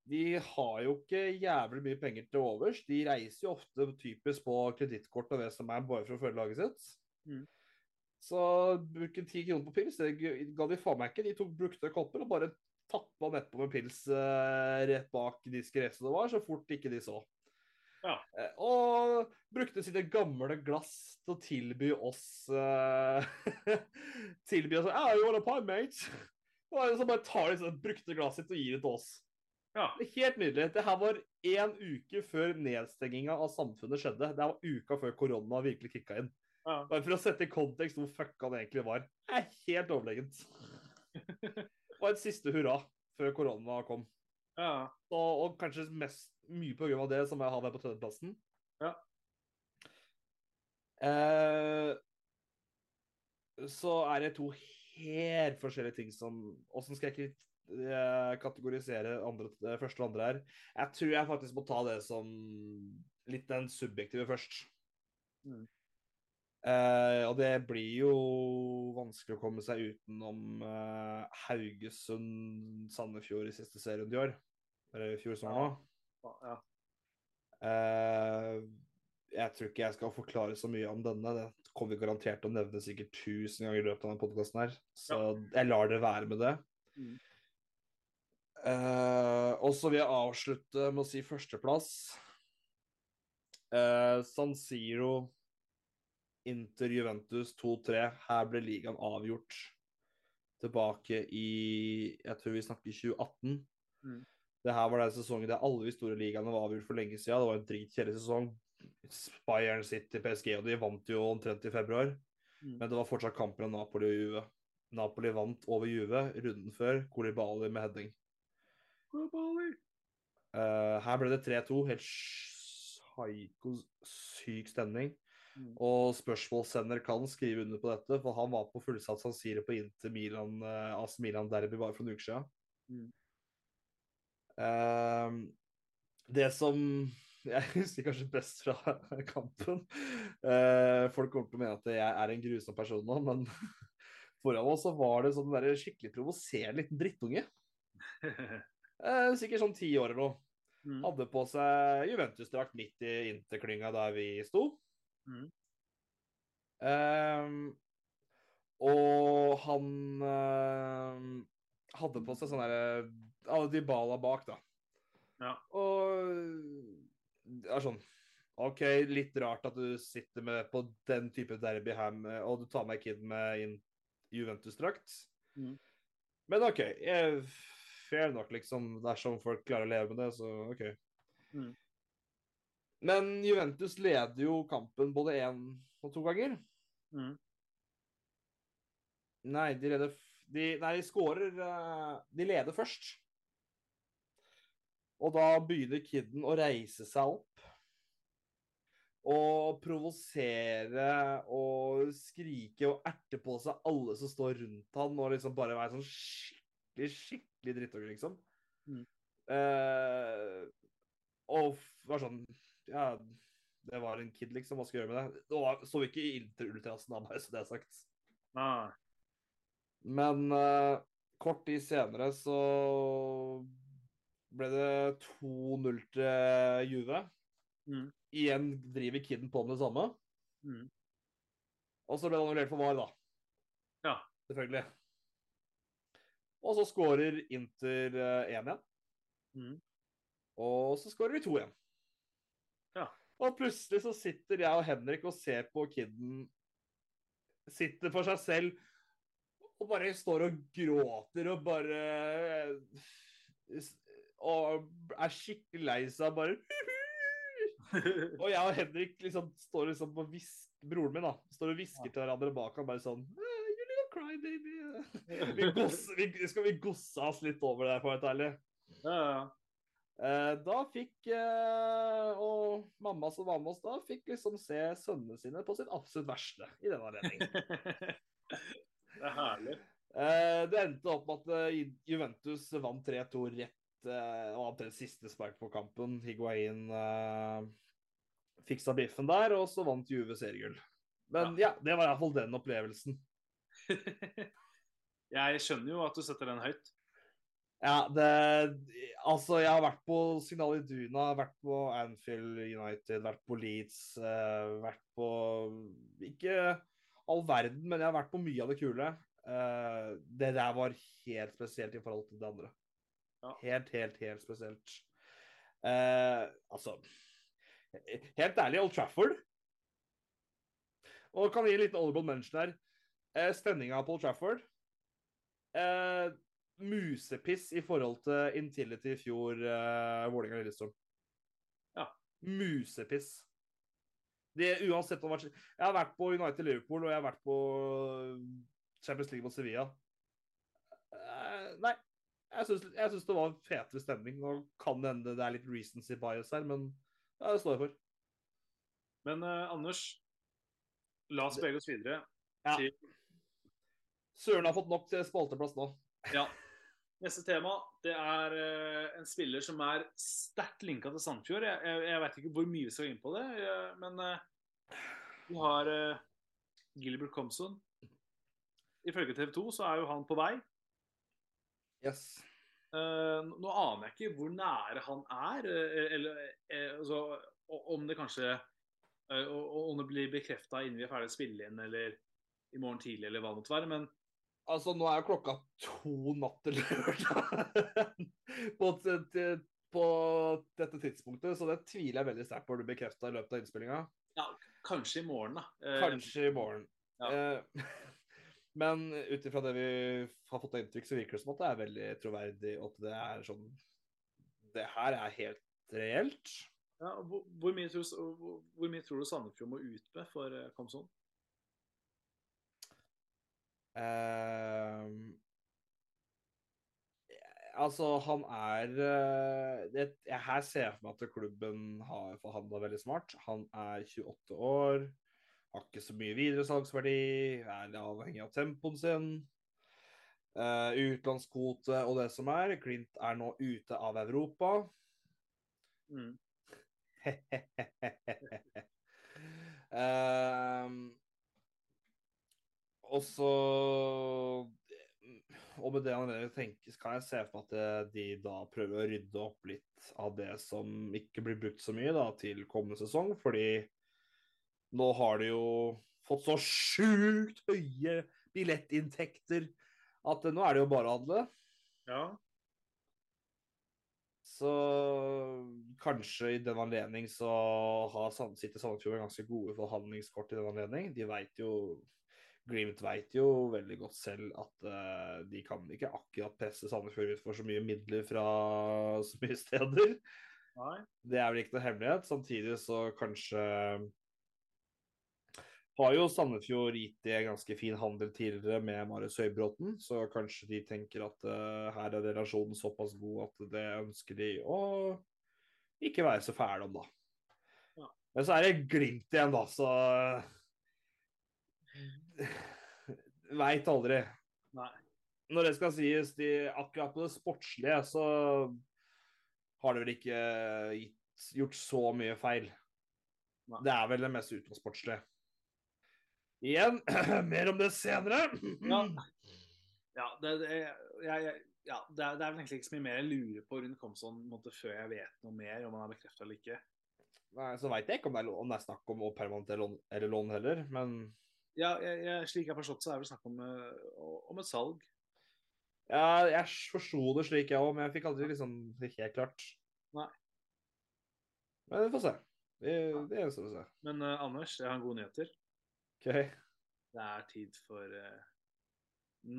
[0.09, 2.81] De har jo ikke jævlig mye penger til overs.
[2.87, 6.39] De reiser jo ofte typisk på kredittkort og det som er, bare for å følge
[6.39, 6.87] laget sitt.
[7.29, 7.45] Mm.
[8.19, 8.39] Så
[8.89, 10.17] bruke ti kroner på pils, det
[10.57, 11.27] ga de faen meg ikke.
[11.29, 12.49] De tok brukte kopper og bare
[12.91, 17.01] tappa nedpå med pils eh, rett bak de skresene det var, så fort ikke de
[17.03, 17.21] så.
[18.03, 18.15] Ja.
[18.39, 20.91] Eh, og brukte sine gamle glass
[21.25, 23.25] til å tilby oss eh,
[24.49, 26.19] Tilby oss Ja, you want a pie, mate?
[26.69, 29.07] Og så bare tar de sånn brukte glasset sitt og gir det til oss.
[29.77, 29.87] Ja.
[29.97, 30.67] Det Helt nydelig.
[30.75, 31.17] Det her var
[31.49, 34.31] én uke før nedstenginga av samfunnet skjedde.
[34.37, 36.29] Det var uka før korona virkelig kicka inn.
[36.67, 36.83] Ja.
[36.89, 39.05] Bare for å sette i kontekst hvor fucka det egentlig var.
[39.25, 40.43] Det er helt overlegent.
[41.99, 42.79] Og et siste hurra
[43.19, 44.05] før korona kom.
[44.59, 44.87] Ja.
[45.11, 48.33] Og, og kanskje mest mye på grunn av det som jeg har der på tredjeplassen.
[48.83, 48.93] Ja.
[51.03, 51.91] Eh,
[53.71, 54.49] så er det to
[54.99, 56.41] helt forskjellige ting som
[56.75, 60.41] Åssen skal jeg eh, kategorisere andre, første og andre her?
[60.75, 62.31] Jeg tror jeg faktisk må ta det som
[63.29, 64.63] litt den subjektive først.
[65.47, 65.67] Mm.
[66.67, 68.11] Eh, og det blir jo
[68.97, 74.35] vanskelig å komme seg utenom eh, Haugesund-Sandefjord i siste serien i år.
[74.95, 75.77] Eller i fjor sommer.
[76.25, 76.33] nå.
[76.43, 76.57] ja.
[77.69, 78.59] Eh,
[79.29, 81.33] jeg tror ikke jeg skal forklare så mye om denne.
[81.37, 84.63] Det kommer vi garantert til å nevne sikkert tusen ganger i løpet av denne podkasten
[84.63, 84.77] her.
[84.97, 85.19] Så
[85.53, 86.55] jeg lar det være med det.
[86.99, 87.17] Mm.
[88.69, 91.91] Eh, og så vil jeg avslutte med å si førsteplass.
[93.69, 95.29] Eh, San Siro,
[96.47, 98.05] Inter Juventus 2-3.
[98.27, 99.55] Her ble ligaen avgjort
[100.59, 101.49] tilbake i
[102.23, 103.59] Jeg tror vi snakker 2018.
[104.03, 104.21] Mm.
[104.63, 107.39] Det her var den sesongen der alle de store ligaene var avgjort for lenge siden.
[107.39, 108.49] Det var en dritkjedelig sesong.
[109.47, 112.11] Bayern City, PSG, og de vant jo omtrent i februar.
[112.61, 112.75] Mm.
[112.77, 114.43] Men det var fortsatt kamper om Napoli og Juve.
[114.95, 117.03] Napoli vant over Juve runden før.
[117.13, 118.11] Kolibali med heading.
[120.49, 121.81] Eh, her ble det 3-2.
[121.91, 123.75] Helt psyko
[124.05, 125.13] syk stemning.
[125.59, 125.73] Mm.
[125.83, 129.75] Og spørsmålssender kan skrive under på dette, for han var på fullsatt San Siro på
[129.75, 132.45] Inter Milan, uh, AC Milan Derby bare for en uke siden.
[132.89, 133.09] Mm.
[134.59, 135.35] Eh,
[136.35, 136.79] det som
[137.47, 138.75] jeg husker kanskje best fra
[139.29, 139.85] kampen
[140.43, 143.45] eh, Folk kommer til å mene at jeg er en grusom person nå, men
[144.43, 147.47] foran oss så var det sånn der skikkelig provoserende liten drittunge.
[148.99, 150.33] Eh, sikkert sånn ti år eller noe.
[150.83, 150.97] Mm.
[151.05, 154.65] Hadde på seg Juventus-drakt midt i interklynga der vi sto.
[155.29, 155.47] Mm.
[156.79, 157.57] Um,
[158.79, 159.89] og han
[160.23, 161.25] uh,
[161.99, 163.09] hadde på seg sånn derre
[163.51, 164.55] Alle Dybala bak, da.
[165.43, 165.55] Ja.
[165.75, 166.31] Og
[167.43, 167.99] det er sånn
[168.59, 172.65] OK, litt rart at du sitter med på den type derby her, med, og du
[172.71, 173.75] tar med kiden med inn
[174.35, 175.13] Juventus-drakt.
[175.55, 175.77] Mm.
[176.51, 176.81] Men OK.
[176.99, 177.39] Jeg,
[178.09, 178.97] fair nok, liksom.
[179.05, 180.83] Dersom folk klarer å leve med det, så OK.
[181.55, 181.71] Mm.
[182.99, 185.61] Men Juventus leder jo kampen både én
[186.03, 186.57] og to ganger.
[187.15, 187.33] Mm.
[189.49, 190.11] Nei, de leder
[190.51, 193.13] de, Nei, de scorer eh, De leder først.
[195.19, 197.45] Og da begynner kiden å reise seg opp.
[199.29, 201.09] og provosere
[201.53, 205.91] og skrike og erte på seg alle som står rundt han, og liksom bare være
[205.97, 208.37] sånn skikkelig, skikkelig drittunge, liksom.
[208.89, 209.03] Mm.
[209.53, 210.63] Eh,
[211.59, 211.77] og
[212.09, 212.39] var sånn
[212.89, 213.17] Ja,
[213.89, 214.77] det var en kid, liksom.
[214.79, 215.43] Hva skal jeg gjøre med det?
[215.49, 216.25] Det var- så ikke
[216.65, 217.99] ultrasen av meg, så det er sagt.
[218.55, 218.91] Ah,
[220.03, 221.01] Men uh,
[221.39, 222.55] kort tid senere så
[224.51, 227.19] ble det 2-0 til Juve.
[227.89, 228.07] Mm.
[228.33, 230.07] Igjen driver kiden på med det samme.
[230.63, 230.89] mm.
[232.09, 233.07] Og så ble det annullert for VAR, da.
[234.07, 234.15] Ja.
[234.49, 234.81] Selvfølgelig.
[236.65, 238.79] Og så skårer Inter eh, 1 igjen.
[239.55, 239.75] Mm.
[240.57, 241.73] Og så skårer vi 2 igjen.
[243.39, 246.43] Og plutselig så sitter jeg og Henrik og ser på kiden
[247.69, 248.85] Sitter for seg selv
[249.79, 251.99] og bare står og gråter og bare
[254.43, 256.57] Og er skikkelig lei seg, bare
[258.41, 262.07] Og jeg og Henrik liksom står liksom og hvisker Broren min da, står og hvisker
[262.07, 264.75] til hverandre bak ham, bare sånn «Eh, You little cry, baby.
[265.57, 268.47] Vi, goss, vi, skal vi gosse oss litt over det, for å være ærlig.
[269.03, 269.41] ja, ja.
[270.19, 275.39] Eh, da fikk eh, Og mamma som var med oss da, fikk liksom se sønnene
[275.39, 277.45] sine på sitt absolutt verste i den anledning.
[279.19, 279.73] Det er herlig.
[280.15, 281.73] Eh, det endte opp med at
[282.07, 286.21] Juventus vant 3-2 rett og hadde siste spark på kampen.
[286.23, 286.85] Higuain
[288.69, 290.77] fiksa biffen der, og så vant Juve seriegull.
[291.35, 293.19] Men ja, det var iallfall den opplevelsen.
[295.35, 296.93] Jeg skjønner jo at du setter den høyt.
[297.79, 298.29] Ja, det
[299.29, 304.69] Altså, jeg har vært på Signal Iduna, vært på Anfield United, vært på Leeds, eh,
[304.83, 305.27] vært på
[306.23, 306.55] Ikke
[307.29, 309.09] all verden, men jeg har vært på mye av det kule.
[309.45, 310.07] Eh,
[310.39, 312.71] det der var helt spesielt i forhold til det andre.
[313.43, 313.53] Ja.
[313.61, 314.95] Helt, helt, helt spesielt.
[315.85, 316.97] Eh, altså
[318.37, 319.31] Helt ærlig, Old Trafford
[321.31, 322.73] Og kan gi en liten honorable mention her.
[323.37, 324.59] Eh, Stemninga på Old Trafford
[325.77, 326.33] eh,
[326.79, 330.91] musepiss i forhold til Intility i fjor, uh, Vålerenga-Lillestrøm.
[331.97, 332.05] Ja.
[332.41, 333.31] Musepiss.
[334.57, 337.57] Det, uansett om Jeg har vært på United Liverpool, og jeg har vært på
[339.05, 339.87] Champions League mot Sevilla.
[341.13, 341.95] Uh, nei.
[342.49, 344.39] Jeg syns det var fetere stemning.
[344.41, 346.89] Nå kan det hende det er litt recency bias her, men
[347.39, 347.93] ja, det står jeg for.
[349.29, 350.01] Men uh, Anders,
[351.29, 352.23] la oss bevege oss videre.
[352.65, 352.75] Ja.
[354.39, 355.91] Søren har fått nok til spalteplass nå.
[356.33, 356.47] Ja.
[357.19, 357.73] Neste tema
[358.05, 361.65] det er eh, en spiller som er sterkt linka til Sandefjord.
[361.67, 364.99] Jeg, jeg, jeg vet ikke hvor mye vi skal inn på det, jeg, men eh,
[365.49, 366.21] vi har uh,
[367.01, 367.75] Gilbert Comson.
[369.09, 370.53] Ifølge TV 2 så er jo han på vei.
[372.05, 372.21] Yes.
[372.93, 376.39] Uh, nå aner jeg ikke hvor nære han er, eh, eller
[376.71, 377.19] eh, altså,
[377.95, 381.67] om det kanskje eh, o- Om det blir bekrefta innen vi er ferdig å spille
[381.67, 382.15] inn, eller
[382.73, 383.89] i morgen tidlig, eller hva det måtte være.
[383.91, 384.07] Men
[384.69, 387.15] Altså, nå er jo klokka to natt til lørdag
[389.89, 390.03] på,
[390.77, 394.01] dette tidspunktet, så det tviler jeg veldig sterkt på du bekrefta i løpet av innspillinga.
[394.85, 395.65] kanskje i morgen, da.
[395.81, 396.85] Eh, Kanskje i morgen.
[397.17, 397.31] Ja.
[397.33, 397.85] Eh,
[398.81, 399.89] men ut ifra det vi
[400.51, 403.05] har fått av inntrykk, så virker det som at det er veldig troverdig, og at
[403.07, 403.65] det er sånn
[404.77, 405.65] Det her er helt
[405.97, 406.57] reelt.
[407.01, 408.05] Ja, hvor, hvor, mye tror,
[408.37, 411.09] hvor, hvor mye tror du Sandefjord må ut med for Komson?
[413.99, 414.58] Eh,
[417.79, 422.81] altså, han er eh, det, jeg Her ser jeg for meg at klubben har forhandla
[422.85, 423.35] veldig smart.
[423.45, 425.05] Han er 28 år,
[425.73, 427.21] har ikke så mye videresalgsverdi,
[427.63, 429.31] er avhengig av tempoen sin.
[430.59, 432.75] Uh, utenlandskvote og det som er.
[432.81, 434.71] Klint er nå ute av Europa.
[436.09, 436.33] Mm.
[439.93, 440.89] uh,
[443.13, 443.53] og så
[445.79, 448.99] Og med det allerede tenker, kan jeg se for meg at eh, de da prøver
[448.99, 452.99] å rydde opp litt av det som ikke blir brukt så mye da, til kommende
[452.99, 453.85] sesong, fordi
[454.99, 455.65] nå har de jo
[456.29, 458.21] fått så sjukt høye
[458.55, 459.69] billettinntekter
[460.29, 461.47] at eh, nå er det jo bare å handle.
[462.09, 462.23] Ja.
[464.49, 464.71] Så
[466.01, 467.49] kanskje i den anledning så
[468.11, 471.13] har sitter Sandefjord ganske gode forhandlingskort i den anledning.
[471.15, 471.71] De vet jo
[472.69, 477.43] Glimt vet jo veldig godt selv at uh, de kan ikke akkurat presse Sandefjord ut
[477.43, 478.45] for så mye midler fra
[479.29, 480.15] så mye steder.
[480.79, 480.95] Nei.
[481.27, 482.29] Det er vel ikke noe hemmelighet.
[482.29, 483.63] Samtidig så kanskje
[485.99, 490.69] har jo Sandefjord gitt det en ganske fin handel tidligere med Marius Høybråten, så kanskje
[490.69, 494.79] de tenker at uh, her er relasjonen såpass god at det ønsker de å
[496.07, 497.03] ikke være så fæle om, da.
[497.99, 498.07] Ja.
[498.37, 499.89] Men så er det Glimt igjen, da, så
[503.59, 504.19] Veit aldri.
[504.77, 504.91] Nei.
[505.49, 508.25] Når det skal sies, de, akkurat på det sportslige, så
[509.81, 510.41] har de vel ikke
[510.93, 512.67] gitt, gjort så mye feil.
[513.69, 513.81] Nei.
[513.85, 515.21] Det er vel det mest utensportslige.
[516.65, 516.99] Igjen,
[517.53, 518.45] mer om det senere.
[518.83, 519.01] Ja.
[520.19, 523.05] Ja, det, det, jeg, jeg, ja, det, er, det er vel egentlig ikke så mye
[523.05, 526.15] mer jeg lurer på rundt Komson måte, før jeg vet noe mer om han er
[526.15, 526.79] bekrefta eller ikke.
[527.57, 530.33] Nei, så veit jeg ikke om det, er, om det er snakk om permanent eller
[530.33, 531.15] lån heller, men
[531.77, 534.19] Ja, jeg, jeg, Slik jeg har forstått, så er det snakk om, eh,
[534.51, 535.03] om et salg.
[536.09, 539.65] ja, jeg forsto det slik, jeg òg, men jeg fikk aldri liksom helt klart.
[540.17, 540.29] Nei.
[541.89, 542.33] Men vi får se.
[542.79, 542.95] Det,
[543.29, 543.85] det gjenstår å se.
[544.07, 545.49] Men uh, Anders, jeg har gode nyheter.
[546.19, 546.27] OK.
[547.09, 548.43] Det er tid for uh,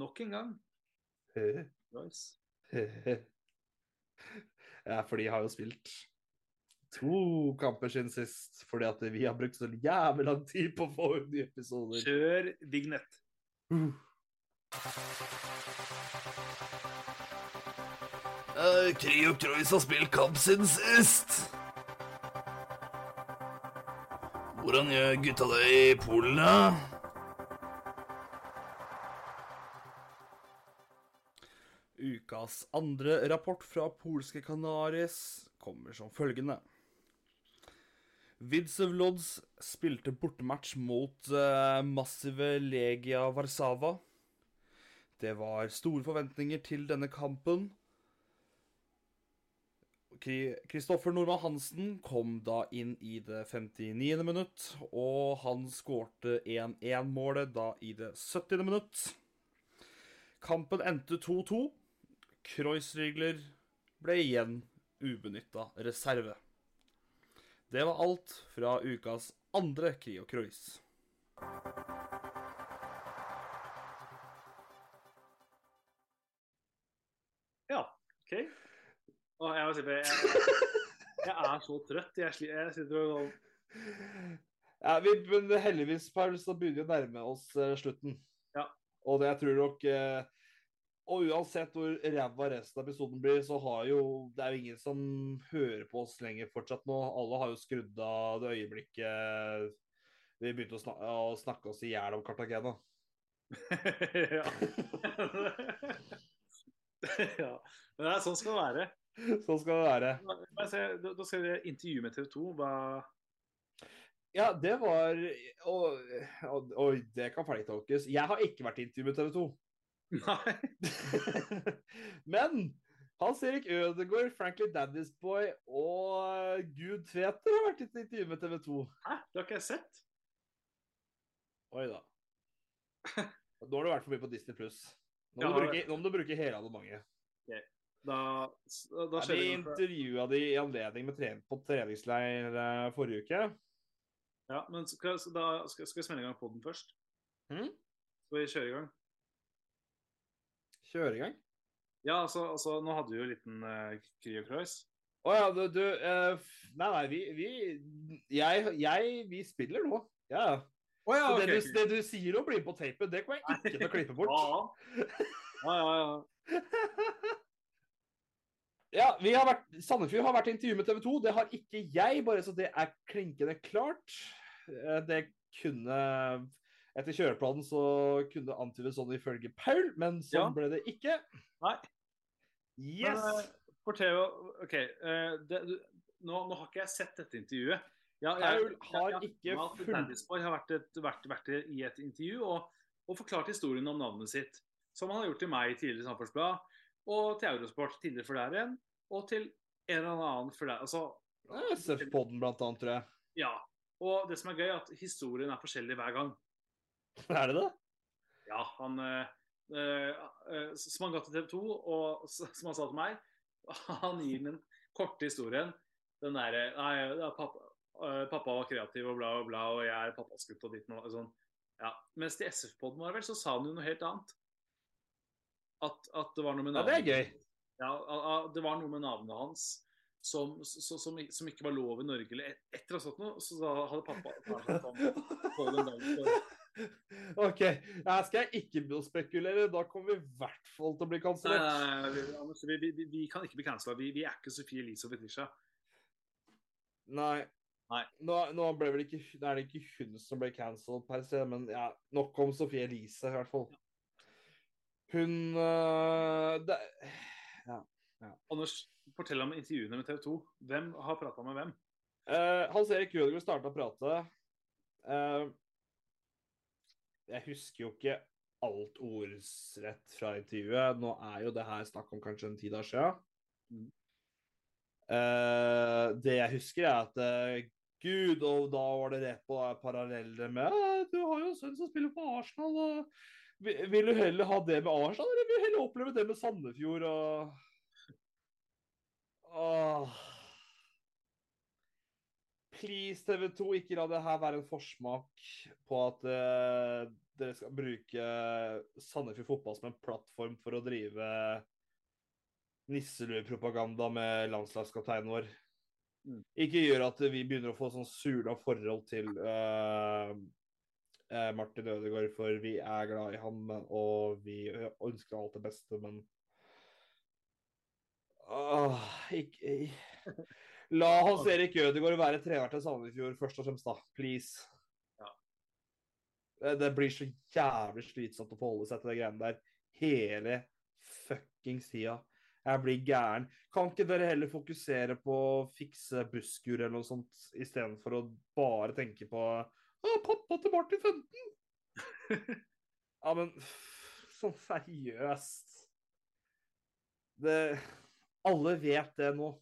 [0.00, 0.52] nok en gang
[1.94, 2.36] Royce.
[4.86, 5.90] ja, for de har jo spilt
[6.98, 10.94] to kamper siden sist, fordi at vi har brukt så jævlig lang tid på å
[10.96, 12.02] få ut nye episoder.
[12.04, 13.20] Kjør vignett.
[13.70, 13.90] Uh.
[18.60, 21.50] Uh, Kryok Troyes har spilt kamp siden sist.
[24.60, 26.74] Hvordan gjør gutta det i Polen, da?
[32.00, 36.58] Ukas andre rapport fra polske Canaris kommer som følgende.
[38.40, 43.98] Widsewlods spilte bortematch mot uh, massive Legia Warszawa.
[45.20, 47.68] Det var store forventninger til denne kampen.
[50.20, 54.24] Kristoffer Normann Hansen kom da inn i det 59.
[54.24, 58.64] minutt, og han skårte 1-1-målet da i det 70.
[58.64, 59.06] minutt.
[60.44, 61.66] Kampen endte 2-2.
[62.44, 63.40] Kreuzrigler
[64.00, 64.62] ble igjen
[65.00, 66.36] ubenytta reserve.
[67.70, 70.80] Det var alt fra ukas andre Krio Cruise.
[77.70, 77.82] Ja,
[78.24, 78.34] OK.
[79.40, 80.56] Å, jeg, må si, jeg,
[81.28, 82.18] jeg er så trøtt.
[82.20, 83.30] Jeg, sli- jeg sitter og
[84.80, 88.16] Ja, vi, men heldigvis, Paul, så begynner vi å nærme oss eh, slutten.
[88.56, 88.66] Ja.
[89.06, 90.20] Og det jeg tror nok eh,
[91.10, 94.00] Og uansett hvor ræva resten av episoden blir, så har jo
[94.36, 94.98] Det er jo ingen som
[95.50, 96.98] hører på oss lenger fortsatt nå.
[97.18, 99.74] Alle har jo skrudd av det øyeblikket
[100.40, 102.70] vi begynte å, snak å snakke oss i hjel om Cartagena.
[104.38, 104.46] ja.
[107.42, 107.50] ja.
[107.98, 108.84] Men det er sånn skal det være.
[109.44, 110.10] Sånn skal det være.
[111.02, 112.44] Da da skal vi intervjue med TV 2.
[112.56, 112.70] Hva
[114.32, 115.18] Ja, det var
[115.66, 115.98] og-
[116.46, 118.06] og- og det kan ferdigtolkes.
[118.06, 119.44] Jeg har ikke vært i intervju med TV 2.
[120.10, 120.54] Nei.
[122.34, 122.74] Men
[123.20, 128.40] Hans Erik Ødegaard, Frankly Daddy's Boy og Gud Tveter har vært i et intervju med
[128.42, 128.78] TV 2.
[129.06, 129.16] Hæ?
[129.30, 130.00] Det har ikke jeg sett.
[131.76, 132.00] Oi da.
[133.60, 134.80] Nå har du vært forbi på Disney pluss.
[135.36, 137.06] Nå, Ja, må du bruke- nå må du bruke hele abonnementet.
[138.00, 138.16] Da,
[138.48, 139.58] da Ja, skjer vi det noe.
[139.60, 143.40] intervjua de i anledning med trening på treningsleir eh, forrige uke.
[144.50, 146.94] Ja, men skal, da skal, skal vi smelle i gang poden først?
[147.52, 147.68] Hmm?
[148.24, 148.88] Skal vi kjøre i gang?
[150.90, 151.36] Kjøre i gang.
[152.06, 153.94] Ja, altså, altså nå hadde vi jo en liten uh,
[154.24, 154.78] Kryokreuz.
[155.28, 157.48] Å ja, du, du uh, Nei, nei, vi, vi
[158.38, 160.00] jeg, jeg Vi spiller nå.
[160.32, 160.62] Ja.
[161.04, 161.42] Oh, ja, Så ok.
[161.42, 163.10] det, du, det du sier å blir på tapet.
[163.12, 164.32] Det kommer jeg ikke til å klippe bort.
[165.66, 166.00] Ja, ja, ja.
[166.54, 167.38] ja.
[168.90, 171.12] Ja, vi har vært, Sandefjord har vært i intervju med TV 2.
[171.22, 174.16] Det har ikke jeg, bare så det er klinkende klart.
[174.66, 175.20] Eh, Det
[175.60, 175.98] kunne
[176.98, 177.80] Etter kjøreplanen så
[178.32, 180.50] kunne det antydes sånn ifølge Paul, men sånn Ja.
[180.56, 181.20] ble det ikke.
[181.62, 181.76] Nei.
[182.80, 183.20] Yes!
[183.20, 183.48] Men, eh,
[183.84, 184.18] Fortell
[184.64, 184.74] OK.
[184.74, 185.76] eh, det, du,
[186.26, 187.86] nå, nå har ikke jeg sett dette intervjuet.
[188.20, 189.54] Ja, Paul har ikke
[189.86, 192.66] Daddy's har vært, et, vært, vært i et intervju og,
[193.08, 194.60] og forklart historien om navnet sitt.
[194.92, 196.76] Som han har gjort til meg tidligere i Samferdselsblad,
[197.14, 198.76] og til Eurosport tidligere for der igjen,
[199.14, 199.46] og til
[199.88, 200.82] en eller annen for der.
[200.84, 201.06] Altså,
[201.78, 203.04] SF-podden blant annet, tror jeg.
[203.46, 203.54] ja.
[204.00, 206.30] Og det som er gøy, er at historien er forskjellig hver gang.
[207.28, 207.68] Er det det?
[208.50, 209.26] Ja, han eh,
[209.78, 211.60] eh, Som han ga til TV 2,
[211.94, 213.18] og som han sa til meg
[214.02, 214.58] Han gir den
[214.96, 215.70] korte historien.
[216.20, 217.62] Den derre Nei, ja, pappa,
[218.06, 220.90] eh, pappa var kreativ og bla, og bla, og jeg er pappas gutt og ditt
[220.96, 221.28] og sånn.
[221.80, 221.92] Ja.
[222.20, 224.34] Mens til SF-poden var vel, så sa han jo noe helt annet.
[225.86, 227.30] At, at det var noe med navnet Ja, det er gøy.
[227.80, 229.62] Ja, det var noe med navnet hans
[230.20, 232.28] som, som, som, som ikke var lov i Norge.
[232.36, 234.34] Eller et, å ha sagt noe, så da hadde pappa
[234.66, 236.58] sagt sånn Hold en dag for
[237.46, 237.62] OK.
[238.06, 239.68] Her skal jeg ikke spekulere.
[239.72, 242.18] Da kommer vi i hvert fall til å bli kansellert.
[242.62, 243.96] vi, vi, vi, kan ikke bli kansella.
[243.98, 245.48] Vi, vi er ikke Sofie Elise og Fetisha.
[247.18, 247.40] Nei.
[247.90, 248.04] Nei.
[248.22, 251.40] Nå, nå ble vel ikke, det er det ikke hun som ble cancelled per se,
[251.50, 253.66] men ja, nok om Sofie Elise, i hvert fall.
[255.10, 256.76] Hun øh, det,
[258.52, 258.74] Anders,
[259.16, 260.36] fortell om intervjuene med TV 2.
[260.70, 261.72] Hvem har prata med hvem?
[262.30, 264.18] Eh, Hans Erik Jødegaard starta å prate.
[265.08, 265.46] Eh,
[267.30, 268.18] jeg husker jo ikke
[268.66, 271.00] alt ordsrett fra intervjuet.
[271.00, 273.20] Nå er jo det her snakk om kanskje en ti dager siden.
[273.70, 273.88] Mm.
[275.10, 277.68] Eh, det jeg husker, er at eh,
[278.00, 281.76] Gud, og da var det rett på paralleller med «Eh, Du har jo en sønn
[281.76, 285.58] som spiller på Arsenal, og vil, vil du heller ha det med Arsenal, eller vil
[285.58, 287.58] du heller oppleve det med Sandefjord og
[289.50, 290.20] Åh.
[292.80, 295.42] Please, TV 2, ikke la det her være en forsmak
[295.88, 298.28] på at uh, dere skal bruke
[299.04, 301.26] Sandefjord fotball som en plattform for å drive
[302.90, 305.50] nisseluepropaganda med landslagskapteinen vår.
[306.24, 306.40] Mm.
[306.64, 310.32] Ikke gjør at vi begynner å få sånn sula forhold til uh,
[311.32, 316.00] uh, Martin Ødegaard, for vi er glad i ham, og vi ønsker alt det beste,
[316.02, 316.22] men
[318.50, 319.02] Åh,
[319.36, 319.76] ikke
[320.90, 323.94] La Hans Erik Ødegaard være trener til Sandefjord først og fremst, da.
[324.18, 324.64] Please.
[325.20, 325.28] Ja.
[326.62, 329.60] Det, det blir så jævlig slitsomt å forholde seg til de greiene der
[330.00, 330.56] hele
[331.28, 332.16] fuckings tida.
[332.66, 333.46] Jeg blir gæren.
[333.72, 338.24] Kan ikke dere heller fokusere på å fikse busskur eller noe sånt, istedenfor å
[338.58, 341.48] bare tenke på Å, pappa til Martin 15!
[343.22, 343.50] ja, men
[344.40, 345.74] sånn seriøst.
[347.40, 347.58] Det
[348.48, 349.54] Alle vet det nå.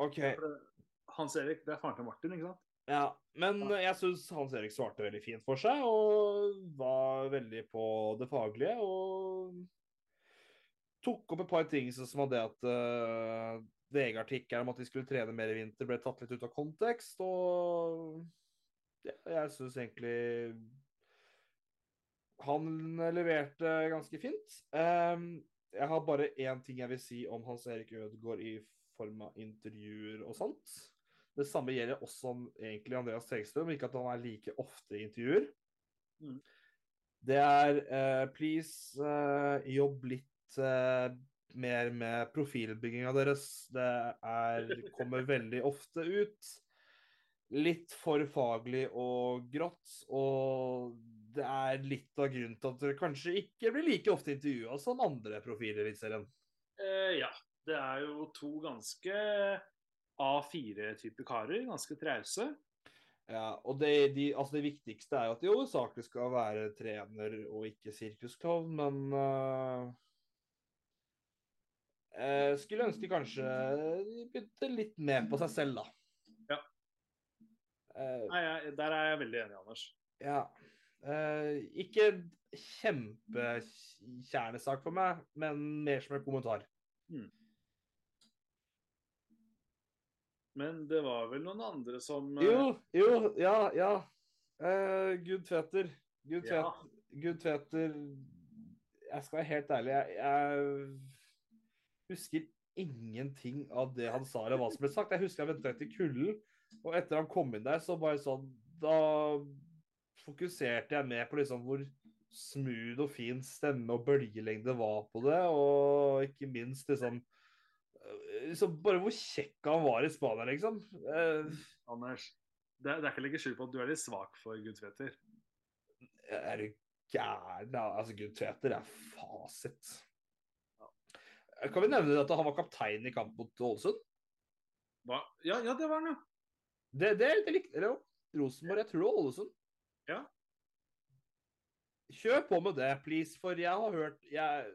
[0.00, 0.18] OK.
[1.16, 2.66] Hans Erik, det er faren til Martin, ikke sant?
[2.90, 3.04] Ja,
[3.38, 7.84] men jeg syns Hans Erik svarte veldig fint for seg, og var veldig på
[8.18, 8.74] det faglige.
[8.80, 9.60] Og
[11.04, 13.60] tok opp et par ting som var det at uh,
[13.94, 17.20] VG-artikkelen om at de skulle trene mer i vinter, ble tatt litt ut av kontekst.
[17.24, 18.24] Og
[19.06, 20.18] ja, jeg syns egentlig
[22.40, 24.60] han leverte ganske fint.
[24.72, 25.42] Um,
[25.76, 28.56] jeg har bare én ting jeg vil si om Hans Erik Ødegaard i
[29.00, 30.78] form av intervjuer og sånt.
[31.36, 35.04] Det samme gjelder også om egentlig Andreas Tegstrøm, ikke at han er like ofte i
[35.06, 35.46] intervjuer.
[36.20, 36.38] Mm.
[37.20, 41.12] Det er uh, please uh, jobb litt uh,
[41.60, 43.44] mer med profilbygginga deres.
[43.74, 43.90] Det
[44.32, 46.50] er, kommer veldig ofte ut.
[47.60, 49.96] Litt for faglig og grått.
[50.14, 50.94] Og
[51.34, 55.02] det er litt av grunnen til at dere kanskje ikke blir like ofte intervjua som
[55.02, 56.26] andre profiler i serien.
[57.18, 57.30] Ja.
[57.70, 59.14] Det er jo to ganske
[60.20, 61.66] A4-type karer.
[61.68, 62.48] Ganske trause.
[63.30, 67.46] Ja, og det, de, altså det viktigste er jo at de hovedsakelig skal være trener
[67.46, 69.92] og ikke sirkusklovn, men uh,
[72.18, 73.44] jeg skulle ønske de kanskje
[74.08, 75.84] de begynte litt mer på seg selv, da.
[76.50, 76.58] Ja.
[77.94, 79.82] Uh, Nei, jeg, der er jeg veldig enig, Anders.
[80.26, 80.40] ja.
[81.00, 82.04] Uh, ikke
[82.50, 85.54] kjempekjernesak for meg, men
[85.86, 86.66] mer som en kommentar.
[90.60, 92.62] Men det var vel noen andre som eh, Jo,
[92.96, 93.10] jo,
[93.40, 93.92] ja, ja.
[94.60, 95.88] Uh, Gud Tveter.
[96.28, 96.66] Gud, Ja.
[97.10, 97.94] Gud Tveter
[99.10, 100.90] Jeg skal være helt ærlig, jeg, jeg
[102.10, 102.44] husker
[102.78, 105.14] ingenting av det han sa eller hva som ble sagt.
[105.14, 106.36] Jeg husker jeg ventet til kulden,
[106.84, 108.46] og etter han kom inn der, så bare sånn
[108.80, 108.94] Da
[110.22, 111.82] fokuserte jeg mer på liksom hvor
[112.30, 117.18] smooth og fin stemme og bølgelengde var på det, og ikke minst liksom
[118.50, 120.78] liksom bare hvor kjekk han var i Spania, liksom.
[121.06, 121.48] Uh,
[121.90, 122.26] Anders,
[122.80, 124.78] det, det er ikke å legge skjul på at du er litt svak for Gud
[124.78, 125.16] Tveter.
[126.30, 126.68] Er du
[127.12, 127.74] gæren?
[127.74, 129.96] Altså, Gud Tveter er fasit.
[131.60, 133.98] Kan vi nevne at han var kaptein i kamp mot Ålesund?
[135.08, 136.18] Ja, ja, det var han, ja.
[136.90, 137.96] Det, det, det likte jeg jo,
[138.40, 138.80] Rosenborg.
[138.80, 139.50] Jeg tror det var Ålesund.
[140.08, 140.20] Ja.
[142.20, 144.70] Kjør på med det, please, for jeg har hørt jeg,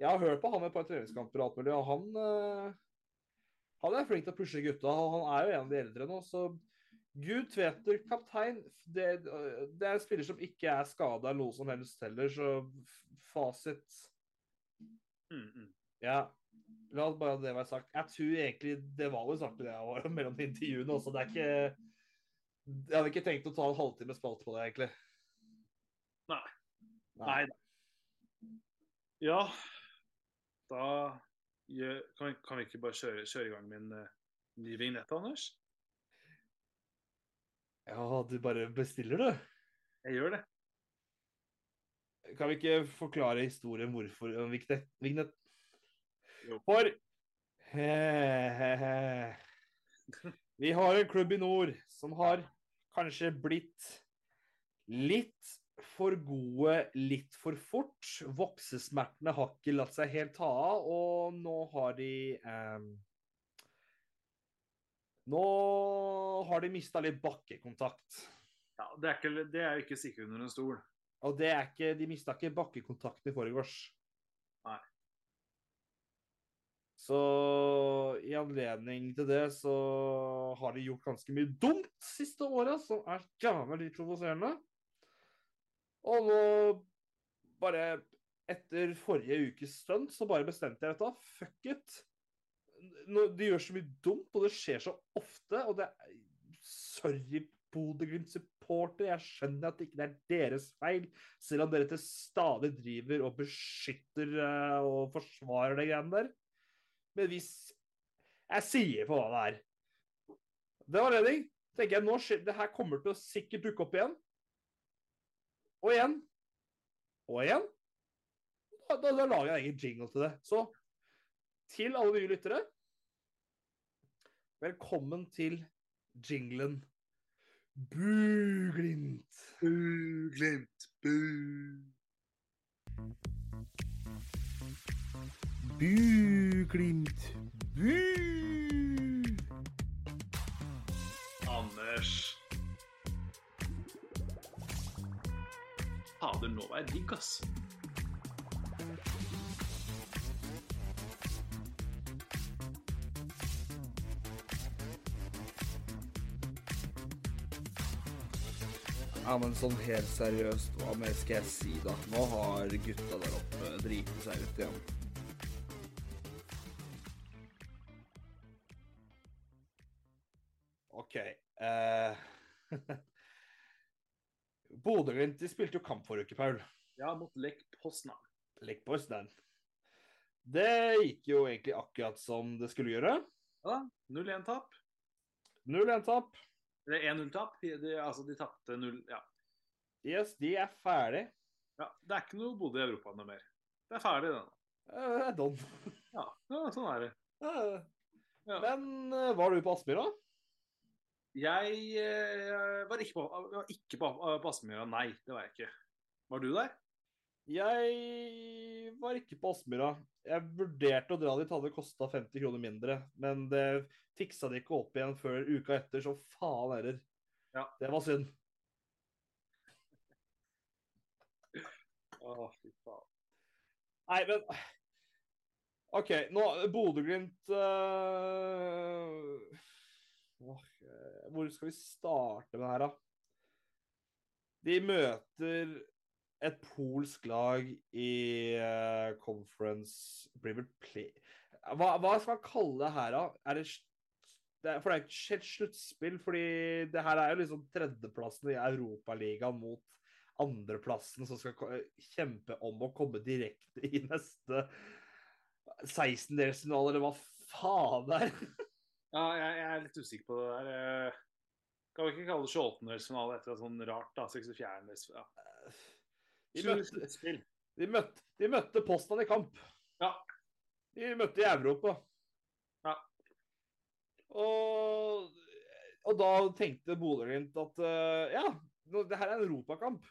[0.00, 2.78] jeg har hørt på han et par treningskamper og alt mulig, og han eh,
[3.84, 6.08] Han er flink til å pushe gutta, og han er jo en av de eldre
[6.08, 6.48] nå, så
[7.20, 11.70] Gud Tveter, kaptein, det, det er en spiller som ikke er skada eller noe som
[11.72, 12.60] helst heller, så
[13.32, 14.00] fasit
[15.30, 15.66] Mm, mm.
[16.02, 16.20] Ja.
[16.90, 17.86] La bare det være sagt.
[17.94, 21.12] Jeg tror egentlig det var litt artig det jeg var mellom de intervjuene også.
[21.14, 21.46] Det er ikke
[22.90, 24.90] Jeg hadde ikke tenkt å ta en halvtime spalt på det, egentlig.
[26.30, 26.42] Nei.
[27.22, 27.56] Nei da.
[29.20, 29.40] Ja,
[30.70, 30.84] da
[32.18, 34.06] kan, kan vi ikke bare kjøre, kjøre i gang med en uh,
[34.64, 35.50] ny vignett, Anders?
[37.90, 39.30] Ja, du bare bestiller, du.
[40.04, 40.40] Jeg gjør det.
[42.38, 44.52] Kan vi ikke forklare historien hvorfor en
[45.02, 45.32] vignett?
[46.66, 46.90] For
[47.72, 47.88] he,
[48.58, 50.30] he, he.
[50.60, 52.42] Vi har en klubb i nord som har
[52.96, 53.90] kanskje blitt
[54.90, 58.10] litt for gode litt for fort.
[58.36, 62.90] Voksesmertene har ikke latt seg helt ta av, og nå har de eh,
[65.30, 65.40] Nå
[66.48, 68.22] har de mista litt bakkekontakt.
[68.80, 70.78] Ja, det er, ikke, det er jo ikke sikkert under en stol.
[71.28, 73.74] Og det er ikke, de mista ikke bakkekontakten i forgårs.
[74.66, 74.78] Nei.
[77.00, 77.20] Så
[78.26, 79.74] i anledning til det så
[80.60, 84.54] har de gjort ganske mye dumt siste året, som er jævlig provoserende.
[86.08, 86.40] Og nå,
[87.60, 88.00] bare
[88.50, 91.10] etter forrige ukes stunt, så bare bestemte jeg dette.
[91.38, 92.00] Fuck it.
[92.80, 95.64] Det de gjør så mye dumt, og det skjer så ofte.
[95.66, 96.18] Og det er
[96.60, 99.08] Sorry, Bodø-Glimt-supporter.
[99.08, 101.06] Jeg skjønner at det ikke er deres feil,
[101.40, 106.32] selv om dere til stadig driver og beskytter eh, og forsvarer de greiene der.
[107.18, 107.50] Men hvis
[108.50, 109.58] Jeg sier på hva det er.
[110.90, 111.44] Det var redning.
[111.78, 114.16] tenker jeg, nå skjer, Det her kommer til å sikkert dukke opp igjen.
[115.82, 116.16] Og igjen.
[117.28, 117.64] Og igjen.
[118.88, 120.32] Da, da, da lager jeg en egen jingle til det.
[120.44, 120.64] Så
[121.70, 122.60] til alle nye lyttere
[124.60, 125.62] Velkommen til
[126.30, 126.84] jinglen
[127.90, 129.38] Buglimt.
[129.60, 130.90] Buglimt.
[131.02, 131.14] bu.
[135.78, 137.36] Buglimt.
[137.76, 137.94] Bu.
[141.48, 142.39] Anders.
[146.20, 147.40] Fader, nå var jeg digg, ass.
[159.24, 161.96] Ja, men sånn helt seriøst, hva mer skal jeg si, da?
[162.12, 164.80] Nå har gutta der oppe driti seg ut igjen.
[171.00, 171.22] OK.
[171.70, 172.26] Eh...
[174.84, 176.60] Bodø-Glimt spilte jo kamp forrige uke, Paul.
[177.00, 178.16] Ja, mot Lech Poznan.
[178.66, 179.28] Lek Poznan.
[180.50, 183.18] Det gikk jo egentlig akkurat som det skulle gjøre.
[183.66, 183.80] Ja,
[184.12, 184.70] 0-1-tap.
[185.68, 186.30] 0-1-tap.
[186.88, 187.58] Eller 1-0-tap.
[187.60, 189.20] De, altså, de tapte 0 Ja.
[190.06, 191.26] Yes, de er ferdig.
[191.78, 191.90] ja.
[192.08, 193.42] Det er ikke noe Bodø i Europa noe mer.
[193.90, 194.54] Det er ferdig, det nå.
[194.90, 195.58] Eh, Det er don.
[196.16, 197.10] Ja, ja, sånn er det.
[197.44, 197.80] Eh,
[198.48, 198.56] Ja.
[198.64, 200.06] Men eh, var du på Aspmyra?
[201.38, 204.08] Jeg eh, var ikke på, var ikke på,
[204.42, 205.10] på Aspmyra, nei.
[205.22, 205.68] Det var jeg ikke.
[206.30, 206.72] Var du der?
[207.50, 209.92] Jeg var ikke på Aspmyra.
[210.26, 212.98] Jeg vurderte å dra dit, hadde kosta 50 kroner mindre.
[213.22, 213.64] Men det
[214.18, 217.00] fiksa de ikke opp igjen før uka etter, så faen heller.
[217.54, 217.64] Ja.
[217.80, 218.28] Det var synd.
[222.20, 223.06] Å, fy faen.
[224.10, 224.44] Nei, men
[225.98, 229.40] OK, nå Bodø-Glimt øh,
[230.40, 232.90] åh, eh, Hvor skal vi starte med det her, da?
[234.68, 235.74] De møter
[236.44, 238.10] et polsk lag i
[238.56, 243.22] uh, conference hva, hva skal man kalle det her, da?
[243.44, 243.64] Er det,
[244.64, 246.44] det for det er ikke helt sluttspill, fordi
[246.92, 249.84] det her er jo liksom tredjeplassen i Europaligaen mot
[250.40, 251.84] andreplassen som skal
[252.14, 254.64] kjempe om å komme direkte i neste
[255.84, 257.14] 16-delsfinale, eller hva
[257.52, 258.34] faen det er.
[259.10, 260.70] Ja, jeg, jeg er litt usikker på det der.
[261.08, 261.20] eh.
[261.96, 264.26] Kan vi ikke kalle det 28-delsfinale etter et sånn rart, da?
[264.30, 265.46] 64-delsfinale.
[265.46, 265.72] Ja.
[266.54, 267.32] De møtte,
[267.78, 269.58] de møtte, de møtte Postman i kamp.
[270.02, 270.12] Ja.
[270.96, 271.96] De møtte i Europa.
[272.86, 272.94] Ja.
[274.38, 275.28] Og,
[276.06, 278.46] og da tenkte Bodø-Glimt at uh, ja,
[278.90, 280.06] det her er en europakamp.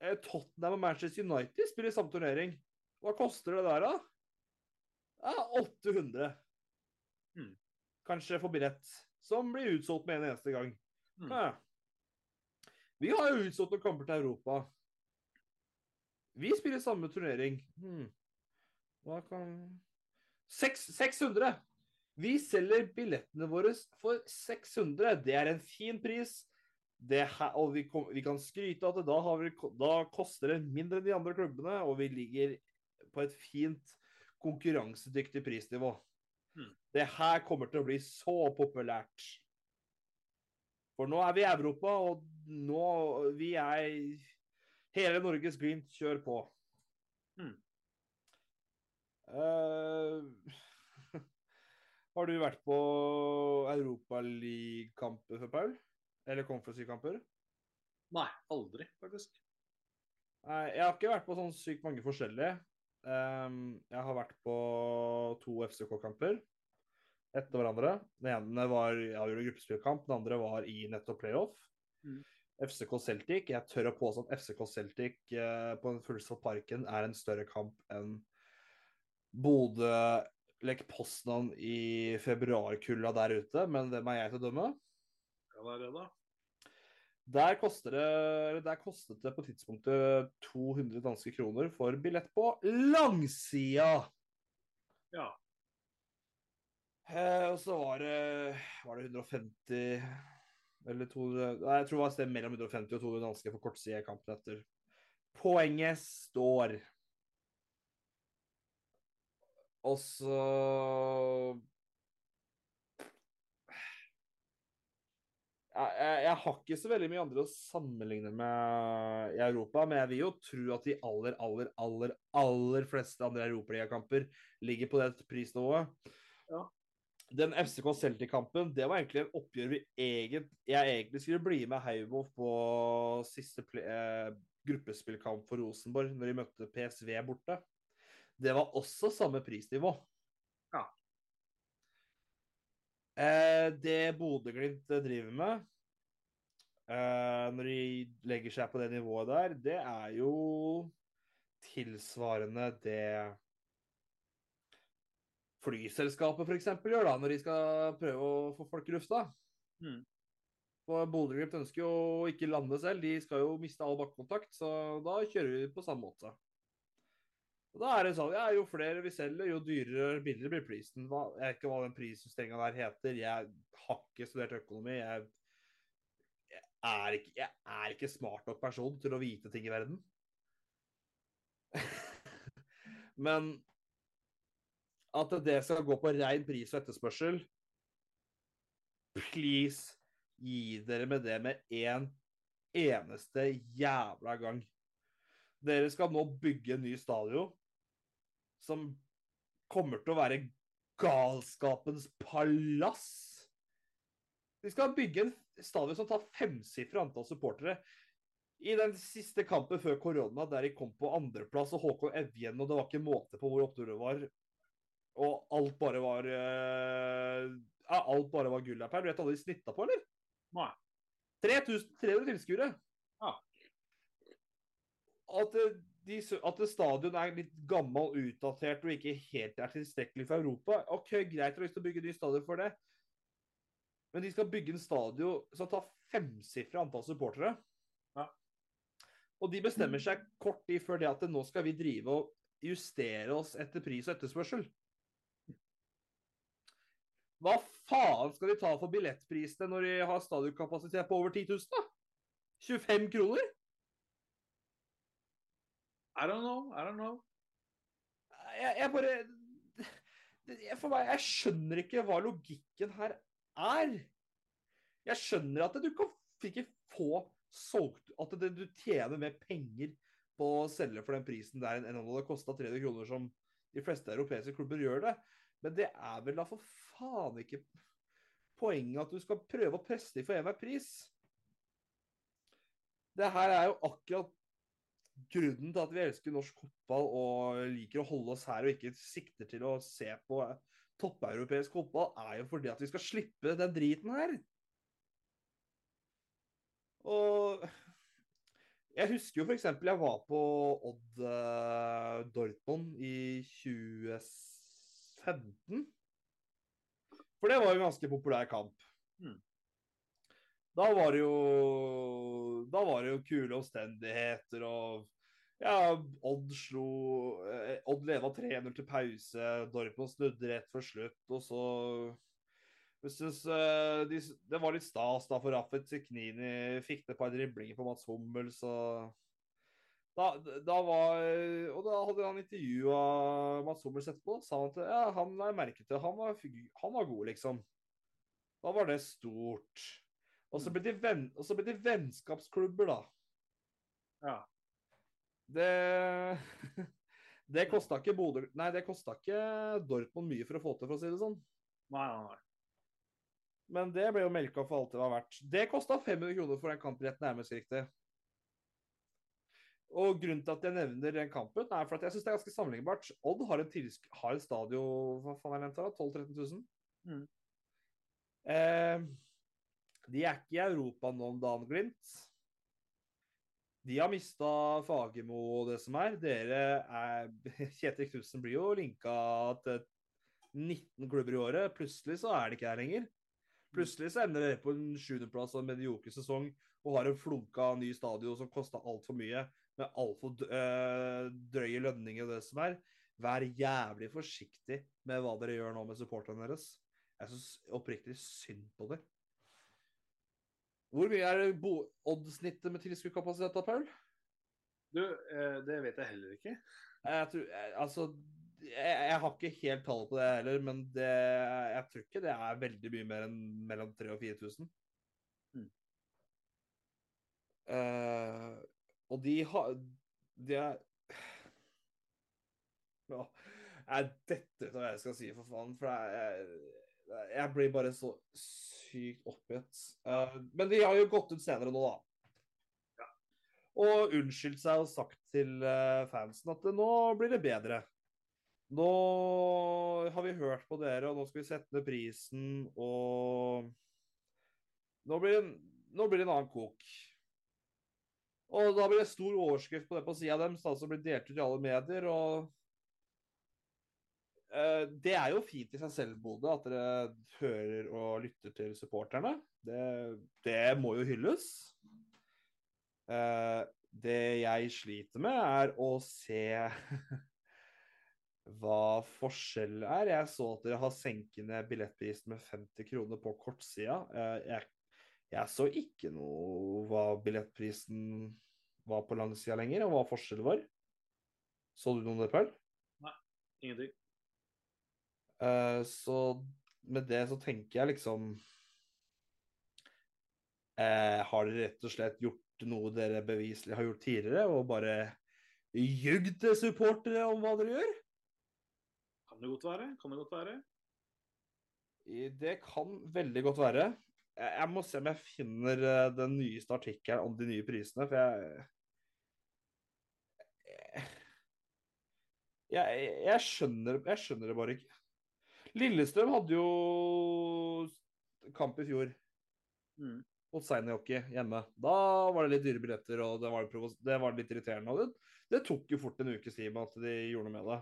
[0.00, 2.54] Eh, Tottenham og Manchester United spiller i samme turnering.
[3.04, 3.92] Hva koster det der, da?
[5.26, 6.30] Ja, 800.
[8.08, 10.72] Kanskje for billett, som blir utsolgt med en eneste gang.
[11.20, 11.32] Mm.
[11.32, 11.50] Ja.
[13.00, 14.60] Vi har jo utsolgt noen kamper til Europa.
[16.40, 17.60] Vi spiller samme turnering.
[17.80, 18.08] Hmm.
[19.04, 19.54] Hva kan
[20.50, 21.54] 6, 600!
[22.20, 23.72] Vi selger billettene våre
[24.02, 25.14] for 600.
[25.24, 26.42] Det er en fin pris.
[27.00, 30.58] Det her, og vi, kom, vi kan skryte at da, har vi, da koster det
[30.66, 32.58] mindre enn de andre klubbene, og vi ligger
[33.14, 33.94] på et fint
[34.44, 35.94] konkurransedyktig prisnivå.
[36.60, 36.74] Hmm.
[36.92, 39.26] Det her kommer til å bli så populært.
[40.98, 42.86] For nå er vi i Europa, og nå
[43.38, 43.86] vi er
[44.96, 46.38] Hele Norges Glimt, kjør på.
[47.40, 47.54] Mm.
[49.30, 50.26] Uh,
[52.18, 52.78] har du vært på
[53.70, 55.76] Europaligakamper før, Paul?
[56.28, 57.20] Eller Conference League-kamper?
[58.12, 59.38] Nei, aldri, faktisk.
[60.48, 62.58] Nei, jeg har ikke vært på sånn sykt mange forskjellige.
[63.06, 64.56] Um, jeg har vært på
[65.46, 66.40] to FCK-kamper.
[67.36, 67.94] Etter hverandre.
[68.20, 71.56] Den ene var avgjørende gruppespillkamp, den andre var i nettopp playoff.
[72.06, 72.20] Mm.
[72.60, 73.48] FCK Celtic.
[73.52, 77.46] Jeg tør å påstå at FCK Celtic eh, på den fullsatt parken er en større
[77.48, 78.18] kamp enn
[79.30, 80.20] Bodø
[80.66, 84.70] Lech Poznan i februarkulda der ute, men hvem er jeg til å dømme?
[85.54, 86.08] Ja, det er det, da.
[87.30, 88.06] Der, koster det,
[88.50, 94.02] eller der kostet det på tidspunktet 200 danske kroner for billett på langsida.
[95.14, 95.30] Ja.
[97.10, 98.18] Eh, og så var det,
[98.86, 100.02] var det 150
[100.90, 103.64] eller 200 Nei, jeg tror det var et sted mellom 150 og 200 dansker for
[103.64, 104.60] kortside kampen etter.
[105.40, 106.76] Poenget står.
[109.90, 110.38] Og så
[115.74, 120.02] jeg, jeg, jeg har ikke så veldig mye andre å sammenligne med i Europa, men
[120.02, 124.28] jeg vil jo tro at de aller, aller, aller, aller fleste andre europaligakamper
[124.62, 126.12] ligger på det prisnivået.
[126.52, 126.68] Ja.
[127.30, 131.82] Den FCK Celtic-kampen, det var egentlig en oppgjør vi egent, jeg egentlig skulle bli med
[131.84, 132.48] Haugvoff på
[133.28, 134.32] siste eh,
[134.66, 137.60] gruppespillkamp for Rosenborg, når de møtte PSV borte.
[138.40, 139.92] Det var også samme prisnivå.
[140.74, 140.82] Ja.
[143.14, 145.54] Eh, det Bodø-Glimt driver med
[146.90, 147.80] eh, når de
[148.32, 150.32] legger seg på det nivået der, det er jo
[151.70, 153.04] tilsvarende det
[155.64, 156.70] flyselskapet f.eks.
[156.84, 159.24] gjør da, når de skal prøve å få folk i lufta.
[159.84, 160.00] Mm.
[160.88, 164.70] For Bodø-Glimt ønsker jo å ikke lande selv, de skal jo miste all bakkekontakt, så
[165.04, 166.32] da kjører vi på samme måte.
[167.70, 170.64] Og da er det sånn, ja, Jo flere vi selger, jo dyrere og billigere blir
[170.66, 171.06] prisen.
[171.10, 173.20] Hva, jeg vet ikke hva den prisjusteringa der heter.
[173.20, 173.52] Jeg
[173.84, 174.96] har ikke studert økonomi.
[174.98, 175.28] Jeg,
[176.50, 180.00] jeg, er ikke, jeg er ikke smart nok person til å vite ting i verden.
[183.28, 183.52] Men
[185.16, 187.40] at det skal gå på rein pris og etterspørsel
[189.32, 189.96] Please,
[190.38, 192.06] gi dere med det med en
[192.78, 194.60] eneste jævla gang.
[195.66, 197.50] Dere skal nå bygge en ny stadion
[198.62, 198.86] som
[199.70, 200.44] kommer til å være
[201.00, 203.08] galskapens palass.
[204.62, 207.78] De skal bygge en stadion som tar femsifra antall supportere.
[208.60, 212.68] I den siste kampen før korona, der de kom på andreplass, og Håkon Evjen, og
[212.68, 214.20] det var ikke måte på hvor opptur det var,
[215.18, 217.50] og alt bare var uh,
[217.90, 219.02] ja, Alt bare var gull der, Per.
[219.02, 220.02] Vet du hva de snitta på, eller?
[220.56, 220.70] Nei.
[221.42, 222.68] 3300 tilskuere.
[223.24, 223.32] Ja.
[225.40, 230.42] At, eh, de, at stadion er litt gammel, utdatert og ikke helt er tilstrekkelig for
[230.42, 230.82] Europa.
[230.94, 232.70] OK, greit, du har lyst til å bygge ny stadion for det.
[234.14, 237.54] Men de skal bygge en stadion som tar femsifra antall supportere.
[238.18, 238.26] Ja.
[239.40, 242.30] Og de bestemmer seg kort tid før det at nå skal vi drive og
[242.64, 244.66] justere oss etter pris og etterspørsel.
[247.40, 247.56] Hva
[247.88, 251.82] faen skal de ta for billettprisene når de har stadionkapasitet på over 10 000, da?
[252.66, 253.46] 25 kroner?
[256.20, 256.72] I don't know.
[256.76, 257.16] I don't know.
[258.60, 259.12] Jeg, jeg bare
[260.50, 263.16] jeg, For meg, jeg skjønner ikke hva logikken her
[263.56, 263.94] er.
[265.08, 266.10] Jeg skjønner at du kan
[266.50, 269.94] ikke få solgt At det, du tjener mer penger
[270.38, 273.26] på å selge for den prisen der enn om det kosta 300 kroner, som
[273.76, 275.14] de fleste europeiske klubber gjør det.
[275.64, 276.62] Men det er vel da for
[276.96, 277.60] faen ikke
[278.60, 280.88] poenget at du skal prøve å presse dem for enhver pris.
[283.16, 284.36] Det her er jo akkurat
[285.30, 288.94] grunnen til at vi elsker norsk fotball og liker å holde oss her og ikke
[288.96, 290.40] sikter til å se på
[291.00, 294.34] toppeuropeisk fotball, er jo fordi at vi skal slippe den driten her.
[297.08, 297.64] Og
[298.96, 299.64] jeg husker jo f.eks.
[299.64, 300.40] jeg var på
[300.90, 303.40] Odd eh, Dortmund i
[305.24, 305.86] 2015.
[307.40, 308.88] For det var jo en ganske populær kamp.
[309.20, 309.38] Mm.
[310.76, 315.08] Da var det jo Da var det jo kule omstendigheter og
[315.60, 315.92] ja,
[316.24, 316.84] Odd slo
[317.50, 319.48] eh, Odd leda 3-0 til pause.
[319.74, 321.62] Dortmund snudde rett før slutt, og så
[323.00, 327.20] jeg synes, eh, de, Det var litt stas da, for Raffet Seknini fikk det et
[327.20, 328.72] par driblinger på Mats Hummel, så
[330.20, 331.24] da, da var
[331.72, 333.00] Og da hadde han intervjua
[333.66, 334.38] Mats Hummels etterpå.
[334.44, 336.36] Sa han at ja, han la merke til han var,
[336.82, 337.60] han var god, liksom.
[338.60, 339.86] Da var det stort.
[340.50, 340.94] Og så ble de,
[341.46, 343.00] så ble de vennskapsklubber, da.
[344.26, 344.38] Ja.
[345.50, 345.70] Det
[347.50, 349.40] Det kosta ikke Bodø Nei, det kosta ikke
[349.88, 351.38] Dortmund mye for å få til, for å si det sånn.
[351.90, 352.38] Nei, nei, nei.
[353.70, 355.40] Men det ble jo melka for alt det var verdt.
[355.52, 357.82] Det kosta 500 kroner for den kampretten, nærmest mest riktig.
[359.90, 362.36] Og grunnen til at jeg nevner den kampen, er for at jeg syns det er
[362.38, 363.10] ganske sammenlignbart.
[363.26, 366.64] Odd har en, tilsk har en stadion Hva faen er det, 12 000-13 000?
[367.10, 367.24] Mm.
[368.54, 369.06] Eh,
[370.10, 372.16] de er ikke i Europa nå om dagen, Glimt.
[373.88, 374.48] De har mista
[374.86, 376.18] Fagermo og det som er.
[376.20, 377.30] Dere er
[377.80, 379.14] Kjetil Knutsen blir jo linka
[379.64, 379.80] til
[380.54, 381.74] 19 klubber i året.
[381.74, 383.06] Plutselig så er det ikke her lenger.
[383.74, 386.50] Plutselig så ender dere på en sjuendeplass og en medioker sesong
[386.86, 389.44] og har en flunka ny stadion som kosta altfor mye,
[389.80, 392.76] med altfor uh, drøye lønninger og det som er.
[393.20, 396.70] Vær jævlig forsiktig med hva dere gjør nå med supporterne deres.
[397.20, 399.02] Jeg syns oppriktig synd på dem.
[400.90, 401.52] Hvor mye er
[402.10, 403.84] odd-snittet med tilskuerkapasitet da, Paul?
[404.90, 406.56] Du, eh, det vet jeg heller ikke.
[407.04, 407.44] Jeg tror,
[407.84, 408.06] altså,
[408.64, 411.12] jeg, jeg har ikke helt tallet på det heller, men det,
[411.76, 413.38] jeg tror ikke det er veldig mye mer enn
[413.70, 414.70] mellom 3000 og 4000.
[415.54, 415.68] Mm.
[417.76, 418.58] Eh,
[419.10, 419.74] og de har
[420.40, 420.78] De er
[423.10, 423.24] ja,
[423.90, 425.72] jeg detter ut av hva jeg skal si, for faen.
[425.78, 426.44] For jeg,
[427.10, 429.80] jeg, jeg blir bare så sykt oppgitt.
[430.06, 433.08] Uh, men de har jo gått ut senere nå, da.
[433.80, 437.78] Og unnskyldt seg og sagt til eh, fansen at nå blir det bedre.
[438.76, 438.88] Nå
[440.12, 443.70] har vi hørt på dere, og nå skal vi sette ned prisen, og
[445.08, 445.54] nå blir det,
[445.96, 446.90] nå blir det en annen kok.
[448.50, 451.36] Og da blir det stor overskrift på det på sida deres, som blir delt ut
[451.36, 452.06] i alle medier.
[452.10, 452.48] og
[454.50, 458.74] eh, Det er jo fint i seg selv, Bodø, at dere hører og lytter til
[458.78, 459.36] supporterne.
[459.66, 459.84] Det,
[460.46, 461.46] det må jo hylles.
[463.10, 466.44] Eh, det jeg sliter med, er å se
[468.60, 470.12] hva forskjellen er.
[470.14, 474.02] Jeg så at dere har senket ned billettprisen med 50 kroner på kortsida.
[474.10, 474.68] Eh, jeg,
[475.30, 478.00] jeg så ikke noe hva billettprisen
[478.90, 480.62] var på langsida lenger, og hva forskjellen var.
[481.78, 482.50] Så du noe om
[483.04, 483.14] Nei?
[483.62, 483.92] Ingenting.
[485.40, 486.16] Uh, så
[486.90, 488.34] med det så tenker jeg liksom
[490.76, 494.96] uh, Har dere rett og slett gjort noe dere beviselig har gjort tidligere, og bare
[495.72, 497.94] ljugd til supportere om hva dere gjør?
[499.30, 499.86] Kan det godt være.
[500.02, 500.58] Kan det godt være.
[502.42, 503.84] Det kan veldig godt være.
[504.40, 508.16] Jeg, må se om jeg finner eh, den nyeste artikkelen om de nye prisene, for
[508.16, 508.66] jeg
[512.70, 514.92] jeg, jeg, skjønner, jeg skjønner det bare ikke.
[515.80, 516.68] Lillestrøm hadde jo
[518.56, 519.10] kamp i fjor
[520.00, 520.22] Mm.
[520.52, 521.58] mot Seinhockey hjemme.
[521.76, 521.96] Da
[522.32, 523.66] var det litt dyre billetter, og det var,
[524.08, 524.94] det var litt irriterende.
[524.94, 527.68] Og det, det tok jo fort en ukes tid med at de gjorde noe med
[527.68, 527.80] det.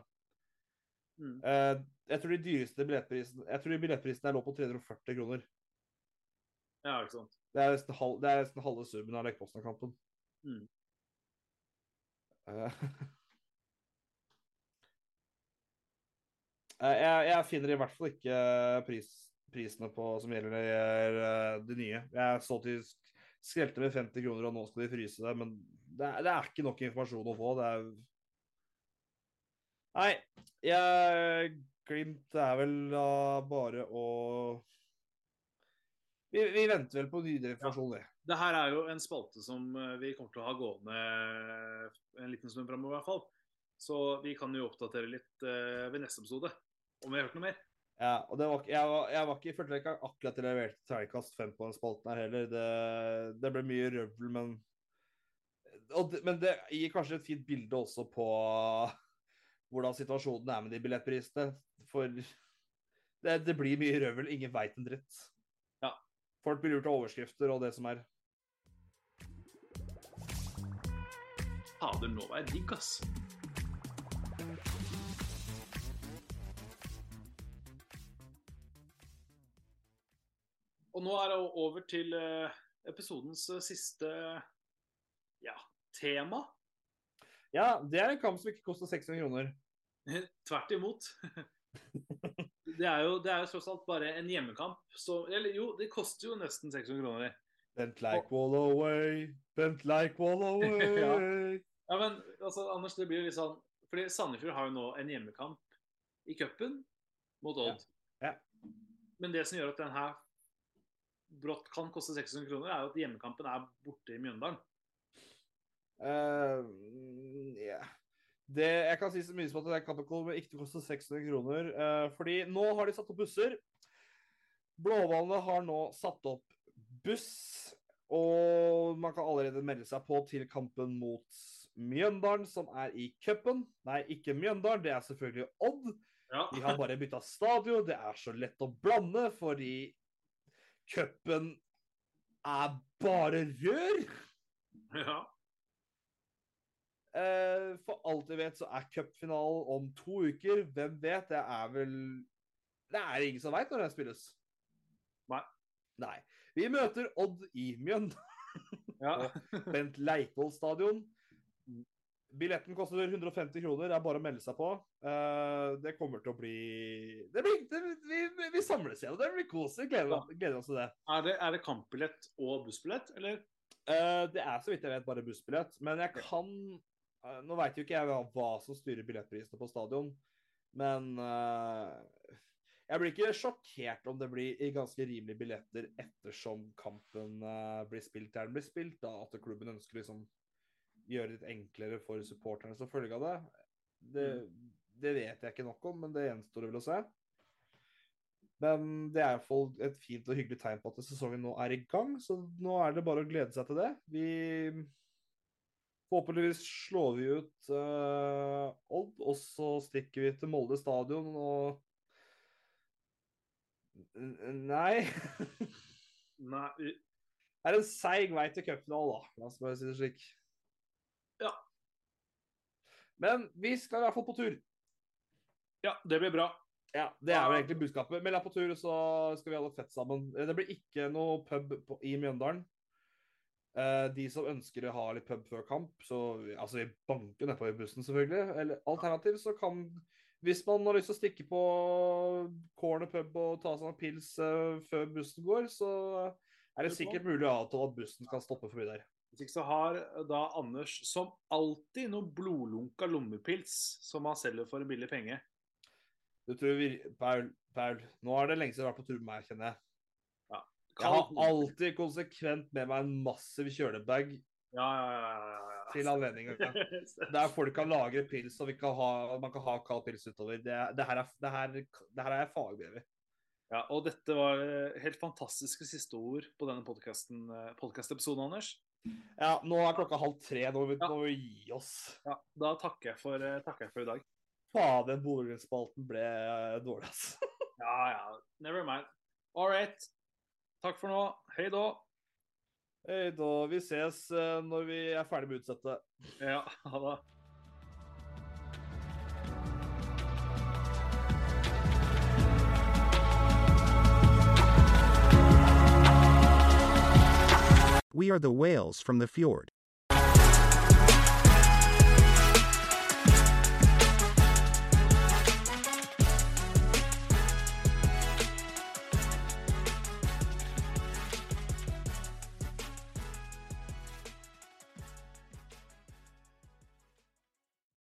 [1.22, 1.36] Mm.
[1.52, 5.47] Eh, jeg tror de dyreste billettprisene Jeg tror de billettprisene lå på 340 kroner.
[6.86, 7.38] Ja, ikke sant.
[7.55, 9.94] Det er nesten, halv, det er nesten halve summen av Lekposten-kampen.
[10.46, 10.60] Mm.
[12.48, 12.76] Eh,
[16.82, 18.38] eh, jeg, jeg finner i hvert fall ikke
[18.88, 19.09] pris,
[19.52, 20.70] prisene på, som gjelder
[21.24, 22.02] eh, de nye.
[22.14, 25.34] Jeg så sk- skrelte med 50 kroner, og nå skal de fryse det.
[25.40, 25.56] Men
[25.98, 27.56] det er, det er ikke nok informasjon å få.
[27.59, 27.90] Det er
[29.98, 30.10] Nei,
[30.62, 31.52] jeg
[31.88, 34.02] Glimt er vel da bare å
[36.30, 38.02] vi, vi venter vel på nyere informasjon, vi.
[38.28, 40.98] Det her er jo en spalte som eh, vi kommer til å ha gående
[42.20, 43.24] en liten stund framover, i hvert fall.
[43.78, 46.50] Så vi kan jo oppdatere litt eh, ved neste episode,
[47.05, 47.59] om vi har hørt noe mer.
[47.98, 50.46] Ja, og det var, jeg, var, jeg var ikke, jeg følte ikke akkurat at jeg
[50.46, 52.44] leverte terningkast fem på den spalten her heller.
[52.52, 52.66] Det,
[53.42, 54.52] det ble mye røvel, men
[55.96, 58.26] og det, Men det gir kanskje et fint bilde også på
[59.72, 61.48] hvordan situasjonen er med de billettprisene.
[61.88, 64.28] For det, det blir mye røvel.
[64.34, 65.22] Ingen veit en dritt.
[66.44, 68.05] Folk blir lurt av overskrifter og det som er.
[71.78, 72.98] Fader, nå var jeg digg, ass.
[80.98, 82.56] Og nå er det over til eh,
[82.90, 84.09] episodens eh, siste
[85.47, 85.55] ja,
[85.94, 86.43] tema.
[87.55, 89.52] Ja, det er en kamp som ikke koster 600 kroner.
[90.48, 91.06] Tvert imot.
[92.78, 94.78] Det er, jo, det er jo tross alt bare en hjemmekamp.
[94.94, 97.32] Så, eller jo, det koster jo nesten 600 kroner.
[97.78, 99.28] Bent like wall away,
[99.59, 101.59] bent like wall away.
[101.88, 103.55] Ja, men altså, Anders, det blir jo litt sånn
[103.88, 105.60] Fordi Sandefjord har jo nå en hjemmekamp
[106.28, 106.82] i cupen
[107.46, 107.84] mot Odd.
[108.20, 108.34] Ja.
[108.34, 108.72] Ja.
[109.22, 110.16] Men det som gjør at den her
[111.42, 114.59] brått kan koste 600 kroner, er jo at hjemmekampen er borte i Mjøndalen.
[115.98, 116.68] Uh,
[117.59, 117.80] ja.
[118.48, 121.68] Det, jeg kan si så mye som at den kampen ikke koster å 600 kroner.
[121.74, 123.58] eh, fordi nå har de satt opp busser.
[124.80, 126.46] Blåhvalene har nå satt opp
[127.04, 127.74] buss.
[128.08, 131.40] Og man kan allerede melde seg på til kampen mot
[131.78, 133.66] Mjøndalen, som er i cupen.
[133.86, 135.90] Nei, ikke Mjøndalen, det er selvfølgelig Odd.
[136.32, 136.46] Ja.
[136.52, 137.84] De har bare bytta stadion.
[137.88, 139.92] Det er så lett å blande fordi
[140.88, 141.52] cupen
[142.48, 144.06] er bare rør.
[144.96, 145.18] ja.
[147.18, 150.64] Eh, for alt jeg vet, så er cupfinalen om to uker.
[150.74, 151.30] Hvem vet?
[151.30, 151.94] Det er vel
[152.92, 154.24] Det er ingen som veit når den spilles.
[155.28, 155.42] Nei.
[156.00, 156.16] Nei.
[156.56, 158.08] Vi møter Odd i Mjøn.
[159.06, 159.16] ja.
[159.68, 161.02] Bent Leikvoll stadion.
[162.38, 163.88] Billetten koster 150 kroner.
[163.88, 164.70] Det er bare å melde seg på.
[165.04, 166.56] Eh, det kommer til å bli
[167.34, 169.16] det blir, vi, vi samles igjen.
[169.20, 169.78] Det blir kos.
[169.82, 170.90] Vi gleder, gleder oss til det.
[171.14, 173.40] Er det, er det kampbillett og bussbillett, eller?
[173.88, 176.52] Eh, det er så vidt jeg vet bare bussbillett, men jeg kan
[177.44, 180.10] Nå veit jo ikke jeg hva, hva som styrer billettprisene på stadion,
[180.78, 181.90] men uh,
[182.88, 188.04] jeg blir ikke sjokkert om det blir i ganske rimelige billetter ettersom kampen uh, blir
[188.04, 190.22] spilt der den blir spilt, da at klubben ønsker liksom
[191.08, 193.36] gjøre det litt enklere for supporterne som følge av det.
[194.14, 194.28] det.
[194.98, 196.98] Det vet jeg ikke nok om, men det gjenstår det vel å se.
[198.62, 201.82] Men det er iallfall et fint og hyggelig tegn på at sesongen nå er i
[201.90, 203.92] gang, så nå er det bare å glede seg til det.
[204.10, 204.24] Vi
[206.09, 211.85] Forhåpentligvis slår vi ut uh, Odd, og så stikker vi til Molde stadion og
[214.18, 215.02] Nei.
[216.55, 216.70] Nei.
[216.78, 219.43] Det er en seig vei til cupfinalen, da.
[219.43, 220.22] La oss bare si det slik.
[221.43, 221.51] Ja.
[223.18, 224.56] Men vi skal i hvert fall på tur.
[225.85, 226.48] Ja, det blir bra.
[226.94, 228.22] Ja, Det er vel egentlig budskapet.
[228.24, 228.94] Meld deg på tur, så
[229.39, 230.30] skal vi ha det fett sammen.
[230.32, 232.62] Det blir ikke noe pub i Mjøndalen.
[233.76, 237.68] Eh, de som ønsker å ha litt pub før kamp, så altså vi banker nedpå
[237.68, 238.56] i bussen, selvfølgelig.
[238.62, 239.88] Eller alternativt så kan
[240.40, 241.60] Hvis man har lyst til å stikke på
[242.78, 245.88] Corner pub og ta seg en pils uh, før bussen går, så
[246.78, 249.02] er det sikkert mulig å avtale at bussen kan stoppe forbi der.
[249.32, 249.98] Hvis ikke så har
[250.30, 255.40] da Anders som alltid noe blodlunka lommepils som han selger for en billig penge.
[256.46, 259.18] Du tror vi, Paul, Paul, nå er det lenge siden jeg har vært på tur
[259.18, 259.88] med meg, kjenner jeg.
[260.98, 264.32] Jeg har alltid konsekvent med meg en massiv kjølebag
[264.74, 265.84] Ja, ja, ja, ja, ja.
[265.92, 266.58] til anledninger.
[267.34, 270.58] Der folk kan lagre pils, og vi kan ha, man kan ha kald pils utover.
[270.64, 273.06] Det, det, her er, det, her, det her er fagbrevet.
[273.68, 278.74] Ja, og dette var eh, helt fantastiske siste ord på denne podcasten, eh, Anders.
[279.38, 280.64] Ja, nå er klokka halv tre.
[280.72, 281.92] Nå må vi, nå må vi gi oss.
[282.26, 284.24] Ja, da takker jeg for, eh, takker jeg for i dag.
[284.74, 286.24] Faen, den Bodø-Glimt-spalten ble
[286.84, 287.52] dårlig, altså.
[287.78, 289.06] Ja, ja, never mind.
[289.54, 290.08] All right.
[290.82, 291.22] Takk for nå.
[291.56, 291.86] Hei da.
[293.09, 293.66] Hei, da.
[293.66, 296.05] Vi ses eh, når vi er ferdig med utsettet.
[296.38, 297.16] Ja, ha det.
[308.14, 309.67] We are the whales from the fjord.